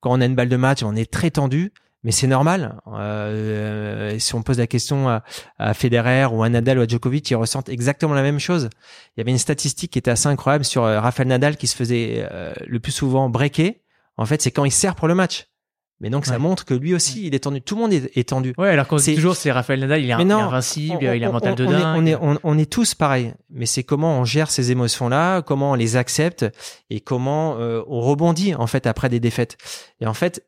quand 0.00 0.12
on 0.12 0.20
a 0.20 0.26
une 0.26 0.34
balle 0.34 0.50
de 0.50 0.56
match, 0.56 0.82
on 0.82 0.94
est 0.94 1.10
très 1.10 1.30
tendu 1.30 1.72
mais 2.04 2.12
c'est 2.12 2.26
normal. 2.26 2.80
Euh, 2.86 4.18
si 4.18 4.34
on 4.34 4.42
pose 4.42 4.58
la 4.58 4.66
question 4.66 5.08
à, 5.08 5.22
à, 5.58 5.74
Federer 5.74 6.26
ou 6.26 6.42
à 6.42 6.48
Nadal 6.48 6.78
ou 6.78 6.82
à 6.82 6.86
Djokovic, 6.86 7.28
ils 7.30 7.34
ressentent 7.34 7.68
exactement 7.68 8.14
la 8.14 8.22
même 8.22 8.38
chose. 8.38 8.70
Il 9.16 9.20
y 9.20 9.22
avait 9.22 9.30
une 9.30 9.38
statistique 9.38 9.92
qui 9.92 9.98
était 9.98 10.10
assez 10.10 10.28
incroyable 10.28 10.64
sur 10.64 10.84
euh, 10.84 11.00
Rafael 11.00 11.28
Nadal 11.28 11.56
qui 11.56 11.66
se 11.66 11.76
faisait 11.76 12.26
euh, 12.30 12.52
le 12.66 12.80
plus 12.80 12.92
souvent 12.92 13.28
breaker. 13.28 13.82
En 14.16 14.26
fait, 14.26 14.40
c'est 14.42 14.50
quand 14.50 14.64
il 14.64 14.72
sert 14.72 14.94
pour 14.94 15.08
le 15.08 15.14
match. 15.14 15.48
Mais 16.00 16.10
donc 16.10 16.26
ça 16.26 16.38
montre 16.38 16.64
que 16.64 16.74
lui 16.74 16.94
aussi, 16.94 17.26
il 17.26 17.34
est 17.34 17.40
tendu. 17.40 17.60
Tout 17.60 17.74
le 17.74 17.80
monde 17.80 17.92
est, 17.92 18.28
tendu. 18.28 18.54
Ouais, 18.56 18.68
alors 18.68 18.86
qu'on 18.86 18.98
toujours 18.98 19.34
c'est 19.34 19.50
Rafael 19.50 19.80
Nadal, 19.80 20.00
il 20.00 20.10
est, 20.10 20.12
invincible, 20.12 20.98
il 21.02 21.24
a 21.24 21.28
un 21.28 21.32
mental 21.32 21.56
de 21.56 21.66
on 21.66 21.70
dingue. 21.70 22.08
Est, 22.08 22.16
on, 22.20 22.34
est, 22.34 22.38
on, 22.44 22.58
est 22.58 22.70
tous 22.70 22.94
pareils. 22.94 23.34
Mais 23.50 23.66
c'est 23.66 23.82
comment 23.82 24.20
on 24.20 24.24
gère 24.24 24.48
ces 24.50 24.70
émotions-là, 24.70 25.42
comment 25.42 25.72
on 25.72 25.74
les 25.74 25.96
accepte 25.96 26.46
et 26.88 27.00
comment 27.00 27.58
euh, 27.58 27.82
on 27.88 28.00
rebondit 28.00 28.54
en 28.54 28.68
fait 28.68 28.86
après 28.86 29.08
des 29.08 29.18
défaites. 29.18 29.56
Et 30.00 30.06
en 30.06 30.14
fait, 30.14 30.46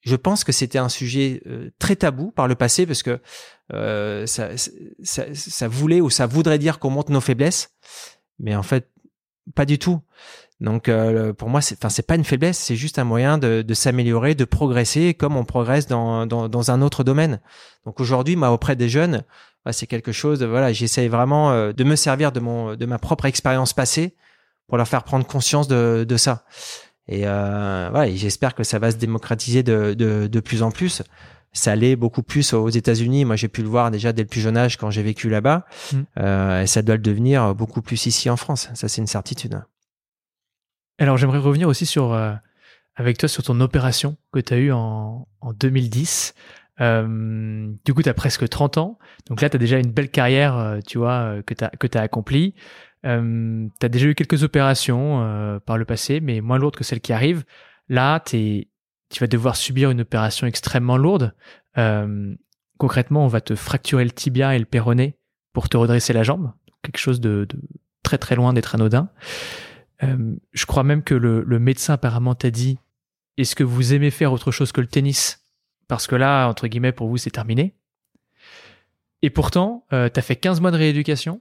je 0.00 0.16
pense 0.16 0.42
que 0.42 0.52
c'était 0.52 0.78
un 0.78 0.88
sujet 0.88 1.42
euh, 1.46 1.70
très 1.78 1.96
tabou 1.96 2.30
par 2.30 2.48
le 2.48 2.54
passé 2.54 2.86
parce 2.86 3.02
que 3.02 3.20
euh, 3.74 4.26
ça, 4.26 4.56
ça, 5.02 5.24
ça, 5.34 5.68
voulait 5.68 6.00
ou 6.00 6.08
ça 6.08 6.26
voudrait 6.26 6.58
dire 6.58 6.78
qu'on 6.78 6.90
montre 6.90 7.12
nos 7.12 7.20
faiblesses, 7.20 7.74
mais 8.38 8.56
en 8.56 8.62
fait 8.62 8.88
pas 9.54 9.64
du 9.64 9.78
tout. 9.78 10.00
Donc 10.62 10.88
euh, 10.88 11.32
pour 11.32 11.48
moi, 11.48 11.60
c'est, 11.60 11.76
enfin 11.76 11.88
c'est 11.88 12.06
pas 12.06 12.14
une 12.14 12.24
faiblesse, 12.24 12.56
c'est 12.56 12.76
juste 12.76 13.00
un 13.00 13.04
moyen 13.04 13.36
de, 13.36 13.62
de 13.62 13.74
s'améliorer, 13.74 14.36
de 14.36 14.44
progresser 14.44 15.12
comme 15.12 15.36
on 15.36 15.44
progresse 15.44 15.88
dans, 15.88 16.24
dans, 16.24 16.48
dans 16.48 16.70
un 16.70 16.82
autre 16.82 17.02
domaine. 17.02 17.40
Donc 17.84 17.98
aujourd'hui, 17.98 18.36
moi 18.36 18.52
auprès 18.52 18.76
des 18.76 18.88
jeunes, 18.88 19.24
bah, 19.64 19.72
c'est 19.72 19.88
quelque 19.88 20.12
chose. 20.12 20.40
Voilà, 20.44 20.72
j'essaye 20.72 21.08
vraiment 21.08 21.50
euh, 21.50 21.72
de 21.72 21.82
me 21.82 21.96
servir 21.96 22.30
de 22.30 22.38
mon 22.38 22.76
de 22.76 22.86
ma 22.86 22.98
propre 22.98 23.24
expérience 23.26 23.72
passée 23.72 24.14
pour 24.68 24.76
leur 24.78 24.86
faire 24.86 25.02
prendre 25.02 25.26
conscience 25.26 25.66
de, 25.66 26.06
de 26.08 26.16
ça. 26.16 26.44
Et 27.08 27.22
euh, 27.26 27.88
voilà, 27.90 28.14
j'espère 28.14 28.54
que 28.54 28.62
ça 28.62 28.78
va 28.78 28.92
se 28.92 28.96
démocratiser 28.96 29.64
de, 29.64 29.94
de, 29.94 30.28
de 30.28 30.40
plus 30.40 30.62
en 30.62 30.70
plus. 30.70 31.02
Ça 31.52 31.72
allait 31.72 31.96
beaucoup 31.96 32.22
plus 32.22 32.54
aux 32.54 32.70
États-Unis. 32.70 33.24
Moi, 33.24 33.34
j'ai 33.34 33.48
pu 33.48 33.62
le 33.62 33.68
voir 33.68 33.90
déjà 33.90 34.12
dès 34.12 34.22
le 34.22 34.28
plus 34.28 34.40
jeune 34.40 34.56
âge 34.56 34.76
quand 34.76 34.90
j'ai 34.90 35.02
vécu 35.02 35.28
là-bas. 35.28 35.66
Mm. 35.92 35.96
Euh, 36.20 36.62
et 36.62 36.66
ça 36.68 36.82
doit 36.82 36.94
le 36.94 37.02
devenir 37.02 37.52
beaucoup 37.54 37.82
plus 37.82 38.06
ici 38.06 38.30
en 38.30 38.36
France. 38.36 38.70
Ça, 38.74 38.88
c'est 38.88 39.00
une 39.00 39.08
certitude. 39.08 39.60
Alors, 40.98 41.16
j'aimerais 41.16 41.38
revenir 41.38 41.68
aussi 41.68 41.92
euh, 41.98 42.34
avec 42.96 43.18
toi 43.18 43.28
sur 43.28 43.42
ton 43.42 43.60
opération 43.60 44.16
que 44.32 44.40
tu 44.40 44.54
as 44.54 44.58
eue 44.58 44.72
en, 44.72 45.26
en 45.40 45.52
2010. 45.52 46.34
Euh, 46.80 47.72
du 47.84 47.94
coup, 47.94 48.02
tu 48.02 48.08
as 48.08 48.14
presque 48.14 48.48
30 48.48 48.78
ans. 48.78 48.98
Donc 49.28 49.40
là, 49.40 49.50
tu 49.50 49.56
as 49.56 49.58
déjà 49.58 49.78
une 49.78 49.90
belle 49.90 50.10
carrière, 50.10 50.56
euh, 50.56 50.80
tu 50.86 50.98
vois, 50.98 51.36
euh, 51.36 51.42
que 51.42 51.54
tu 51.54 51.64
as, 51.64 51.70
que 51.70 51.98
accomplie. 51.98 52.54
Euh, 53.04 53.66
tu 53.80 53.86
as 53.86 53.88
déjà 53.88 54.06
eu 54.06 54.14
quelques 54.14 54.42
opérations 54.42 55.60
par 55.66 55.78
le 55.78 55.84
passé, 55.84 56.20
mais 56.20 56.40
moins 56.40 56.58
lourdes 56.58 56.76
que 56.76 56.84
celles 56.84 57.00
qui 57.00 57.12
arrivent. 57.12 57.44
Là, 57.88 58.20
tu 58.20 58.66
vas 59.20 59.26
devoir 59.26 59.56
subir 59.56 59.90
une 59.90 60.02
opération 60.02 60.46
extrêmement 60.46 60.96
lourde. 60.96 61.34
Concrètement, 62.78 63.24
on 63.24 63.28
va 63.28 63.40
te 63.40 63.54
fracturer 63.54 64.04
le 64.04 64.10
tibia 64.10 64.54
et 64.54 64.58
le 64.58 64.64
péroné 64.64 65.18
pour 65.52 65.68
te 65.68 65.76
redresser 65.76 66.12
la 66.12 66.22
jambe. 66.22 66.52
quelque 66.82 66.98
chose 66.98 67.20
de, 67.20 67.46
de 67.48 67.58
très 68.02 68.18
très 68.18 68.34
loin 68.34 68.52
d'être 68.52 68.74
anodin. 68.74 69.10
Euh, 70.02 70.34
je 70.52 70.66
crois 70.66 70.82
même 70.82 71.02
que 71.02 71.14
le, 71.14 71.42
le 71.42 71.58
médecin 71.58 71.94
apparemment 71.94 72.34
t'a 72.34 72.50
dit 72.50 72.78
est-ce 73.36 73.54
que 73.54 73.64
vous 73.64 73.94
aimez 73.94 74.10
faire 74.10 74.32
autre 74.32 74.50
chose 74.50 74.72
que 74.72 74.80
le 74.80 74.86
tennis? 74.86 75.44
Parce 75.88 76.06
que 76.06 76.16
là, 76.16 76.46
entre 76.48 76.68
guillemets, 76.68 76.92
pour 76.92 77.08
vous, 77.08 77.16
c'est 77.16 77.30
terminé. 77.30 77.74
Et 79.22 79.30
pourtant, 79.30 79.86
euh, 79.92 80.08
tu 80.12 80.18
as 80.18 80.22
fait 80.22 80.36
15 80.36 80.60
mois 80.60 80.70
de 80.70 80.76
rééducation, 80.76 81.40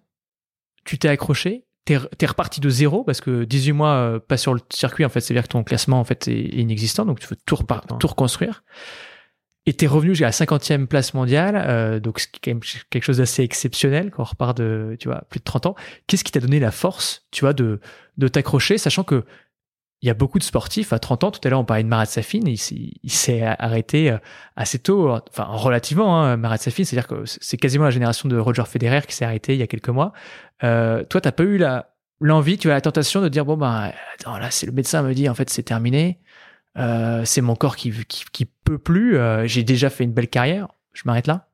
tu 0.85 0.97
t'es 0.99 1.07
accroché, 1.07 1.65
t'es 1.85 1.95
es 2.19 2.25
reparti 2.25 2.61
de 2.61 2.69
zéro 2.69 3.03
parce 3.03 3.21
que 3.21 3.43
18 3.43 3.71
mois 3.71 3.93
euh, 3.93 4.19
pas 4.19 4.37
sur 4.37 4.53
le 4.53 4.61
circuit, 4.71 5.03
en 5.03 5.09
fait, 5.09 5.19
c'est-à-dire 5.19 5.43
que 5.43 5.49
ton 5.49 5.63
classement 5.63 5.99
en 5.99 6.03
fait 6.03 6.27
est, 6.27 6.49
inexistant, 6.53 7.05
donc 7.05 7.19
tu 7.19 7.27
veux 7.27 7.37
tout, 7.45 7.57
tout 7.99 8.07
reconstruire. 8.07 8.63
Et 9.67 9.73
t'es 9.73 9.85
revenu 9.85 10.15
jusqu'à 10.15 10.25
la 10.25 10.31
50e 10.31 10.87
place 10.87 11.13
mondiale, 11.13 11.55
euh, 11.55 11.99
donc 11.99 12.19
c'est 12.19 12.29
quand 12.43 12.49
même 12.49 12.61
quelque 12.89 13.03
chose 13.03 13.17
d'assez 13.17 13.43
exceptionnel 13.43 14.09
quand 14.09 14.23
on 14.23 14.25
repart 14.25 14.57
de, 14.57 14.95
tu 14.99 15.07
vois, 15.07 15.23
plus 15.29 15.39
de 15.39 15.43
30 15.43 15.67
ans. 15.67 15.75
Qu'est-ce 16.07 16.23
qui 16.23 16.31
t'a 16.31 16.39
donné 16.39 16.59
la 16.59 16.71
force, 16.71 17.27
tu 17.29 17.41
vois, 17.41 17.53
de, 17.53 17.79
de 18.17 18.27
t'accrocher, 18.27 18.79
sachant 18.79 19.03
que 19.03 19.23
il 20.01 20.07
y 20.07 20.09
a 20.09 20.15
beaucoup 20.15 20.39
de 20.39 20.43
sportifs 20.43 20.93
à 20.93 20.99
30 20.99 21.23
ans. 21.25 21.31
Tout 21.31 21.39
à 21.43 21.49
l'heure, 21.49 21.59
on 21.59 21.65
parlait 21.65 21.83
de 21.83 21.87
Marat 21.87 22.07
Safin. 22.07 22.39
Il, 22.45 22.57
s'est 22.57 23.41
arrêté 23.43 24.09
euh, 24.09 24.17
assez 24.55 24.79
tôt, 24.79 25.11
enfin 25.29 25.43
relativement. 25.43 26.23
Hein, 26.23 26.37
Marat 26.37 26.57
Safin, 26.57 26.83
c'est-à-dire 26.83 27.07
que 27.07 27.23
c'est 27.25 27.57
quasiment 27.57 27.83
la 27.85 27.91
génération 27.91 28.27
de 28.27 28.37
Roger 28.37 28.63
Federer 28.65 29.01
qui 29.07 29.15
s'est 29.15 29.25
arrêté 29.25 29.53
il 29.53 29.59
y 29.59 29.63
a 29.63 29.67
quelques 29.67 29.89
mois. 29.89 30.11
Euh, 30.63 31.03
toi, 31.03 31.21
t'as 31.21 31.31
pas 31.31 31.43
eu 31.43 31.57
la 31.57 31.87
l'envie, 32.19 32.57
tu 32.57 32.69
as 32.69 32.75
la 32.75 32.81
tentation 32.81 33.21
de 33.21 33.29
dire 33.29 33.45
bon 33.45 33.57
ben 33.57 33.91
attends, 34.13 34.37
là, 34.37 34.51
c'est 34.51 34.67
le 34.67 34.71
médecin 34.71 35.01
me 35.01 35.13
dit 35.13 35.27
en 35.27 35.33
fait 35.35 35.49
c'est 35.49 35.63
terminé. 35.63 36.19
Euh, 36.77 37.25
c'est 37.25 37.41
mon 37.41 37.55
corps 37.55 37.75
qui, 37.75 37.91
qui, 38.05 38.25
qui 38.31 38.45
peut 38.45 38.77
plus. 38.77 39.17
Euh, 39.17 39.45
j'ai 39.47 39.63
déjà 39.63 39.89
fait 39.89 40.03
une 40.03 40.13
belle 40.13 40.29
carrière. 40.29 40.67
Je 40.93 41.03
m'arrête 41.05 41.27
là. 41.27 41.49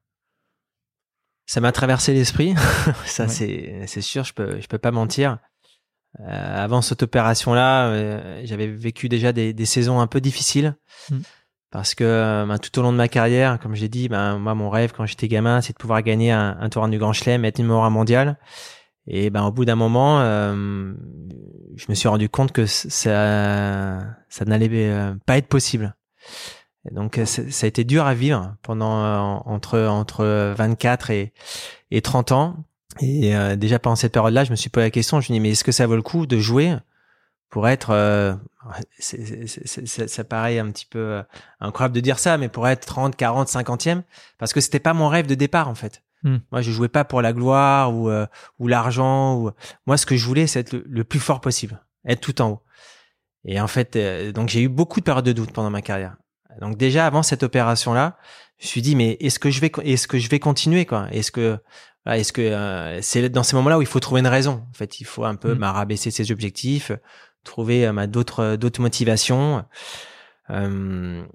Ça 1.46 1.62
m'a 1.62 1.72
traversé 1.72 2.14
l'esprit. 2.14 2.56
Ça, 3.06 3.28
c'est 3.28 3.82
c'est 3.88 4.02
sûr. 4.02 4.24
Je 4.24 4.34
peux 4.34 4.60
je 4.60 4.68
peux 4.68 4.78
pas 4.78 4.92
mentir. 4.92 5.40
Euh, 6.20 6.64
avant 6.64 6.82
cette 6.82 7.04
opération-là, 7.04 8.44
j'avais 8.44 8.68
vécu 8.68 9.08
déjà 9.08 9.32
des, 9.34 9.54
des, 9.54 9.66
saisons 9.66 10.00
un 10.00 10.08
peu 10.08 10.20
difficiles. 10.20 10.76
Mm. 11.12 11.20
Parce 11.70 11.96
que 11.96 12.46
ben, 12.48 12.58
tout 12.58 12.80
au 12.80 12.82
long 12.82 12.92
de 12.92 12.98
ma 12.98 13.08
carrière, 13.08 13.60
comme 13.60 13.76
j'ai 13.76 13.90
dit, 13.90 14.10
ben, 14.10 14.38
moi 14.38 14.56
mon 14.56 14.70
rêve 14.70 14.94
quand 14.96 15.06
j'étais 15.06 15.28
gamin, 15.28 15.62
c'est 15.62 15.74
de 15.74 15.78
pouvoir 15.78 16.02
gagner 16.02 16.32
un, 16.32 16.58
un 16.60 16.70
tour 16.70 16.88
du 16.88 16.98
Grand 16.98 17.14
Chelem, 17.14 17.46
être 17.46 17.60
numéro 17.60 17.82
un 17.82 17.90
mondial. 17.90 18.38
Et 19.08 19.30
ben 19.30 19.46
au 19.46 19.52
bout 19.52 19.66
d'un 19.66 19.76
moment, 19.76 20.22
je 20.22 21.86
me 21.90 21.96
suis 21.96 22.08
rendu 22.08 22.30
compte 22.30 22.52
que 22.52 22.66
ça, 22.66 24.00
ça 24.30 24.46
n'allait 24.46 25.14
pas 25.26 25.38
être 25.38 25.48
possible. 25.48 25.96
Et 26.90 26.94
donc 26.94 27.20
ça 27.26 27.66
a 27.66 27.68
été 27.68 27.84
dur 27.84 28.06
à 28.06 28.14
vivre 28.14 28.56
pendant 28.64 29.42
entre 29.46 29.80
entre 29.80 30.54
24 30.58 31.12
et, 31.12 31.34
et 31.92 32.02
30 32.02 32.32
ans. 32.32 32.56
Et 33.02 33.36
euh, 33.36 33.56
déjà 33.56 33.80
pendant 33.80 33.96
cette 33.96 34.14
période-là, 34.14 34.44
je 34.44 34.52
me 34.52 34.56
suis 34.56 34.70
posé 34.70 34.86
la 34.86 34.92
question, 34.92 35.22
je 35.22 35.32
me 35.32 35.36
dis 35.36 35.40
mais 35.40 35.52
est-ce 35.52 35.64
que 35.64 35.72
ça 35.72 35.86
vaut 35.88 35.96
le 35.96 36.02
coup 36.02 36.26
de 36.26 36.40
jouer 36.40 36.76
pour 37.50 37.68
être, 37.70 37.92
euh, 37.92 38.34
ça 39.00 40.24
paraît 40.26 40.60
un 40.60 40.70
petit 40.72 40.86
peu 40.86 41.00
euh, 41.00 41.24
incroyable 41.62 41.96
de 41.96 42.02
dire 42.02 42.20
ça, 42.20 42.38
mais 42.38 42.50
pour 42.50 42.68
être 42.68 42.86
30, 42.86 43.16
40, 43.16 43.48
50e, 43.48 44.02
parce 44.38 44.52
que 44.52 44.60
c'était 44.60 44.80
pas 44.80 44.94
mon 44.94 45.08
rêve 45.08 45.28
de 45.28 45.36
départ 45.36 45.70
en 45.70 45.76
fait. 45.76 46.04
Hmm. 46.24 46.38
Moi, 46.52 46.62
je 46.62 46.72
jouais 46.72 46.90
pas 46.90 47.06
pour 47.06 47.22
la 47.22 47.34
gloire 47.34 47.94
ou 47.94 48.10
ou 48.60 48.68
l'argent. 48.68 49.36
Ou 49.36 49.52
moi, 49.86 49.98
ce 49.98 50.06
que 50.06 50.18
je 50.18 50.26
voulais, 50.26 50.48
c'est 50.48 50.60
être 50.62 50.74
le, 50.74 51.04
plus 51.04 51.20
fort 51.20 51.42
possible, 51.42 51.82
être 52.06 52.22
tout 52.22 52.42
en 52.42 52.50
haut. 52.50 52.62
Et 53.46 53.62
en 53.62 53.68
fait, 53.68 53.98
donc 54.34 54.50
j'ai 54.50 54.62
eu 54.62 54.68
beaucoup 54.68 55.00
de 55.00 55.06
périodes 55.06 55.26
de 55.26 55.32
doute 55.32 55.52
pendant 55.52 55.70
ma 55.70 55.82
carrière. 55.82 56.18
Donc 56.60 56.78
déjà 56.78 57.06
avant 57.06 57.24
cette 57.24 57.44
opération-là, 57.44 58.18
je 58.58 58.66
me 58.66 58.68
suis 58.68 58.82
dit 58.82 58.96
mais 58.96 59.18
est-ce 59.20 59.40
que 59.40 59.52
je 59.52 59.62
vais 59.62 59.72
est-ce 59.84 60.08
que 60.08 60.18
je 60.18 60.30
vais 60.30 60.40
continuer 60.40 60.86
quoi? 60.86 61.08
Est-ce 61.12 61.32
que 61.32 61.60
est-ce 62.16 62.32
que 62.32 62.42
euh, 62.42 63.02
c'est 63.02 63.30
dans 63.30 63.44
ces 63.44 63.56
moments-là 63.56 63.78
où 63.78 63.82
il 63.82 63.88
faut 63.88 64.00
trouver 64.00 64.22
une 64.22 64.28
raison 64.28 64.66
En 64.70 64.74
fait, 64.74 65.00
il 65.00 65.04
faut 65.04 65.26
un 65.26 65.36
peu 65.36 65.56
mmh. 65.56 65.64
rabaisser 65.64 66.12
ses 66.12 66.32
objectifs, 66.32 66.92
trouver 67.44 67.86
euh, 67.86 68.08
d'autres 68.08 68.56
d'autres 68.56 68.82
motivations. 68.82 69.66
Euh, 70.50 71.26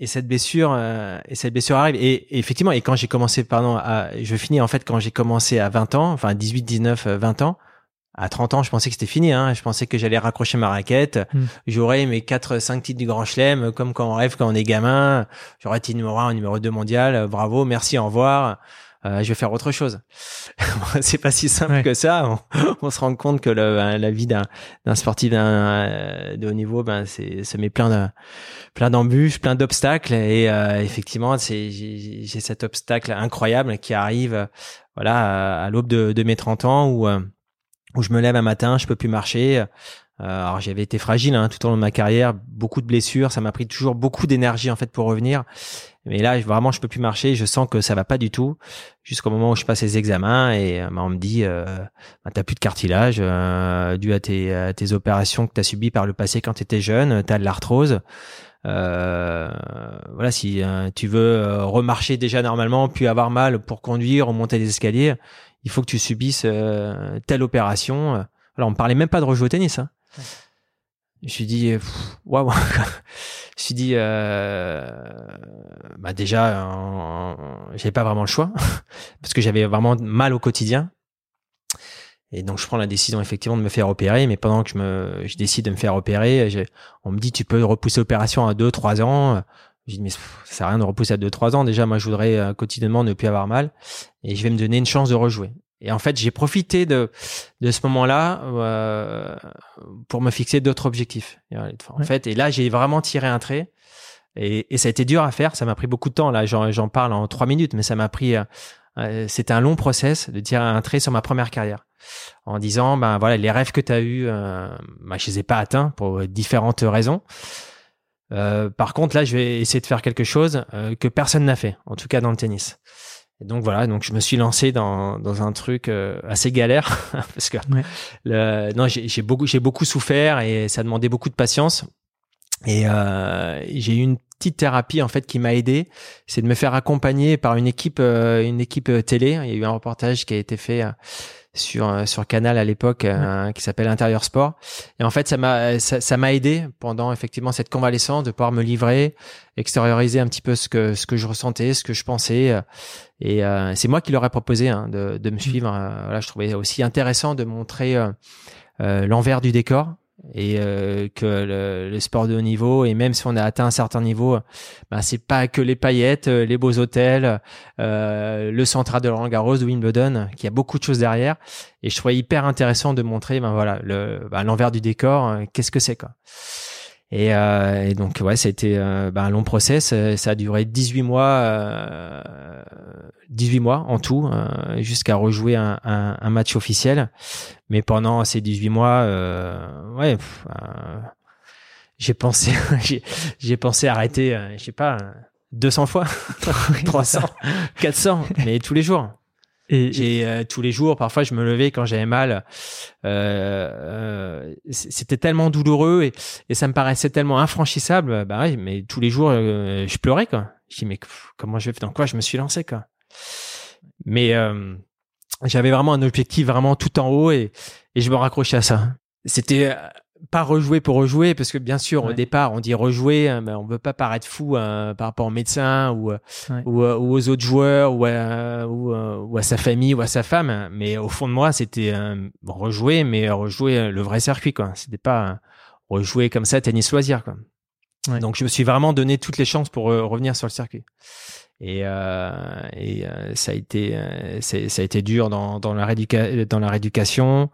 et 0.00 0.06
cette 0.06 0.26
blessure 0.26 0.72
euh, 0.72 1.18
et 1.28 1.34
cette 1.34 1.52
blessure 1.52 1.76
arrive. 1.76 1.96
Et, 1.96 2.38
effectivement 2.38 2.72
et 2.72 2.80
quand 2.80 2.96
j'ai 2.96 3.08
commencé 3.08 3.44
pardon 3.44 3.76
à, 3.76 4.08
je 4.20 4.36
finis 4.36 4.60
en 4.60 4.68
fait 4.68 4.84
quand 4.84 5.00
j'ai 5.00 5.10
commencé 5.10 5.58
à 5.58 5.68
20 5.68 5.94
ans 5.94 6.12
enfin 6.12 6.34
18 6.34 6.62
19 6.62 7.06
20 7.06 7.42
ans 7.42 7.58
à 8.14 8.28
30 8.28 8.54
ans 8.54 8.62
je 8.62 8.70
pensais 8.70 8.90
que 8.90 8.94
c'était 8.94 9.06
fini 9.06 9.32
hein. 9.32 9.54
je 9.54 9.62
pensais 9.62 9.86
que 9.86 9.98
j'allais 9.98 10.18
raccrocher 10.18 10.58
ma 10.58 10.68
raquette. 10.68 11.18
Mmh. 11.32 11.44
j'aurais 11.66 12.06
mes 12.06 12.20
4 12.20 12.58
5 12.58 12.82
titres 12.82 12.98
du 12.98 13.06
grand 13.06 13.24
chelem 13.24 13.72
comme 13.72 13.92
quand 13.92 14.10
on 14.10 14.14
rêve 14.14 14.36
quand 14.36 14.48
on 14.48 14.54
est 14.54 14.64
gamin. 14.64 15.26
J'aurais 15.58 15.78
été 15.78 15.94
numéro 15.94 16.18
1 16.18 16.34
numéro 16.34 16.58
2 16.58 16.70
mondial. 16.70 17.26
Bravo 17.28 17.64
merci 17.64 17.98
au 17.98 18.06
revoir 18.06 18.58
euh, 19.04 19.22
je 19.22 19.28
vais 19.28 19.34
faire 19.34 19.52
autre 19.52 19.70
chose. 19.70 20.00
c'est 21.00 21.18
pas 21.18 21.30
si 21.30 21.48
simple 21.48 21.82
que 21.82 21.94
ça. 21.94 22.40
On, 22.82 22.90
se 22.90 22.98
rend 22.98 23.14
compte 23.14 23.40
que 23.40 23.50
le, 23.50 23.76
ben, 23.76 23.96
la 23.96 24.10
vie 24.10 24.26
d'un, 24.26 24.42
d'un 24.84 24.96
sportif 24.96 25.30
d'un, 25.30 26.36
de 26.36 26.48
haut 26.48 26.52
niveau, 26.52 26.82
ben 26.82 27.04
c'est, 27.06 27.44
ça 27.44 27.58
met 27.58 27.70
plein 27.70 27.88
de, 27.88 28.08
plein 28.74 28.90
d'embûches, 28.90 29.38
plein 29.38 29.54
d'obstacles. 29.54 30.14
Et 30.14 30.48
euh, 30.48 30.82
effectivement, 30.82 31.38
c'est, 31.38 31.70
j'ai, 31.70 32.24
j'ai 32.24 32.40
cet 32.40 32.64
obstacle 32.64 33.12
incroyable 33.12 33.78
qui 33.78 33.94
arrive, 33.94 34.48
voilà, 34.96 35.64
à, 35.64 35.70
l'aube 35.70 35.86
de, 35.86 36.12
de, 36.12 36.22
mes 36.24 36.34
30 36.34 36.64
ans 36.64 36.88
où 36.88 37.06
euh, 37.06 37.20
où 37.94 38.02
je 38.02 38.12
me 38.12 38.20
lève 38.20 38.36
un 38.36 38.42
matin, 38.42 38.78
je 38.78 38.86
peux 38.86 38.96
plus 38.96 39.08
marcher. 39.08 39.64
alors 40.18 40.60
j'avais 40.60 40.82
été 40.82 40.98
fragile 40.98 41.34
hein, 41.34 41.48
tout 41.48 41.64
au 41.64 41.70
long 41.70 41.76
de 41.76 41.80
ma 41.80 41.90
carrière, 41.90 42.34
beaucoup 42.34 42.82
de 42.82 42.86
blessures, 42.86 43.32
ça 43.32 43.40
m'a 43.40 43.50
pris 43.50 43.66
toujours 43.66 43.94
beaucoup 43.94 44.26
d'énergie 44.26 44.70
en 44.70 44.76
fait 44.76 44.92
pour 44.92 45.06
revenir. 45.06 45.44
Mais 46.04 46.18
là, 46.18 46.38
vraiment, 46.40 46.72
je 46.72 46.80
peux 46.80 46.88
plus 46.88 47.00
marcher. 47.00 47.34
Je 47.34 47.44
sens 47.44 47.68
que 47.68 47.80
ça 47.80 47.94
va 47.94 48.04
pas 48.04 48.18
du 48.18 48.30
tout. 48.30 48.56
Jusqu'au 49.02 49.30
moment 49.30 49.50
où 49.50 49.56
je 49.56 49.64
passe 49.64 49.82
les 49.82 49.98
examens 49.98 50.52
et 50.52 50.82
euh, 50.82 50.88
bah, 50.90 51.02
on 51.02 51.10
me 51.10 51.16
dit, 51.16 51.44
euh, 51.44 51.64
bah, 52.24 52.30
t'as 52.32 52.42
plus 52.42 52.54
de 52.54 52.60
cartilage 52.60 53.16
euh, 53.20 53.96
dû 53.96 54.12
à 54.12 54.20
tes, 54.20 54.72
tes 54.76 54.92
opérations 54.92 55.46
que 55.46 55.52
t'as 55.52 55.62
subies 55.62 55.90
par 55.90 56.06
le 56.06 56.12
passé 56.12 56.40
quand 56.40 56.54
t'étais 56.54 56.80
jeune. 56.80 57.22
T'as 57.22 57.38
de 57.38 57.44
l'arthrose. 57.44 58.00
Euh, 58.66 59.50
voilà, 60.14 60.30
si 60.30 60.62
euh, 60.62 60.90
tu 60.94 61.06
veux 61.06 61.64
remarcher 61.64 62.16
déjà 62.16 62.42
normalement, 62.42 62.88
puis 62.88 63.06
avoir 63.06 63.30
mal 63.30 63.60
pour 63.60 63.82
conduire 63.82 64.28
ou 64.28 64.32
monter 64.32 64.58
des 64.58 64.68
escaliers, 64.68 65.14
il 65.64 65.70
faut 65.70 65.80
que 65.80 65.86
tu 65.86 65.98
subisses 65.98 66.46
telle 67.26 67.42
opération. 67.42 68.24
Alors, 68.56 68.70
on 68.70 68.74
parlait 68.74 68.94
même 68.94 69.08
pas 69.08 69.20
de 69.20 69.24
rejouer 69.26 69.46
au 69.46 69.48
tennis. 69.48 69.78
Hein. 69.78 69.90
Je 71.22 71.26
me 71.26 71.28
suis 71.28 71.46
dit, 71.46 71.72
waouh. 72.24 72.50
je 73.56 73.62
suis 73.62 73.74
dit, 73.74 73.92
euh, 73.94 74.88
bah 75.98 76.12
déjà, 76.12 76.68
j'avais 77.74 77.92
pas 77.92 78.04
vraiment 78.04 78.22
le 78.22 78.28
choix 78.28 78.52
parce 79.22 79.34
que 79.34 79.40
j'avais 79.40 79.64
vraiment 79.66 79.96
mal 79.96 80.32
au 80.32 80.38
quotidien. 80.38 80.90
Et 82.30 82.42
donc, 82.42 82.58
je 82.58 82.66
prends 82.66 82.76
la 82.76 82.86
décision 82.86 83.20
effectivement 83.20 83.56
de 83.56 83.62
me 83.62 83.68
faire 83.68 83.88
opérer. 83.88 84.26
Mais 84.26 84.36
pendant 84.36 84.62
que 84.62 84.70
je 84.70 84.78
me, 84.78 85.22
je 85.26 85.36
décide 85.36 85.64
de 85.64 85.70
me 85.70 85.76
faire 85.76 85.94
opérer, 85.94 86.66
on 87.04 87.10
me 87.10 87.18
dit, 87.18 87.32
tu 87.32 87.44
peux 87.44 87.64
repousser 87.64 88.00
l'opération 88.00 88.46
à 88.46 88.54
2, 88.54 88.70
3 88.70 89.02
ans. 89.02 89.42
Je 89.86 89.94
dis, 89.94 90.02
mais 90.02 90.10
ça 90.10 90.18
sert 90.44 90.66
à 90.66 90.70
rien 90.70 90.78
de 90.78 90.84
repousser 90.84 91.14
à 91.14 91.16
2, 91.16 91.30
3 91.30 91.56
ans. 91.56 91.64
Déjà, 91.64 91.86
moi, 91.86 91.98
je 91.98 92.04
voudrais 92.04 92.36
euh, 92.36 92.52
quotidiennement 92.52 93.04
ne 93.04 93.14
plus 93.14 93.26
avoir 93.26 93.46
mal. 93.46 93.72
Et 94.22 94.36
je 94.36 94.42
vais 94.42 94.50
me 94.50 94.58
donner 94.58 94.76
une 94.76 94.86
chance 94.86 95.08
de 95.08 95.14
rejouer. 95.14 95.50
Et 95.80 95.92
en 95.92 95.98
fait, 95.98 96.16
j'ai 96.16 96.30
profité 96.30 96.86
de, 96.86 97.10
de 97.60 97.70
ce 97.70 97.80
moment-là 97.84 98.42
euh, 98.44 99.36
pour 100.08 100.20
me 100.20 100.30
fixer 100.30 100.60
d'autres 100.60 100.86
objectifs. 100.86 101.38
En 101.88 102.02
fait, 102.02 102.26
et 102.26 102.34
là, 102.34 102.50
j'ai 102.50 102.68
vraiment 102.68 103.00
tiré 103.00 103.26
un 103.26 103.38
trait. 103.38 103.72
Et, 104.36 104.72
et, 104.72 104.78
ça 104.78 104.88
a 104.88 104.90
été 104.90 105.04
dur 105.04 105.22
à 105.22 105.30
faire. 105.30 105.56
Ça 105.56 105.64
m'a 105.64 105.74
pris 105.74 105.86
beaucoup 105.86 106.08
de 106.08 106.14
temps. 106.14 106.30
Là, 106.30 106.46
j'en 106.46 106.88
parle 106.88 107.12
en 107.12 107.26
trois 107.28 107.46
minutes, 107.46 107.74
mais 107.74 107.82
ça 107.82 107.96
m'a 107.96 108.08
pris. 108.08 108.36
Euh, 108.36 108.44
euh, 108.98 109.26
c'était 109.28 109.54
un 109.54 109.60
long 109.60 109.76
process 109.76 110.28
de 110.30 110.40
tirer 110.40 110.64
un 110.64 110.80
trait 110.82 110.98
sur 110.98 111.12
ma 111.12 111.22
première 111.22 111.50
carrière, 111.50 111.86
en 112.46 112.58
disant, 112.58 112.96
ben 112.96 113.18
voilà, 113.18 113.36
les 113.36 113.50
rêves 113.50 113.70
que 113.70 113.80
tu 113.80 113.92
as 113.92 114.00
eus, 114.00 114.26
euh, 114.26 114.68
ben, 115.00 115.18
je 115.18 115.26
les 115.26 115.38
ai 115.38 115.42
pas 115.44 115.58
atteints 115.58 115.90
pour 115.96 116.26
différentes 116.26 116.82
raisons. 116.82 117.22
Euh, 118.32 118.68
par 118.70 118.94
contre, 118.94 119.16
là, 119.16 119.24
je 119.24 119.36
vais 119.36 119.60
essayer 119.60 119.80
de 119.80 119.86
faire 119.86 120.02
quelque 120.02 120.24
chose 120.24 120.64
euh, 120.74 120.94
que 120.94 121.08
personne 121.08 121.44
n'a 121.44 121.56
fait, 121.56 121.76
en 121.86 121.96
tout 121.96 122.08
cas 122.08 122.20
dans 122.20 122.30
le 122.30 122.36
tennis. 122.36 122.78
Et 123.40 123.44
donc 123.44 123.62
voilà, 123.62 123.86
donc 123.86 124.02
je 124.02 124.12
me 124.12 124.20
suis 124.20 124.36
lancé 124.36 124.72
dans, 124.72 125.18
dans 125.20 125.42
un 125.42 125.52
truc 125.52 125.88
euh, 125.88 126.20
assez 126.26 126.50
galère 126.50 127.08
parce 127.34 127.50
que 127.50 127.58
le, 128.24 128.72
non 128.74 128.88
j'ai 128.88 129.22
beaucoup 129.22 129.46
j'ai 129.46 129.60
beaucoup 129.60 129.84
souffert 129.84 130.40
et 130.40 130.68
ça 130.68 130.82
demandait 130.82 131.08
beaucoup 131.08 131.28
de 131.28 131.34
patience. 131.34 131.84
Et 132.66 132.88
euh, 132.88 133.64
j'ai 133.72 133.94
eu 133.94 134.00
une 134.00 134.18
petite 134.38 134.56
thérapie 134.56 135.02
en 135.02 135.08
fait 135.08 135.24
qui 135.24 135.38
m'a 135.38 135.54
aidé, 135.54 135.88
c'est 136.26 136.42
de 136.42 136.48
me 136.48 136.54
faire 136.54 136.74
accompagner 136.74 137.36
par 137.36 137.54
une 137.54 137.68
équipe 137.68 138.00
euh, 138.00 138.42
une 138.42 138.60
équipe 138.60 138.90
télé. 139.06 139.38
Il 139.44 139.50
y 139.50 139.52
a 139.52 139.54
eu 139.54 139.64
un 139.64 139.70
reportage 139.70 140.26
qui 140.26 140.34
a 140.34 140.38
été 140.38 140.56
fait 140.56 140.82
sur 141.58 141.88
euh, 141.88 142.06
sur 142.06 142.26
Canal 142.26 142.58
à 142.58 142.64
l'époque 142.64 143.04
euh, 143.04 143.52
qui 143.52 143.62
s'appelle 143.62 143.88
Intérieur 143.88 144.24
Sport. 144.24 144.54
Et 145.00 145.04
en 145.04 145.10
fait 145.10 145.28
ça 145.28 145.36
m'a 145.36 145.78
ça 145.78 146.16
m'a 146.16 146.32
aidé 146.32 146.66
pendant 146.78 147.12
effectivement 147.12 147.52
cette 147.52 147.68
convalescence 147.68 148.24
de 148.24 148.30
pouvoir 148.30 148.52
me 148.52 148.62
livrer 148.62 149.14
extérioriser 149.56 150.20
un 150.20 150.26
petit 150.26 150.42
peu 150.42 150.54
ce 150.54 150.68
que 150.68 150.94
ce 150.94 151.06
que 151.06 151.16
je 151.16 151.26
ressentais 151.26 151.74
ce 151.74 151.84
que 151.84 151.92
je 151.92 152.04
pensais. 152.04 152.52
Euh, 152.52 152.60
et 153.20 153.42
c'est 153.74 153.88
moi 153.88 154.00
qui 154.00 154.12
leur 154.12 154.24
ai 154.24 154.30
proposé 154.30 154.68
hein, 154.68 154.88
de 154.88 155.18
de 155.18 155.30
me 155.30 155.36
mmh. 155.36 155.40
suivre 155.40 155.70
voilà 155.70 156.20
je 156.20 156.28
trouvais 156.28 156.54
aussi 156.54 156.84
intéressant 156.84 157.34
de 157.34 157.42
montrer 157.42 157.96
l'envers 158.78 159.40
du 159.40 159.50
décor 159.50 159.94
et 160.34 160.56
euh, 160.58 161.08
que 161.14 161.90
le, 161.90 162.00
sport 162.00 162.26
de 162.28 162.36
haut 162.36 162.40
niveau 162.40 162.84
et 162.84 162.94
même 162.94 163.14
si 163.14 163.26
on 163.26 163.36
a 163.36 163.42
atteint 163.42 163.66
un 163.66 163.70
certain 163.70 164.00
niveau, 164.00 164.38
bah, 164.90 165.02
c'est 165.02 165.24
pas 165.24 165.48
que 165.48 165.60
les 165.60 165.76
paillettes, 165.76 166.28
euh, 166.28 166.44
les 166.44 166.58
beaux 166.58 166.78
hôtels, 166.78 167.40
euh, 167.80 168.50
le 168.50 168.64
central 168.64 169.00
de 169.00 169.08
Roland 169.08 169.28
Garros, 169.28 169.56
de 169.56 169.64
Wimbledon, 169.64 170.28
qui 170.36 170.46
a 170.46 170.50
beaucoup 170.50 170.78
de 170.78 170.84
choses 170.84 170.98
derrière. 170.98 171.36
Et 171.82 171.90
je 171.90 171.96
trouvais 171.96 172.16
hyper 172.16 172.44
intéressant 172.44 172.94
de 172.94 173.02
montrer, 173.02 173.40
ben 173.40 173.52
voilà, 173.52 173.78
le 173.82 174.28
bah, 174.30 174.42
l'envers 174.42 174.70
du 174.70 174.80
décor, 174.80 175.38
qu'est-ce 175.52 175.70
que 175.70 175.80
c'est 175.80 175.96
quoi. 175.96 176.10
Et, 177.10 177.34
euh, 177.34 177.88
et, 177.88 177.94
donc 177.94 178.20
ouais, 178.20 178.36
c'était 178.36 178.76
euh, 178.76 179.10
bah, 179.10 179.22
un 179.22 179.30
long 179.30 179.42
process. 179.42 179.94
Ça 180.16 180.30
a 180.30 180.34
duré 180.34 180.64
18 180.64 181.02
mois, 181.02 181.22
euh, 181.22 182.22
18 183.30 183.60
mois 183.60 183.78
en 183.88 183.98
tout, 183.98 184.26
euh, 184.26 184.82
jusqu'à 184.82 185.16
rejouer 185.16 185.56
un, 185.56 185.80
un, 185.84 186.16
un, 186.20 186.30
match 186.30 186.56
officiel. 186.56 187.10
Mais 187.70 187.82
pendant 187.82 188.24
ces 188.24 188.40
18 188.40 188.68
mois, 188.68 189.00
euh, 189.02 189.94
ouais, 189.94 190.18
euh, 190.50 191.00
j'ai 191.98 192.14
pensé, 192.14 192.52
j'ai 193.38 193.56
pensé 193.56 193.88
arrêter, 193.88 194.38
je 194.56 194.64
sais 194.64 194.72
pas, 194.72 194.98
200 195.52 195.86
fois, 195.86 196.04
300, 196.84 197.20
400, 197.80 198.26
mais 198.44 198.58
tous 198.58 198.74
les 198.74 198.82
jours. 198.82 199.10
Et, 199.70 200.24
euh, 200.24 200.44
tous 200.44 200.62
les 200.62 200.72
jours, 200.72 200.96
parfois 200.96 201.22
je 201.24 201.34
me 201.34 201.44
levais 201.44 201.70
quand 201.70 201.84
j'avais 201.84 202.06
mal. 202.06 202.44
Euh, 203.04 203.70
euh, 203.70 204.54
c'était 204.70 205.18
tellement 205.18 205.50
douloureux 205.50 206.04
et, 206.04 206.12
et, 206.48 206.54
ça 206.54 206.68
me 206.68 206.72
paraissait 206.72 207.10
tellement 207.10 207.38
infranchissable. 207.38 208.24
Bah 208.24 208.40
oui, 208.42 208.56
mais 208.56 208.82
tous 208.88 209.00
les 209.00 209.10
jours 209.10 209.30
euh, 209.30 209.86
je 209.86 209.98
pleurais 209.98 210.26
quoi. 210.26 210.52
Je 210.70 210.78
dis 210.78 210.86
mais 210.86 210.98
comment 211.36 211.58
je 211.58 211.70
vais 211.70 211.78
dans 211.80 211.92
quoi 211.92 212.06
je 212.06 212.16
me 212.16 212.20
suis 212.20 212.38
lancé 212.38 212.64
quoi? 212.64 212.86
Mais 214.06 214.34
euh, 214.34 214.74
j'avais 215.44 215.70
vraiment 215.70 215.92
un 215.92 216.02
objectif 216.02 216.46
vraiment 216.46 216.74
tout 216.74 216.98
en 216.98 217.08
haut 217.08 217.30
et, 217.30 217.52
et 217.94 218.00
je 218.00 218.10
me 218.10 218.16
raccrochais 218.16 218.56
à 218.56 218.62
ça. 218.62 218.94
C'était 219.26 219.76
pas 220.30 220.42
rejouer 220.42 220.80
pour 220.80 220.96
rejouer 220.96 221.34
parce 221.34 221.52
que 221.52 221.58
bien 221.58 221.78
sûr 221.78 222.04
au 222.04 222.12
départ 222.12 222.52
on 222.52 222.60
dit 222.60 222.74
rejouer 222.74 223.28
hein, 223.28 223.40
mais 223.40 223.52
on 223.52 223.64
veut 223.64 223.78
pas 223.78 223.92
paraître 223.92 224.26
fou 224.26 224.56
hein, 224.56 224.94
par 224.96 225.08
rapport 225.08 225.26
au 225.26 225.30
médecin 225.30 225.90
ou, 225.92 226.12
euh, 226.12 226.18
ou, 226.64 226.82
euh, 226.82 226.96
ou, 226.96 227.14
aux 227.14 227.28
autres 227.28 227.44
joueurs 227.44 227.94
ou 227.94 228.04
à, 228.04 228.66
ou, 228.66 228.92
euh, 228.92 229.16
ou, 229.16 229.38
à 229.38 229.42
sa 229.42 229.56
famille 229.56 229.94
ou 229.94 230.00
à 230.00 230.06
sa 230.06 230.22
femme. 230.22 230.68
Mais 230.72 230.96
au 230.96 231.08
fond 231.08 231.28
de 231.28 231.32
moi 231.32 231.52
c'était 231.52 231.92
rejouer 232.46 233.04
mais 233.04 233.30
rejouer 233.30 233.90
le 233.90 234.02
vrai 234.02 234.20
circuit 234.20 234.52
quoi. 234.52 234.72
C'était 234.74 234.98
pas 234.98 235.40
rejouer 235.88 236.30
comme 236.30 236.44
ça 236.44 236.60
tennis 236.60 236.92
loisir 236.92 237.24
quoi. 237.24 237.36
Donc 238.20 238.36
je 238.36 238.44
me 238.44 238.48
suis 238.48 238.64
vraiment 238.64 238.92
donné 238.92 239.18
toutes 239.18 239.38
les 239.38 239.44
chances 239.44 239.68
pour 239.68 239.84
revenir 239.84 240.34
sur 240.34 240.46
le 240.46 240.52
circuit. 240.52 240.84
Et, 241.60 241.80
euh, 241.84 242.32
et 242.74 243.04
ça 243.34 243.52
a 243.52 243.54
été 243.54 243.98
ça 244.40 244.56
a 244.56 244.84
été 244.84 245.02
dur 245.02 245.28
dans, 245.28 245.58
dans 245.60 245.74
la 245.74 245.94
dans 245.94 246.58
la 246.58 246.68
rééducation 246.68 247.50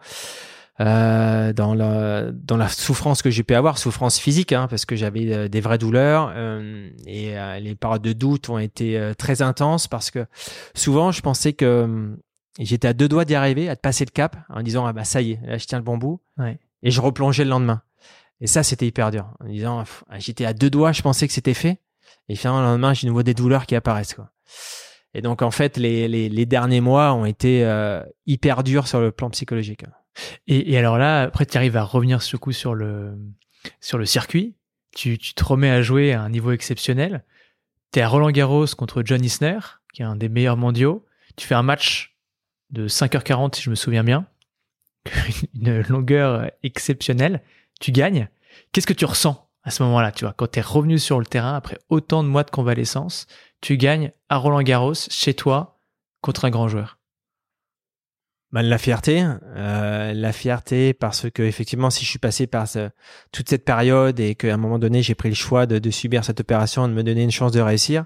euh, 0.80 1.52
dans 1.52 1.74
la 1.74 2.32
dans 2.32 2.56
la 2.56 2.68
souffrance 2.68 3.22
que 3.22 3.30
j'ai 3.30 3.44
pu 3.44 3.54
avoir, 3.54 3.78
souffrance 3.78 4.18
physique, 4.18 4.52
hein, 4.52 4.66
parce 4.68 4.84
que 4.84 4.96
j'avais 4.96 5.32
euh, 5.32 5.48
des 5.48 5.60
vraies 5.60 5.78
douleurs 5.78 6.32
euh, 6.34 6.90
et 7.06 7.38
euh, 7.38 7.60
les 7.60 7.76
périodes 7.76 8.02
de 8.02 8.12
doute 8.12 8.48
ont 8.48 8.58
été 8.58 8.98
euh, 8.98 9.14
très 9.14 9.40
intenses 9.40 9.86
parce 9.86 10.10
que 10.10 10.26
souvent 10.74 11.12
je 11.12 11.20
pensais 11.20 11.52
que 11.52 12.16
j'étais 12.58 12.88
à 12.88 12.92
deux 12.92 13.08
doigts 13.08 13.24
d'y 13.24 13.36
arriver, 13.36 13.68
à 13.68 13.76
de 13.76 13.80
passer 13.80 14.04
le 14.04 14.10
cap, 14.10 14.36
en 14.48 14.62
disant 14.62 14.84
ah 14.86 14.92
bah 14.92 15.04
ça 15.04 15.22
y 15.22 15.32
est, 15.32 15.40
là 15.44 15.58
je 15.58 15.66
tiens 15.66 15.78
le 15.78 15.84
bon 15.84 15.96
bout, 15.96 16.20
ouais. 16.38 16.58
et 16.82 16.90
je 16.90 17.00
replongeais 17.00 17.44
le 17.44 17.50
lendemain. 17.50 17.82
Et 18.40 18.48
ça 18.48 18.64
c'était 18.64 18.86
hyper 18.86 19.12
dur, 19.12 19.28
en 19.40 19.46
disant 19.46 19.84
j'étais 20.18 20.44
à 20.44 20.52
deux 20.52 20.70
doigts, 20.70 20.90
je 20.90 21.02
pensais 21.02 21.28
que 21.28 21.32
c'était 21.32 21.54
fait, 21.54 21.78
et 22.28 22.34
finalement 22.34 22.60
le 22.60 22.66
lendemain 22.66 22.94
j'ai 22.94 23.06
nouveau 23.06 23.22
des 23.22 23.34
douleurs 23.34 23.66
qui 23.66 23.76
apparaissent 23.76 24.14
quoi. 24.14 24.30
Et 25.14 25.22
donc 25.22 25.40
en 25.42 25.52
fait 25.52 25.76
les 25.76 26.08
les, 26.08 26.28
les 26.28 26.46
derniers 26.46 26.80
mois 26.80 27.14
ont 27.14 27.26
été 27.26 27.64
hyper 28.26 28.64
durs 28.64 28.88
sur 28.88 28.98
le 29.00 29.12
plan 29.12 29.30
psychologique. 29.30 29.84
Et, 30.46 30.76
alors 30.76 30.98
là, 30.98 31.22
après, 31.22 31.46
tu 31.46 31.56
arrives 31.56 31.76
à 31.76 31.82
revenir 31.82 32.22
ce 32.22 32.36
coup 32.36 32.52
sur 32.52 32.74
le, 32.74 33.16
sur 33.80 33.98
le 33.98 34.06
circuit. 34.06 34.54
Tu, 34.94 35.18
tu 35.18 35.34
te 35.34 35.44
remets 35.44 35.70
à 35.70 35.82
jouer 35.82 36.12
à 36.12 36.22
un 36.22 36.28
niveau 36.28 36.52
exceptionnel. 36.52 37.24
Tu 37.92 37.98
es 37.98 38.02
à 38.02 38.08
Roland 38.08 38.30
Garros 38.30 38.66
contre 38.76 39.02
John 39.04 39.24
Isner, 39.24 39.58
qui 39.92 40.02
est 40.02 40.04
un 40.04 40.16
des 40.16 40.28
meilleurs 40.28 40.56
mondiaux. 40.56 41.04
Tu 41.36 41.46
fais 41.46 41.54
un 41.54 41.62
match 41.62 42.16
de 42.70 42.88
5h40, 42.88 43.56
si 43.56 43.62
je 43.62 43.70
me 43.70 43.74
souviens 43.74 44.04
bien. 44.04 44.26
Une 45.54 45.80
longueur 45.88 46.50
exceptionnelle. 46.62 47.42
Tu 47.80 47.90
gagnes. 47.90 48.28
Qu'est-ce 48.72 48.86
que 48.86 48.92
tu 48.92 49.04
ressens 49.04 49.44
à 49.64 49.70
ce 49.70 49.82
moment-là, 49.82 50.12
tu 50.12 50.24
vois, 50.24 50.34
quand 50.34 50.50
tu 50.50 50.58
es 50.58 50.62
revenu 50.62 50.98
sur 50.98 51.18
le 51.18 51.24
terrain 51.24 51.54
après 51.54 51.78
autant 51.88 52.22
de 52.22 52.28
mois 52.28 52.44
de 52.44 52.50
convalescence, 52.50 53.26
tu 53.62 53.78
gagnes 53.78 54.12
à 54.28 54.36
Roland 54.36 54.62
Garros, 54.62 54.94
chez 54.94 55.32
toi, 55.32 55.80
contre 56.20 56.44
un 56.44 56.50
grand 56.50 56.68
joueur 56.68 56.98
bah, 58.54 58.62
la 58.62 58.78
fierté, 58.78 59.26
euh, 59.56 60.12
la 60.14 60.32
fierté 60.32 60.94
parce 60.94 61.28
que 61.28 61.42
effectivement, 61.42 61.90
si 61.90 62.04
je 62.04 62.10
suis 62.10 62.20
passé 62.20 62.46
par 62.46 62.68
toute 63.32 63.48
cette 63.48 63.64
période 63.64 64.20
et 64.20 64.36
qu'à 64.36 64.54
un 64.54 64.56
moment 64.56 64.78
donné 64.78 65.02
j'ai 65.02 65.16
pris 65.16 65.28
le 65.28 65.34
choix 65.34 65.66
de, 65.66 65.90
subir 65.90 66.24
cette 66.24 66.38
opération, 66.38 66.86
de 66.86 66.92
me 66.92 67.02
donner 67.02 67.24
une 67.24 67.32
chance 67.32 67.50
de 67.50 67.60
réussir, 67.60 68.04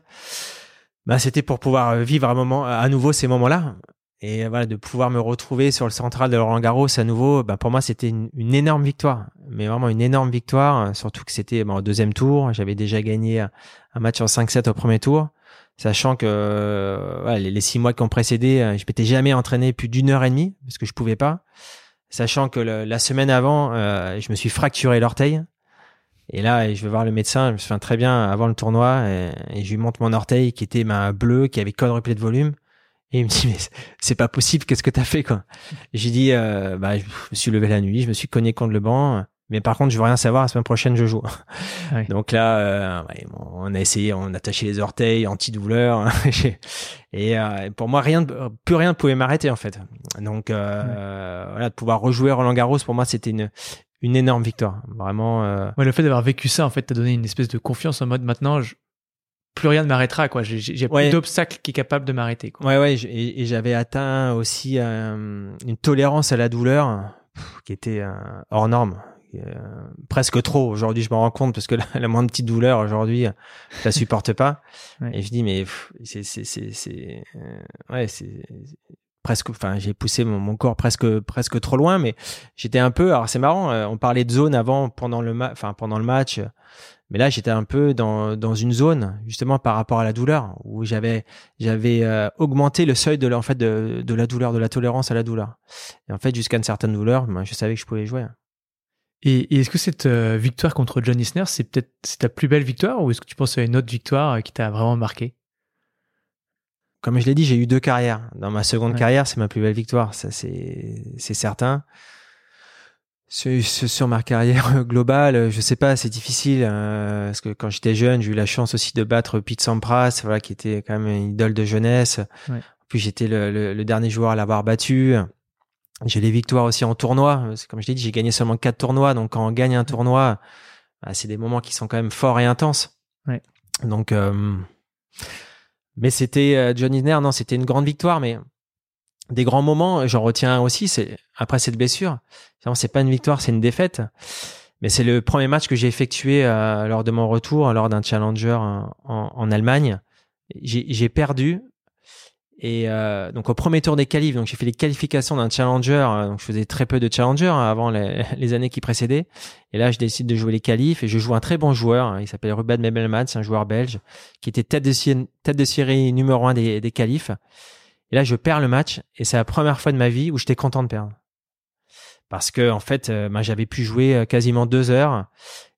bah 1.05 1.19
c'était 1.19 1.43
pour 1.43 1.59
pouvoir 1.59 1.97
vivre 1.97 2.27
un 2.31 2.33
moment, 2.33 2.65
à 2.65 2.89
nouveau 2.89 3.13
ces 3.13 3.27
moments-là. 3.27 3.77
Et 4.23 4.49
voilà 4.49 4.65
de 4.65 4.77
pouvoir 4.77 5.11
me 5.11 5.21
retrouver 5.21 5.71
sur 5.71 5.85
le 5.85 5.91
central 5.91 6.31
de 6.31 6.39
Roland 6.39 6.61
Garros 6.61 6.99
à 6.99 7.05
nouveau. 7.05 7.43
Bah 7.43 7.59
pour 7.59 7.71
moi 7.71 7.83
c'était 7.83 8.09
une, 8.09 8.31
une, 8.35 8.55
énorme 8.55 8.85
victoire, 8.85 9.27
mais 9.51 9.67
vraiment 9.67 9.91
une 9.91 10.01
énorme 10.01 10.31
victoire, 10.31 10.97
surtout 10.97 11.25
que 11.25 11.33
c'était 11.33 11.63
bah, 11.63 11.75
au 11.75 11.83
deuxième 11.83 12.15
tour, 12.15 12.55
j'avais 12.55 12.75
déjà 12.75 13.03
gagné 13.03 13.41
un 13.41 14.01
match 14.01 14.23
en 14.23 14.25
5-7 14.25 14.71
au 14.71 14.73
premier 14.73 14.99
tour 14.99 15.29
sachant 15.79 16.17
que 16.17 16.27
euh, 16.29 17.39
les, 17.39 17.61
six 17.61 17.79
mois 17.79 17.95
qui 17.95 18.03
ont 18.03 18.09
précédé, 18.09 18.61
euh, 18.61 18.77
je 18.77 18.85
m'étais 18.87 19.05
jamais 19.05 19.33
entraîné 19.33 19.73
plus 19.73 19.89
d'une 19.89 20.11
heure 20.11 20.25
et 20.25 20.31
demie 20.31 20.55
parce 20.65 20.77
que 20.77 20.85
je 20.85 20.93
pouvais 20.93 21.17
pas. 21.17 21.45
Sachant 22.11 22.49
que 22.49 22.61
la 22.61 22.99
semaine 22.99 23.31
avant, 23.31 23.73
euh, 23.73 24.19
je 24.21 24.31
me 24.31 24.35
suis 24.35 24.49
fracturé 24.49 24.99
l'orteil. 24.99 25.43
Et 26.31 26.43
là, 26.43 26.73
je 26.73 26.83
vais 26.83 26.89
voir 26.89 27.05
le 27.05 27.13
médecin, 27.13 27.49
je 27.49 27.53
me 27.53 27.59
souviens 27.59 27.79
très 27.79 27.97
bien 27.97 28.31
avant 28.31 28.49
le 28.49 28.55
tournoi, 28.55 29.05
et, 29.09 29.65
je 29.65 29.71
lui 29.71 29.77
montre 29.79 30.03
mon 30.03 30.13
orteil 30.13 30.53
qui 30.53 30.65
était 30.65 30.85
ben, 30.85 31.13
bleu, 31.13 31.49
qui 31.49 31.61
avait 31.61 31.73
quadruplé 31.73 32.15
de 32.15 32.21
volume. 32.21 32.53
Et 33.13 33.21
il 33.21 33.25
me 33.25 33.29
dit 33.29 33.47
mais 33.47 33.57
c'est 34.01 34.15
pas 34.15 34.29
possible, 34.29 34.67
qu'est-ce 34.67 34.83
que 34.83 34.91
t'as 34.91 35.05
fait 35.05 35.23
quoi? 35.23 35.45
J'ai 35.95 36.11
dit 36.11 36.33
bah 36.33 36.99
je 36.99 37.05
me 37.05 37.35
suis 37.35 37.51
levé 37.51 37.69
la 37.69 37.81
nuit, 37.81 38.03
je 38.03 38.09
me 38.09 38.13
suis 38.13 38.29
cogné 38.29 38.53
contre 38.53 38.73
le 38.73 38.81
banc, 38.81 39.25
mais 39.51 39.61
par 39.63 39.79
contre, 39.79 39.91
je 39.91 39.99
veux 39.99 40.05
rien 40.05 40.17
savoir. 40.17 40.43
La 40.43 40.49
semaine 40.49 40.65
prochaine, 40.65 40.95
je 40.95 41.07
joue. 41.07 41.23
Donc 42.09 42.33
là, 42.33 42.59
euh, 42.59 43.03
ouais, 43.05 43.27
on 43.33 43.75
a 43.75 43.81
essayé, 43.81 44.13
on 44.13 44.35
a 44.35 44.37
attaché 44.37 44.67
les 44.67 44.79
orteils, 44.79 45.27
antidouleur. 45.27 46.09
et 47.13 47.39
euh, 47.39 47.71
pour 47.75 47.89
moi, 47.89 48.03
rien, 48.03 48.27
plus 48.65 48.75
rien 48.75 48.91
ne 48.91 48.95
pouvait 48.95 49.15
m'arrêter 49.15 49.51
en 49.51 49.57
fait. 49.57 49.81
Donc 50.21 50.51
euh, 50.51 51.47
voilà, 51.51 51.71
de 51.71 51.75
pouvoir 51.75 52.01
rejouer 52.01 52.31
Roland 52.31 52.53
Garros, 52.53 52.79
pour 52.79 52.95
moi, 52.95 53.05
c'était 53.05 53.31
une 53.31 53.51
une 54.01 54.17
énorme 54.17 54.43
victoire. 54.43 54.83
Vraiment. 54.97 55.45
Euh, 55.45 55.71
ouais, 55.77 55.85
le 55.85 55.93
fait 55.93 56.03
d'avoir 56.03 56.23
vécu 56.23 56.49
ça, 56.49 56.65
en 56.65 56.71
fait, 56.71 56.83
t'a 56.83 56.95
donné 56.95 57.15
une 57.15 57.25
espèce 57.25 57.49
de 57.49 57.59
confiance 57.59 58.01
en 58.01 58.07
mode 58.07 58.23
maintenant, 58.23 58.61
je, 58.61 58.75
plus 59.57 59.67
rien 59.67 59.83
ne 59.83 59.89
m'arrêtera 59.89 60.29
quoi. 60.29 60.43
J'ai 60.45 60.89
plus 60.89 61.11
d'obstacle 61.11 61.59
qui 61.63 61.71
est 61.71 61.75
capable 61.75 62.05
de 62.05 62.13
m'arrêter. 62.13 62.53
Ouais 62.61 62.79
ouais. 62.79 62.95
Et, 62.95 63.43
et 63.43 63.47
j'avais 63.47 63.75
atteint 63.75 64.35
aussi 64.35 64.79
une 64.79 65.77
tolérance 65.81 66.33
à 66.33 66.37
la 66.37 66.49
douleur 66.49 67.13
qui 67.65 67.73
était 67.73 68.05
hors 68.51 68.69
norme. 68.69 69.01
Euh, 69.35 69.41
presque 70.09 70.43
trop. 70.43 70.69
Aujourd'hui, 70.71 71.03
je 71.03 71.11
me 71.11 71.17
rends 71.17 71.31
compte 71.31 71.55
parce 71.55 71.67
que 71.67 71.75
la, 71.75 71.85
la 71.95 72.09
moindre 72.09 72.31
petite 72.31 72.47
douleur 72.47 72.79
aujourd'hui, 72.81 73.27
je 73.71 73.85
la 73.85 73.93
supporte 73.93 74.33
pas. 74.33 74.63
Et 75.13 75.23
je 75.23 75.31
dis 75.31 75.43
mais 75.43 75.65
c'est 76.05 76.23
c'est 76.23 76.45
c'est 76.45 77.25
euh, 77.37 77.61
ouais 77.91 78.09
c'est 78.09 78.43
presque 79.23 79.51
enfin 79.51 79.79
j'ai 79.79 79.93
poussé 79.93 80.25
mon, 80.25 80.39
mon, 80.39 80.57
corps 80.57 80.77
presque 80.77 81.21
presque 81.21 81.61
trop 81.61 81.77
loin 81.77 81.99
mais 81.99 82.15
j'étais 82.57 82.79
un 82.79 82.91
peu 82.91 83.13
alors 83.13 83.29
c'est 83.29 83.41
marrant 83.41 83.71
euh, 83.71 83.85
on 83.87 83.99
parlait 83.99 84.25
de 84.25 84.31
zone 84.31 84.55
avant 84.55 84.89
pendant 84.89 85.21
le 85.21 85.39
enfin 85.43 85.75
pendant 85.75 85.99
le 85.99 86.05
match 86.05 86.41
mais 87.11 87.19
là 87.19 87.29
j'étais 87.29 87.51
un 87.51 87.65
peu 87.65 87.93
dans 87.93 88.37
dans 88.37 88.55
une 88.55 88.73
zone 88.73 89.21
justement 89.27 89.59
par 89.59 89.75
rapport 89.75 89.99
à 90.01 90.05
la 90.05 90.15
douleur 90.15 90.55
où 90.65 90.85
j'avais 90.85 91.27
j'avais 91.59 92.29
augmenté 92.39 92.87
le 92.87 92.95
seuil 92.95 93.19
de 93.19 93.27
la, 93.27 93.37
en 93.37 93.43
fait 93.43 93.57
de, 93.57 94.03
de 94.03 94.15
la 94.15 94.27
douleur 94.27 94.55
de 94.55 94.59
la 94.59 94.71
tolérance 94.71 95.11
à 95.11 95.15
la 95.15 95.25
douleur 95.25 95.59
et 96.09 96.13
en 96.13 96.19
fait 96.19 96.35
jusqu'à 96.35 96.57
une 96.57 96.63
certaine 96.63 96.95
douleur 96.95 97.27
ben, 97.27 97.45
je 97.45 97.53
savais 97.53 97.75
que 97.75 97.81
je 97.81 97.87
pouvais 97.87 98.07
jouer 98.07 98.25
et, 99.23 99.59
est-ce 99.59 99.71
que 99.71 99.79
cette 99.79 100.07
euh, 100.07 100.37
victoire 100.37 100.75
contre 100.75 101.03
John 101.03 101.19
Isner, 101.19 101.45
c'est 101.47 101.65
peut-être 101.65 101.91
ta 102.19 102.29
plus 102.29 102.49
belle 102.49 102.63
victoire 102.63 103.03
ou 103.03 103.11
est-ce 103.11 103.21
que 103.21 103.27
tu 103.27 103.35
penses 103.35 103.59
à 103.59 103.63
une 103.63 103.77
autre 103.77 103.91
victoire 103.91 104.35
euh, 104.35 104.41
qui 104.41 104.53
t'a 104.53 104.71
vraiment 104.71 104.97
marqué? 104.97 105.35
Comme 107.01 107.19
je 107.21 107.27
l'ai 107.27 107.35
dit, 107.35 107.45
j'ai 107.45 107.57
eu 107.57 107.67
deux 107.67 107.81
carrières. 107.81 108.29
Dans 108.35 108.51
ma 108.51 108.65
seconde 108.65 108.97
carrière, 108.97 109.27
c'est 109.27 109.37
ma 109.37 109.49
plus 109.49 109.61
belle 109.61 109.75
victoire, 109.75 110.15
ça 110.15 110.31
c'est 110.33 111.35
certain. 111.35 111.85
Sur, 113.29 113.63
sur, 113.63 114.09
ma 114.09 114.23
carrière 114.23 114.85
globale, 114.87 115.51
je 115.51 115.61
sais 115.61 115.77
pas, 115.77 115.97
c'est 115.97 116.09
difficile 116.09 116.63
euh, 116.63 117.27
parce 117.27 117.41
que 117.41 117.51
quand 117.51 117.71
j'étais 117.71 117.95
jeune, 117.95 118.23
j'ai 118.23 118.31
eu 118.31 118.35
la 118.35 118.47
chance 118.47 118.75
aussi 118.75 118.95
de 118.95 119.05
battre 119.05 119.39
Pete 119.39 119.61
Sampras, 119.61 120.23
voilà, 120.25 120.41
qui 120.41 120.53
était 120.53 120.83
quand 120.83 120.99
même 120.99 121.07
une 121.07 121.33
idole 121.33 121.55
de 121.55 121.65
jeunesse. 121.65 122.21
Ouais. 122.49 122.61
Puis 122.89 122.99
j'étais 122.99 123.29
le, 123.29 123.53
le, 123.53 123.75
le, 123.75 123.85
dernier 123.85 124.09
joueur 124.09 124.31
à 124.31 124.37
l'avoir 124.37 124.65
battu. 124.65 125.15
J'ai 126.05 126.21
les 126.21 126.31
victoires 126.31 126.65
aussi 126.65 126.85
en 126.85 126.95
tournoi. 126.95 127.55
Comme 127.69 127.83
je 127.83 127.89
l'ai 127.89 127.95
dit, 127.95 128.03
j'ai 128.03 128.13
gagné 128.13 128.31
seulement 128.31 128.57
quatre 128.57 128.79
tournois. 128.79 129.15
Donc 129.15 129.33
quand 129.33 129.47
on 129.47 129.51
gagne 129.51 129.77
un 129.77 129.85
tournoi, 129.85 130.41
bah, 131.03 131.15
c'est 131.15 131.29
des 131.29 131.37
moments 131.37 131.61
qui 131.61 131.75
sont 131.75 131.89
quand 131.89 131.97
même 131.97 132.11
forts 132.11 132.39
et 132.41 132.45
intenses. 132.45 132.99
Ouais. 133.27 133.43
Donc, 133.83 134.13
euh... 134.13 134.57
mais 135.97 136.11
c'était 136.11 136.55
euh, 136.57 136.73
John 136.75 136.95
Isner. 136.95 137.19
Non, 137.21 137.33
c'était 137.33 137.57
une 137.57 137.65
grande 137.65 137.85
victoire. 137.85 138.21
Mais 138.21 138.39
des 139.31 139.45
grands 139.45 139.63
moments, 139.63 140.07
j'en 140.07 140.23
retiens 140.23 140.61
aussi. 140.61 140.89
C'est 140.89 141.19
après 141.37 141.59
cette 141.59 141.77
blessure, 141.77 142.19
c'est 142.75 142.93
pas 142.93 143.01
une 143.01 143.11
victoire, 143.11 143.41
c'est 143.41 143.53
une 143.53 143.61
défaite. 143.61 144.03
Mais 144.81 144.89
c'est 144.89 145.05
le 145.05 145.21
premier 145.21 145.49
match 145.49 145.67
que 145.67 145.75
j'ai 145.75 145.89
effectué 145.89 146.45
euh, 146.47 146.87
lors 146.87 147.03
de 147.03 147.11
mon 147.11 147.29
retour, 147.29 147.73
lors 147.73 147.89
d'un 147.89 148.03
challenger 148.03 148.53
en, 148.53 148.95
en 149.05 149.51
Allemagne. 149.51 150.01
J'ai 150.63 151.09
perdu 151.09 151.61
et 152.61 152.89
euh, 152.89 153.31
donc 153.31 153.49
au 153.49 153.55
premier 153.55 153.81
tour 153.81 153.95
des 153.95 154.07
qualifs, 154.07 154.35
donc 154.35 154.47
j'ai 154.49 154.57
fait 154.57 154.65
les 154.65 154.73
qualifications 154.73 155.37
d'un 155.37 155.49
challenger. 155.49 156.05
Euh, 156.11 156.27
donc 156.29 156.41
je 156.41 156.45
faisais 156.45 156.65
très 156.65 156.87
peu 156.87 156.99
de 156.99 157.09
challenger 157.13 157.47
hein, 157.47 157.61
avant 157.61 157.91
les, 158.37 158.53
années 158.53 158.69
qui 158.69 158.81
précédaient. 158.81 159.27
Et 159.73 159.79
là, 159.79 159.93
je 159.93 159.99
décide 159.99 160.27
de 160.27 160.35
jouer 160.35 160.53
les 160.53 160.61
qualifs 160.61 161.05
et 161.05 161.09
je 161.09 161.19
joue 161.19 161.35
un 161.35 161.41
très 161.41 161.57
bon 161.57 161.73
joueur. 161.73 162.07
Hein, 162.07 162.21
il 162.21 162.27
s'appelle 162.27 162.53
Ruben 162.53 162.81
Mebelman, 162.81 163.27
c'est 163.29 163.39
un 163.39 163.43
joueur 163.43 163.65
belge 163.65 164.01
qui 164.41 164.49
était 164.49 164.65
tête 164.65 164.85
de 164.85 164.93
série, 164.93 165.29
tête 165.45 165.57
de 165.57 165.65
série 165.65 166.13
numéro 166.13 166.47
un 166.49 166.55
des, 166.55 166.81
des 166.81 166.91
qualifs. 166.91 167.31
Et 168.11 168.17
là, 168.17 168.25
je 168.25 168.35
perds 168.35 168.61
le 168.61 168.69
match 168.69 169.01
et 169.17 169.25
c'est 169.25 169.37
la 169.37 169.45
première 169.45 169.81
fois 169.81 169.93
de 169.93 169.99
ma 169.99 170.09
vie 170.09 170.31
où 170.31 170.39
j'étais 170.39 170.57
content 170.57 170.83
de 170.83 170.89
perdre 170.89 171.13
parce 172.29 172.51
que 172.51 172.71
en 172.71 172.81
fait, 172.81 173.11
euh, 173.11 173.29
ben, 173.29 173.43
j'avais 173.43 173.67
pu 173.67 173.85
jouer 173.85 174.25
quasiment 174.29 174.67
deux 174.67 174.91
heures 174.91 175.27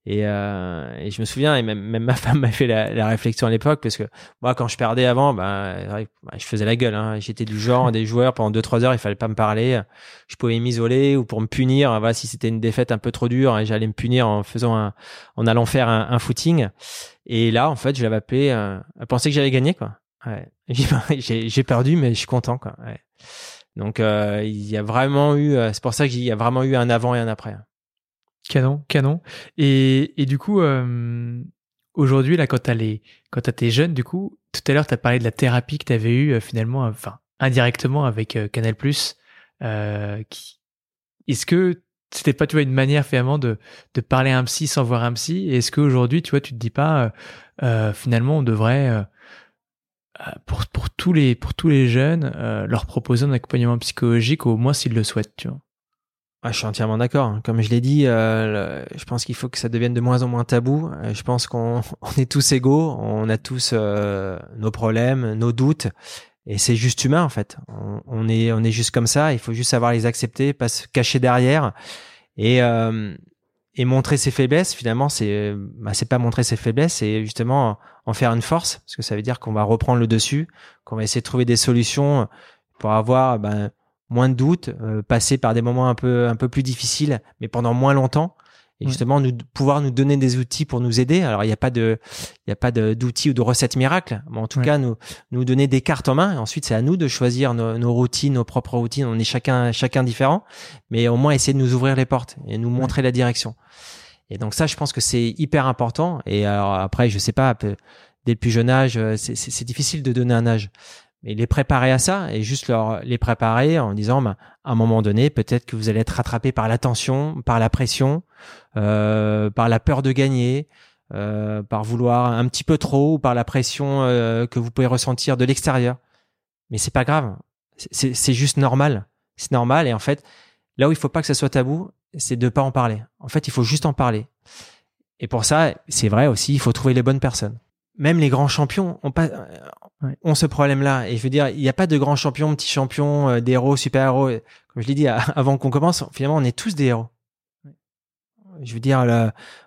et, 0.07 0.27
euh, 0.27 0.97
et, 0.99 1.11
je 1.11 1.21
me 1.21 1.27
souviens, 1.27 1.57
et 1.57 1.63
même, 1.63 1.79
même 1.79 2.05
ma 2.05 2.15
femme 2.17 2.41
m'a 2.41 2.51
fait 2.51 2.67
la, 2.67 2.93
la, 2.93 3.07
réflexion 3.07 3.47
à 3.47 3.51
l'époque, 3.51 3.81
parce 3.83 3.99
que 3.99 4.05
moi, 4.41 4.55
quand 4.55 4.67
je 4.67 4.79
perdais 4.79 5.05
avant, 5.05 5.35
ben, 5.35 6.07
je 6.37 6.45
faisais 6.45 6.65
la 6.65 6.75
gueule. 6.75 6.95
Hein. 6.95 7.21
J'étais 7.21 7.45
du 7.45 7.59
genre 7.61 7.93
des 7.93 8.07
joueurs 8.07 8.33
pendant 8.33 8.51
deux 8.51 8.63
trois 8.63 8.83
heures, 8.83 8.95
il 8.95 8.99
fallait 8.99 9.15
pas 9.15 9.29
me 9.29 9.35
parler. 9.35 9.81
Je 10.27 10.37
pouvais 10.37 10.59
m'isoler 10.59 11.17
ou 11.17 11.25
pour 11.25 11.41
me 11.43 11.47
punir. 11.47 11.91
Voilà, 11.99 12.15
si 12.15 12.27
c'était 12.27 12.49
une 12.49 12.61
défaite 12.61 12.93
un 12.93 12.99
peu 12.99 13.13
trop 13.13 13.29
dure, 13.29 13.59
et 13.59 13.67
j'allais 13.67 13.87
me 13.87 13.93
punir 13.93 14.27
en 14.27 14.43
faisant 14.43 14.75
un, 14.75 14.95
en 15.37 15.47
allant 15.47 15.67
faire 15.67 15.89
un, 15.89 16.09
un 16.11 16.19
footing. 16.19 16.69
Et 17.27 17.51
là, 17.51 17.69
en 17.69 17.77
fait, 17.77 17.97
je 17.97 18.03
l'avais 18.03 18.17
appelé. 18.17 18.49
Euh, 18.51 18.79
elle 18.99 19.07
pensait 19.07 19.29
que 19.29 19.35
j'allais 19.35 19.51
gagner, 19.51 19.75
quoi. 19.75 19.99
Ouais. 20.27 20.49
J'ai 21.19 21.63
perdu, 21.63 21.97
mais 21.97 22.11
je 22.11 22.19
suis 22.19 22.27
content, 22.27 22.57
quoi. 22.59 22.75
Ouais. 22.85 22.99
Donc, 23.77 24.01
euh, 24.01 24.43
il 24.45 24.69
y 24.69 24.77
a 24.77 24.83
vraiment 24.83 25.37
eu. 25.37 25.55
Euh, 25.55 25.73
c'est 25.73 25.83
pour 25.83 25.95
ça 25.95 26.09
qu'il 26.09 26.21
y 26.21 26.31
a 26.31 26.37
vraiment 26.37 26.63
eu 26.63 26.77
un 26.77 26.91
avant 26.91 27.15
et 27.15 27.19
un 27.19 27.29
après. 27.29 27.57
Canon, 28.49 28.85
canon. 28.89 29.21
Et, 29.59 30.21
et 30.21 30.27
du 30.27 30.39
coup, 30.39 30.61
aujourd'hui, 31.95 32.37
là, 32.37 32.47
quand 32.47 32.63
tes 32.63 33.71
jeunes, 33.71 33.95
du 33.95 34.03
coup, 34.03 34.39
tout 34.53 34.63
à 34.67 34.75
l'heure, 34.75 34.87
t'as 34.87 34.97
parlé 34.97 35.19
de 35.19 35.25
la 35.25 35.31
thérapie 35.31 35.79
que 35.79 35.85
t'avais 35.85 36.15
eue 36.15 36.33
euh, 36.33 36.41
finalement, 36.41 36.85
enfin, 36.85 37.19
indirectement 37.39 38.07
avec 38.07 38.39
Canal+. 38.53 38.75
Qui... 40.29 40.61
Est-ce 41.29 41.47
que 41.47 41.83
c'était 42.13 42.33
pas, 42.33 42.47
tu 42.47 42.57
vois, 42.57 42.63
une 42.63 42.73
manière 42.73 43.07
finalement 43.07 43.39
de, 43.39 43.59
de 43.95 44.01
parler 44.01 44.31
à 44.31 44.39
un 44.39 44.45
psy 44.45 44.67
sans 44.67 44.83
voir 44.83 45.05
un 45.05 45.13
psy? 45.13 45.49
Est-ce 45.51 45.71
qu'aujourd'hui, 45.71 46.23
tu 46.23 46.31
vois, 46.31 46.41
tu 46.41 46.55
te 46.55 46.59
dis 46.59 46.71
pas, 46.71 47.13
finalement, 47.95 48.39
on 48.39 48.43
devrait 48.43 49.07
pour, 50.47 50.67
pour 50.67 50.91
tous 50.91 51.13
les 51.13 51.35
pour 51.35 51.55
tous 51.55 51.69
les 51.69 51.89
jeunes 51.89 52.33
leur 52.69 52.87
proposer 52.87 53.25
un 53.25 53.33
accompagnement 53.33 53.79
psychologique 53.79 54.47
au 54.47 54.57
moins 54.57 54.73
s'ils 54.73 54.95
le 54.95 55.05
souhaitent 55.05 55.35
tu 55.37 55.49
vois 55.49 55.61
ah, 56.43 56.53
je 56.53 56.57
suis 56.57 56.67
entièrement 56.67 56.97
d'accord. 56.97 57.39
Comme 57.45 57.61
je 57.61 57.69
l'ai 57.69 57.83
dit, 57.83 58.07
euh, 58.07 58.83
je 58.97 59.05
pense 59.05 59.27
qu'il 59.27 59.35
faut 59.35 59.51
que 59.51 59.59
ça 59.59 59.69
devienne 59.69 59.93
de 59.93 60.01
moins 60.01 60.23
en 60.23 60.29
moins 60.29 60.45
tabou. 60.45 60.91
Euh, 60.91 61.13
je 61.13 61.23
pense 61.23 61.47
qu'on 61.47 61.83
on 62.01 62.13
est 62.17 62.31
tous 62.31 62.53
égaux, 62.53 62.97
on 62.99 63.29
a 63.29 63.37
tous 63.37 63.73
euh, 63.75 64.39
nos 64.57 64.71
problèmes, 64.71 65.35
nos 65.35 65.53
doutes, 65.53 65.89
et 66.47 66.57
c'est 66.57 66.77
juste 66.77 67.05
humain 67.05 67.23
en 67.23 67.29
fait. 67.29 67.59
On, 68.07 68.27
est 68.27 68.53
on 68.53 68.65
est 68.65 68.71
juste 68.71 68.91
comme 68.91 69.07
ça. 69.07 69.35
Il 69.35 69.39
faut 69.39 69.53
juste 69.53 69.71
savoir 69.71 69.93
les 69.93 70.07
accepter, 70.07 70.55
pas 70.55 70.69
se 70.71 70.89
cacher 70.89 71.19
derrière, 71.19 71.75
et 72.39 72.63
euh, 72.63 73.15
et 73.75 73.85
montrer 73.85 74.17
ses 74.17 74.31
faiblesses. 74.31 74.75
Finalement, 74.75 75.09
c'est 75.09 75.55
bah, 75.57 75.95
c'est 75.95 76.09
pas 76.09 76.19
montrer 76.19 76.43
ses 76.43 76.57
faiblesses, 76.57 76.95
c'est 76.95 77.23
justement 77.23 77.79
en 78.07 78.13
faire 78.13 78.33
une 78.33 78.43
force, 78.43 78.79
parce 78.79 78.97
que 78.97 79.03
ça 79.03 79.17
veut 79.17 79.23
dire 79.23 79.39
qu'on 79.41 79.53
va 79.53 79.63
reprendre 79.63 80.01
le 80.01 80.07
dessus, 80.07 80.49
qu'on 80.85 80.97
va 80.97 81.03
essayer 81.03 81.21
de 81.21 81.27
trouver 81.27 81.45
des 81.45 81.57
solutions 81.57 82.29
pour 82.79 82.93
avoir 82.93 83.39
ben, 83.39 83.71
moins 84.09 84.29
de 84.29 84.35
doutes, 84.35 84.71
euh, 84.81 85.03
passer 85.03 85.39
par 85.39 85.55
des 85.55 85.63
moments 85.63 85.89
un 85.89 85.95
peu 85.95 86.29
un 86.29 86.37
peu 86.37 86.49
plus 86.49 86.63
difficiles, 86.63 87.21
mais 87.41 87.49
pendant 87.49 87.75
moins 87.75 87.95
longtemps. 87.95 88.37
Et 88.81 88.89
justement, 88.89 89.21
nous, 89.21 89.33
pouvoir 89.53 89.81
nous 89.83 89.91
donner 89.91 90.17
des 90.17 90.39
outils 90.39 90.65
pour 90.65 90.81
nous 90.81 91.01
aider. 91.01 91.23
Alors, 91.23 91.45
il 91.45 91.49
n'y 91.49 91.53
a 91.53 91.57
pas 91.57 91.71
de, 91.71 91.99
il 92.47 92.51
y 92.51 92.53
a 92.53 92.57
pas 92.57 92.71
d'outils 92.71 93.31
ou 93.31 93.35
de 93.35 93.43
recettes 93.43 93.77
miracles, 93.77 94.23
mais 94.31 94.39
en 94.39 94.49
tout 94.49 94.61
cas, 94.61 94.79
nous, 94.79 94.97
nous 95.31 95.45
donner 95.45 95.67
des 95.67 95.83
cartes 95.83 96.09
en 96.09 96.15
main. 96.15 96.35
Et 96.35 96.39
ensuite, 96.39 96.65
c'est 96.65 96.75
à 96.75 96.81
nous 96.81 96.97
de 96.97 97.07
choisir 97.07 97.53
nos, 97.53 97.77
nos, 97.77 97.93
routines, 97.93 98.33
nos 98.33 98.45
propres 98.45 98.79
routines. 98.79 99.05
On 99.05 99.19
est 99.19 99.25
chacun, 99.25 99.71
chacun 99.73 100.03
différent, 100.03 100.45
mais 100.91 101.09
au 101.09 101.17
moins 101.17 101.33
essayer 101.33 101.53
de 101.53 101.59
nous 101.59 101.75
ouvrir 101.75 101.95
les 101.95 102.07
portes 102.07 102.37
et 102.49 102.57
nous 102.57 102.71
montrer 102.71 103.03
la 103.03 103.13
direction. 103.13 103.55
Et 104.31 104.39
donc 104.39 104.55
ça, 104.55 104.67
je 104.67 104.77
pense 104.77 104.93
que 104.93 105.01
c'est 105.01 105.35
hyper 105.37 105.67
important. 105.67 106.21
Et 106.25 106.47
alors 106.47 106.75
après, 106.75 107.11
je 107.11 107.19
sais 107.19 107.33
pas, 107.33 107.55
dès 107.55 107.77
le 108.33 108.37
plus 108.37 108.51
jeune 108.51 108.71
âge, 108.71 108.97
euh, 108.97 109.17
c'est 109.17 109.65
difficile 109.65 110.03
de 110.03 110.13
donner 110.13 110.35
un 110.35 110.47
âge 110.47 110.71
mais 111.23 111.35
les 111.35 111.47
préparer 111.47 111.93
à 111.93 111.99
ça 111.99 112.33
et 112.33 112.43
juste 112.43 112.69
leur 112.69 113.01
les 113.03 113.19
préparer 113.19 113.79
en 113.79 113.95
disant 113.95 114.23
bah, 114.23 114.37
à 114.65 114.73
un 114.73 114.75
moment 114.75 115.03
donné 115.03 115.31
peut-être 115.31 115.67
que 115.67 115.77
vous 115.77 115.89
allez 115.89 116.01
être 116.01 116.11
rattrapé 116.11 116.53
par 116.53 116.69
la 116.69 116.79
tension, 116.79 117.43
par 117.43 117.59
la 117.59 117.71
pression, 117.71 118.23
euh, 118.77 119.51
par 119.51 119.69
la 119.69 119.81
peur 119.81 120.03
de 120.03 120.13
gagner, 120.13 120.69
euh, 121.13 121.63
par 121.63 121.85
vouloir 121.85 122.33
un 122.33 122.47
petit 122.49 122.65
peu 122.65 122.79
trop 122.79 123.15
ou 123.15 123.19
par 123.19 123.35
la 123.35 123.45
pression 123.45 124.03
euh, 124.03 124.47
que 124.47 124.59
vous 124.59 124.71
pouvez 124.71 124.87
ressentir 124.87 125.37
de 125.37 125.45
l'extérieur. 125.45 125.97
Mais 126.71 126.79
c'est 126.79 126.93
pas 126.93 127.05
grave, 127.05 127.37
c'est 127.77 128.33
juste 128.33 128.57
normal, 128.57 129.07
c'est 129.37 129.53
normal 129.53 129.89
et 129.89 129.93
en 129.93 129.99
fait 129.99 130.25
là 130.79 130.89
où 130.89 130.93
il 130.93 130.97
faut 130.97 131.09
pas 131.09 131.21
que 131.21 131.27
ça 131.27 131.35
soit 131.35 131.51
tabou, 131.51 131.91
c'est 132.17 132.37
de 132.37 132.49
pas 132.49 132.63
en 132.63 132.73
parler. 132.73 133.03
En 133.19 133.29
fait, 133.29 133.47
il 133.47 133.51
faut 133.51 133.63
juste 133.63 133.87
en 133.87 133.93
parler. 133.93 134.27
Et 135.21 135.29
pour 135.29 135.45
ça, 135.45 135.75
c'est 135.89 136.09
vrai 136.09 136.27
aussi, 136.27 136.55
il 136.55 136.59
faut 136.59 136.73
trouver 136.73 136.95
les 136.95 137.03
bonnes 137.03 137.21
personnes 137.21 137.59
même 138.01 138.19
les 138.19 138.31
grands 138.31 138.49
champions 138.49 138.99
ont 139.03 139.13
pas 139.13 139.29
ont 140.23 140.35
ce 140.35 140.47
problème-là. 140.47 141.09
Et 141.09 141.17
je 141.17 141.23
veux 141.23 141.31
dire, 141.31 141.49
il 141.49 141.59
n'y 141.59 141.69
a 141.69 141.73
pas 141.73 141.87
de 141.87 141.99
grands 141.99 142.17
champions, 142.17 142.55
petits 142.55 142.69
champions, 142.69 143.29
euh, 143.29 143.41
des 143.41 143.53
héros, 143.53 143.77
super-héros. 143.77 144.31
Comme 144.69 144.83
je 144.83 144.89
l'ai 144.89 144.95
dit 144.95 145.09
avant 145.09 145.59
qu'on 145.59 145.71
commence, 145.71 146.05
finalement, 146.13 146.37
on 146.37 146.45
est 146.45 146.57
tous 146.57 146.75
des 146.75 146.87
héros. 146.87 147.07
Je 148.63 148.75
veux 148.75 148.81
dire, 148.81 148.99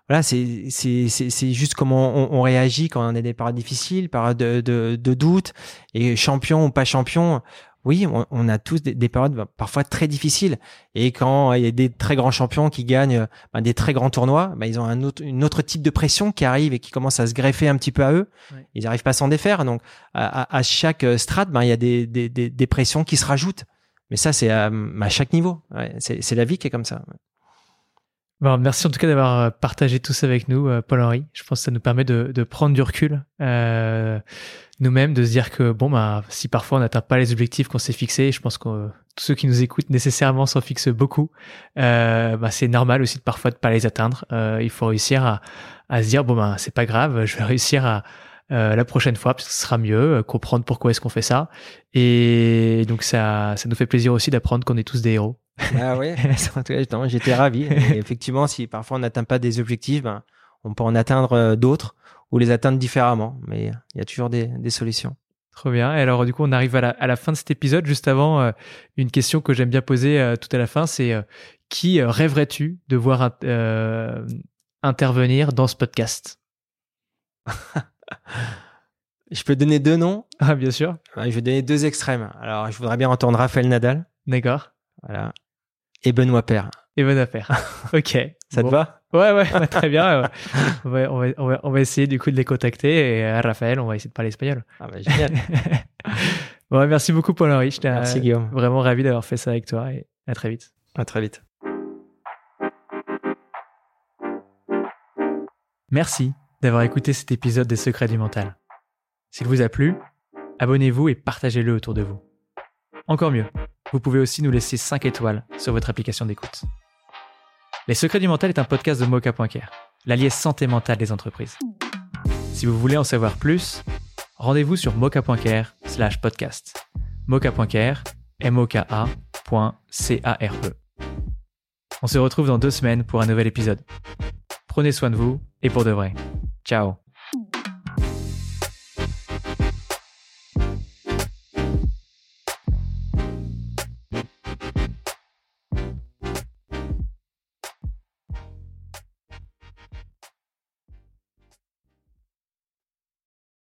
voilà, 0.08 0.22
c'est 0.22 0.68
c'est 0.70 1.10
c'est 1.10 1.52
juste 1.52 1.74
comment 1.74 2.16
on, 2.16 2.40
on, 2.40 2.42
réagit 2.44 2.90
quand 2.90 3.04
on 3.04 3.16
a 3.16 3.22
des 3.24 3.34
périodes 3.34 3.56
difficiles, 3.56 4.08
périodes 4.08 4.38
de, 4.38 4.62
de, 4.62 4.96
de 5.02 5.14
doute, 5.16 5.54
et 5.96 6.16
champion 6.16 6.66
ou 6.66 6.70
pas 6.70 6.86
champion 6.86 7.42
oui, 7.86 8.08
on, 8.08 8.50
a 8.50 8.58
tous 8.60 8.82
des, 8.82 9.10
périodes 9.10 9.34
bah, 9.34 9.46
parfois 9.58 9.84
très 9.84 10.08
difficiles. 10.08 10.58
Et 10.96 11.12
quand 11.12 11.52
il 11.54 11.64
y 11.64 11.68
a 11.68 11.72
des 11.72 11.90
très 11.90 12.16
grands 12.16 12.32
champions 12.32 12.70
qui 12.70 12.86
gagnent 12.86 13.28
bah, 13.54 13.60
des 13.60 13.74
très 13.74 13.92
grands 13.92 14.10
tournois, 14.10 14.54
bah, 14.56 14.68
ils 14.68 14.80
ont 14.80 14.86
un 14.86 15.04
autre, 15.04 15.22
une 15.22 15.44
autre 15.44 15.62
type 15.62 15.82
de 15.82 15.90
pression 15.90 16.32
qui 16.32 16.46
arrive 16.46 16.74
et 16.74 16.80
qui 16.80 16.92
commence 16.92 17.20
à 17.20 17.28
se 17.28 17.34
greffer 17.34 17.68
un 17.68 17.76
petit 17.76 17.92
peu 17.92 18.06
à 18.06 18.14
eux. 18.14 18.30
Ils 18.74 18.84
n'arrivent 18.84 19.04
pas 19.04 19.10
à 19.10 19.14
s'en 19.14 19.28
défaire. 19.28 19.66
Donc, 19.66 19.82
à, 20.14 20.56
à 20.56 20.64
chaque 20.64 21.06
strate, 21.18 21.50
il 21.62 21.68
y 21.68 21.72
a 21.72 21.78
des, 21.78 22.08
des, 22.08 22.30
des, 22.30 22.68
pressions 22.68 23.04
qui 23.04 23.18
se 23.18 23.26
rajoutent. 23.26 23.66
Mais 24.10 24.18
ça, 24.18 24.32
c'est 24.32 24.50
à, 24.50 24.72
à, 25.02 25.10
chaque 25.10 25.34
niveau. 25.34 25.62
c'est 26.00 26.36
la 26.36 26.46
vie 26.46 26.58
qui 26.58 26.68
est 26.68 26.72
comme 26.72 26.86
ça. 26.86 27.04
Bon, 28.44 28.58
merci 28.58 28.86
en 28.86 28.90
tout 28.90 29.00
cas 29.00 29.08
d'avoir 29.08 29.40
euh, 29.40 29.50
partagé 29.52 30.02
tout 30.02 30.12
ça 30.12 30.28
avec 30.28 30.50
nous, 30.50 30.68
euh, 30.68 30.82
Paul-Henri. 30.82 31.24
Je 31.32 31.44
pense 31.44 31.62
que 31.62 31.64
ça 31.64 31.72
nous 31.72 31.80
permet 31.80 32.04
de, 32.04 32.30
de 32.36 32.44
prendre 32.44 32.76
du 32.76 32.82
recul 32.82 33.24
euh, 33.40 34.20
nous-mêmes, 34.82 35.14
de 35.14 35.24
se 35.24 35.32
dire 35.32 35.50
que 35.50 35.72
bon, 35.72 35.90
bah, 35.90 36.26
si 36.28 36.50
parfois 36.50 36.80
on 36.80 36.82
n'atteint 36.82 37.00
pas 37.00 37.18
les 37.18 37.32
objectifs 37.32 37.70
qu'on 37.70 37.78
s'est 37.78 37.94
fixés, 37.94 38.34
je 38.34 38.42
pense 38.42 38.58
que 38.58 38.90
tous 39.16 39.24
ceux 39.24 39.36
qui 39.36 39.48
nous 39.48 39.64
écoutent 39.64 39.90
nécessairement 39.90 40.46
s'en 40.46 40.60
fixent 40.60 40.90
beaucoup. 40.90 41.32
Euh, 41.80 42.36
bah, 42.36 42.52
c'est 42.52 42.68
normal 42.68 43.02
aussi 43.02 43.18
de 43.18 43.24
parfois 43.24 43.50
de 43.50 43.56
pas 43.56 43.72
les 43.72 43.86
atteindre. 43.86 44.26
Euh, 44.34 44.60
il 44.62 44.70
faut 44.70 44.88
réussir 44.88 45.26
à, 45.26 45.42
à 45.88 46.04
se 46.04 46.10
dire 46.10 46.26
bon, 46.26 46.36
bah, 46.36 46.56
c'est 46.58 46.74
pas 46.74 46.86
grave, 46.86 47.24
je 47.24 47.38
vais 47.38 47.46
réussir 47.46 47.86
à 47.86 48.04
euh, 48.52 48.76
la 48.76 48.84
prochaine 48.84 49.16
fois, 49.16 49.36
parce 49.36 49.48
que 49.48 49.54
ce 49.54 49.62
sera 49.62 49.78
mieux, 49.78 50.22
comprendre 50.22 50.66
pourquoi 50.66 50.92
est-ce 50.92 51.00
qu'on 51.00 51.08
fait 51.08 51.22
ça. 51.22 51.50
Et 51.94 52.84
donc 52.90 53.04
ça, 53.04 53.54
ça 53.56 53.70
nous 53.70 53.76
fait 53.78 53.86
plaisir 53.86 54.12
aussi 54.12 54.32
d'apprendre 54.32 54.66
qu'on 54.66 54.76
est 54.76 54.84
tous 54.84 55.02
des 55.02 55.12
héros. 55.12 55.40
Ah 55.58 55.98
oui, 55.98 56.16
j'étais 57.08 57.36
ravi. 57.36 57.64
effectivement, 57.96 58.48
si 58.48 58.68
parfois 58.68 58.98
on 58.98 59.02
n'atteint 59.02 59.24
pas 59.24 59.40
des 59.40 59.60
objectifs, 59.60 60.02
ben, 60.02 60.24
on 60.64 60.74
peut 60.74 60.84
en 60.84 60.96
atteindre 60.96 61.34
euh, 61.34 61.56
d'autres 61.56 61.96
ou 62.32 62.40
les 62.40 62.52
atteindre 62.52 62.80
différemment. 62.80 63.40
Mais 63.48 63.72
il 63.94 63.98
y 63.98 64.02
a 64.02 64.06
toujours 64.06 64.30
des, 64.30 64.48
des 64.48 64.70
solutions. 64.70 65.16
Trop 65.52 65.72
bien. 65.72 65.96
Et 65.96 66.02
alors, 66.02 66.26
du 66.26 66.34
coup, 66.34 66.44
on 66.44 66.52
arrive 66.52 66.76
à 66.76 66.82
la, 66.82 66.90
à 66.90 67.06
la 67.06 67.16
fin 67.16 67.32
de 67.32 67.38
cet 67.38 67.52
épisode. 67.52 67.86
Juste 67.86 68.08
avant, 68.08 68.42
euh, 68.42 68.52
une 68.98 69.12
question 69.12 69.42
que 69.42 69.54
j'aime 69.54 69.70
bien 69.70 69.82
poser 69.82 70.20
euh, 70.20 70.36
tout 70.36 70.50
à 70.52 70.58
la 70.58 70.66
fin, 70.66 70.88
c'est 70.88 71.14
qui 71.70 72.02
rêverais-tu 72.02 72.80
de 72.88 72.96
voir 72.96 73.38
intervenir 74.82 75.54
dans 75.54 75.68
ce 75.68 75.76
podcast? 75.76 76.40
Je 79.32 79.44
peux 79.44 79.56
donner 79.56 79.80
deux 79.80 79.96
noms? 79.96 80.26
Ah, 80.38 80.54
bien 80.54 80.70
sûr. 80.70 80.98
je 81.16 81.30
vais 81.30 81.42
donner 81.42 81.64
deux 81.64 81.86
extrêmes. 81.86 82.30
Alors, 82.40 82.70
je 82.70 82.78
voudrais 82.78 82.98
bien 82.98 83.10
entendre 83.10 83.40
Raphaël 83.40 83.68
Nadal. 83.68 84.06
D'accord. 84.28 84.74
Voilà 85.02 85.34
et 86.04 86.12
Benoît 86.12 86.46
Père. 86.46 86.70
Et 86.98 87.04
Benoît 87.04 87.28
Père. 87.28 87.50
Ok. 87.94 88.18
Ça 88.50 88.64
te 88.64 88.68
va? 88.68 89.02
Ouais, 89.14 89.32
ouais, 89.32 89.68
très 89.68 89.90
bien. 89.90 90.30
on, 90.86 90.90
va, 90.90 91.12
on, 91.12 91.48
va, 91.48 91.60
on, 91.64 91.72
va, 91.72 91.80
essayer 91.80 92.08
du 92.08 92.20
coup 92.20 92.32
de 92.32 92.36
les 92.36 92.46
contacter 92.46 93.20
et 93.20 93.26
à 93.26 93.42
Raphaël, 93.42 93.80
on 93.80 93.86
va 93.86 93.96
essayer 93.96 94.10
de 94.10 94.14
parler 94.14 94.30
espagnol. 94.30 94.64
Ah 94.80 94.88
bah 94.88 95.00
génial. 95.00 95.32
bon, 96.72 96.88
merci 96.88 97.12
beaucoup 97.12 97.34
Paul-Henri. 97.34 97.78
Merci 97.84 98.20
Guillaume. 98.20 98.50
Vraiment 98.52 98.80
ravi 98.80 99.04
d'avoir 99.04 99.26
fait 99.26 99.38
ça 99.38 99.52
avec 99.52 99.66
toi 99.66 99.92
et 99.92 100.08
à 100.28 100.34
très 100.34 100.50
vite. 100.50 100.74
À 100.96 101.06
très 101.06 101.22
vite. 101.22 101.44
Merci 105.92 106.34
d'avoir 106.62 106.82
écouté 106.82 107.14
cet 107.14 107.32
épisode 107.32 107.68
des 107.68 107.76
Secrets 107.76 108.08
du 108.08 108.18
Mental. 108.18 108.56
S'il 109.30 109.48
vous 109.48 109.62
a 109.62 109.70
plu, 109.70 109.96
abonnez-vous 110.58 111.10
et 111.10 111.16
partagez-le 111.16 111.74
autour 111.74 111.94
de 111.94 112.02
vous. 112.02 112.20
Encore 113.08 113.32
mieux, 113.32 113.46
Vous 113.94 114.00
pouvez 114.00 114.20
aussi 114.20 114.42
nous 114.42 114.50
laisser 114.50 114.76
5 114.76 115.06
étoiles 115.06 115.46
sur 115.60 115.72
votre 115.72 115.90
application 115.92 116.26
d'écoute. 116.26 116.64
Les 117.88 117.94
Secrets 117.94 118.20
du 118.20 118.28
Mental 118.28 118.50
est 118.50 118.58
un 118.58 118.64
podcast 118.64 119.00
de 119.00 119.06
Mocha.care, 119.06 119.72
l'allié 120.06 120.32
santé 120.32 120.66
mentale 120.66 120.98
des 120.98 121.12
entreprises. 121.12 121.60
Si 122.54 122.66
vous 122.66 122.78
voulez 122.78 122.98
en 122.98 123.04
savoir 123.04 123.36
plus, 123.36 123.84
rendez-vous 124.38 124.78
sur 124.78 124.96
mocha.care 124.96 125.76
slash 125.86 126.20
podcast. 126.20 126.88
mocha.care, 127.28 128.04
m 128.40 128.58
o 128.58 128.66
k 128.66 128.78
a.c-a-r-e. 128.78 130.74
On 132.02 132.08
se 132.08 132.18
retrouve 132.18 132.48
dans 132.48 132.58
deux 132.58 132.72
semaines 132.72 133.04
pour 133.04 133.22
un 133.22 133.28
nouvel 133.28 133.46
épisode. 133.46 133.82
Prenez 134.68 134.92
soin 134.92 135.12
de 135.12 135.16
vous 135.16 135.40
et 135.62 135.70
pour 135.70 135.86
de 135.86 135.92
vrai. 135.92 136.16
Ciao 136.66 137.03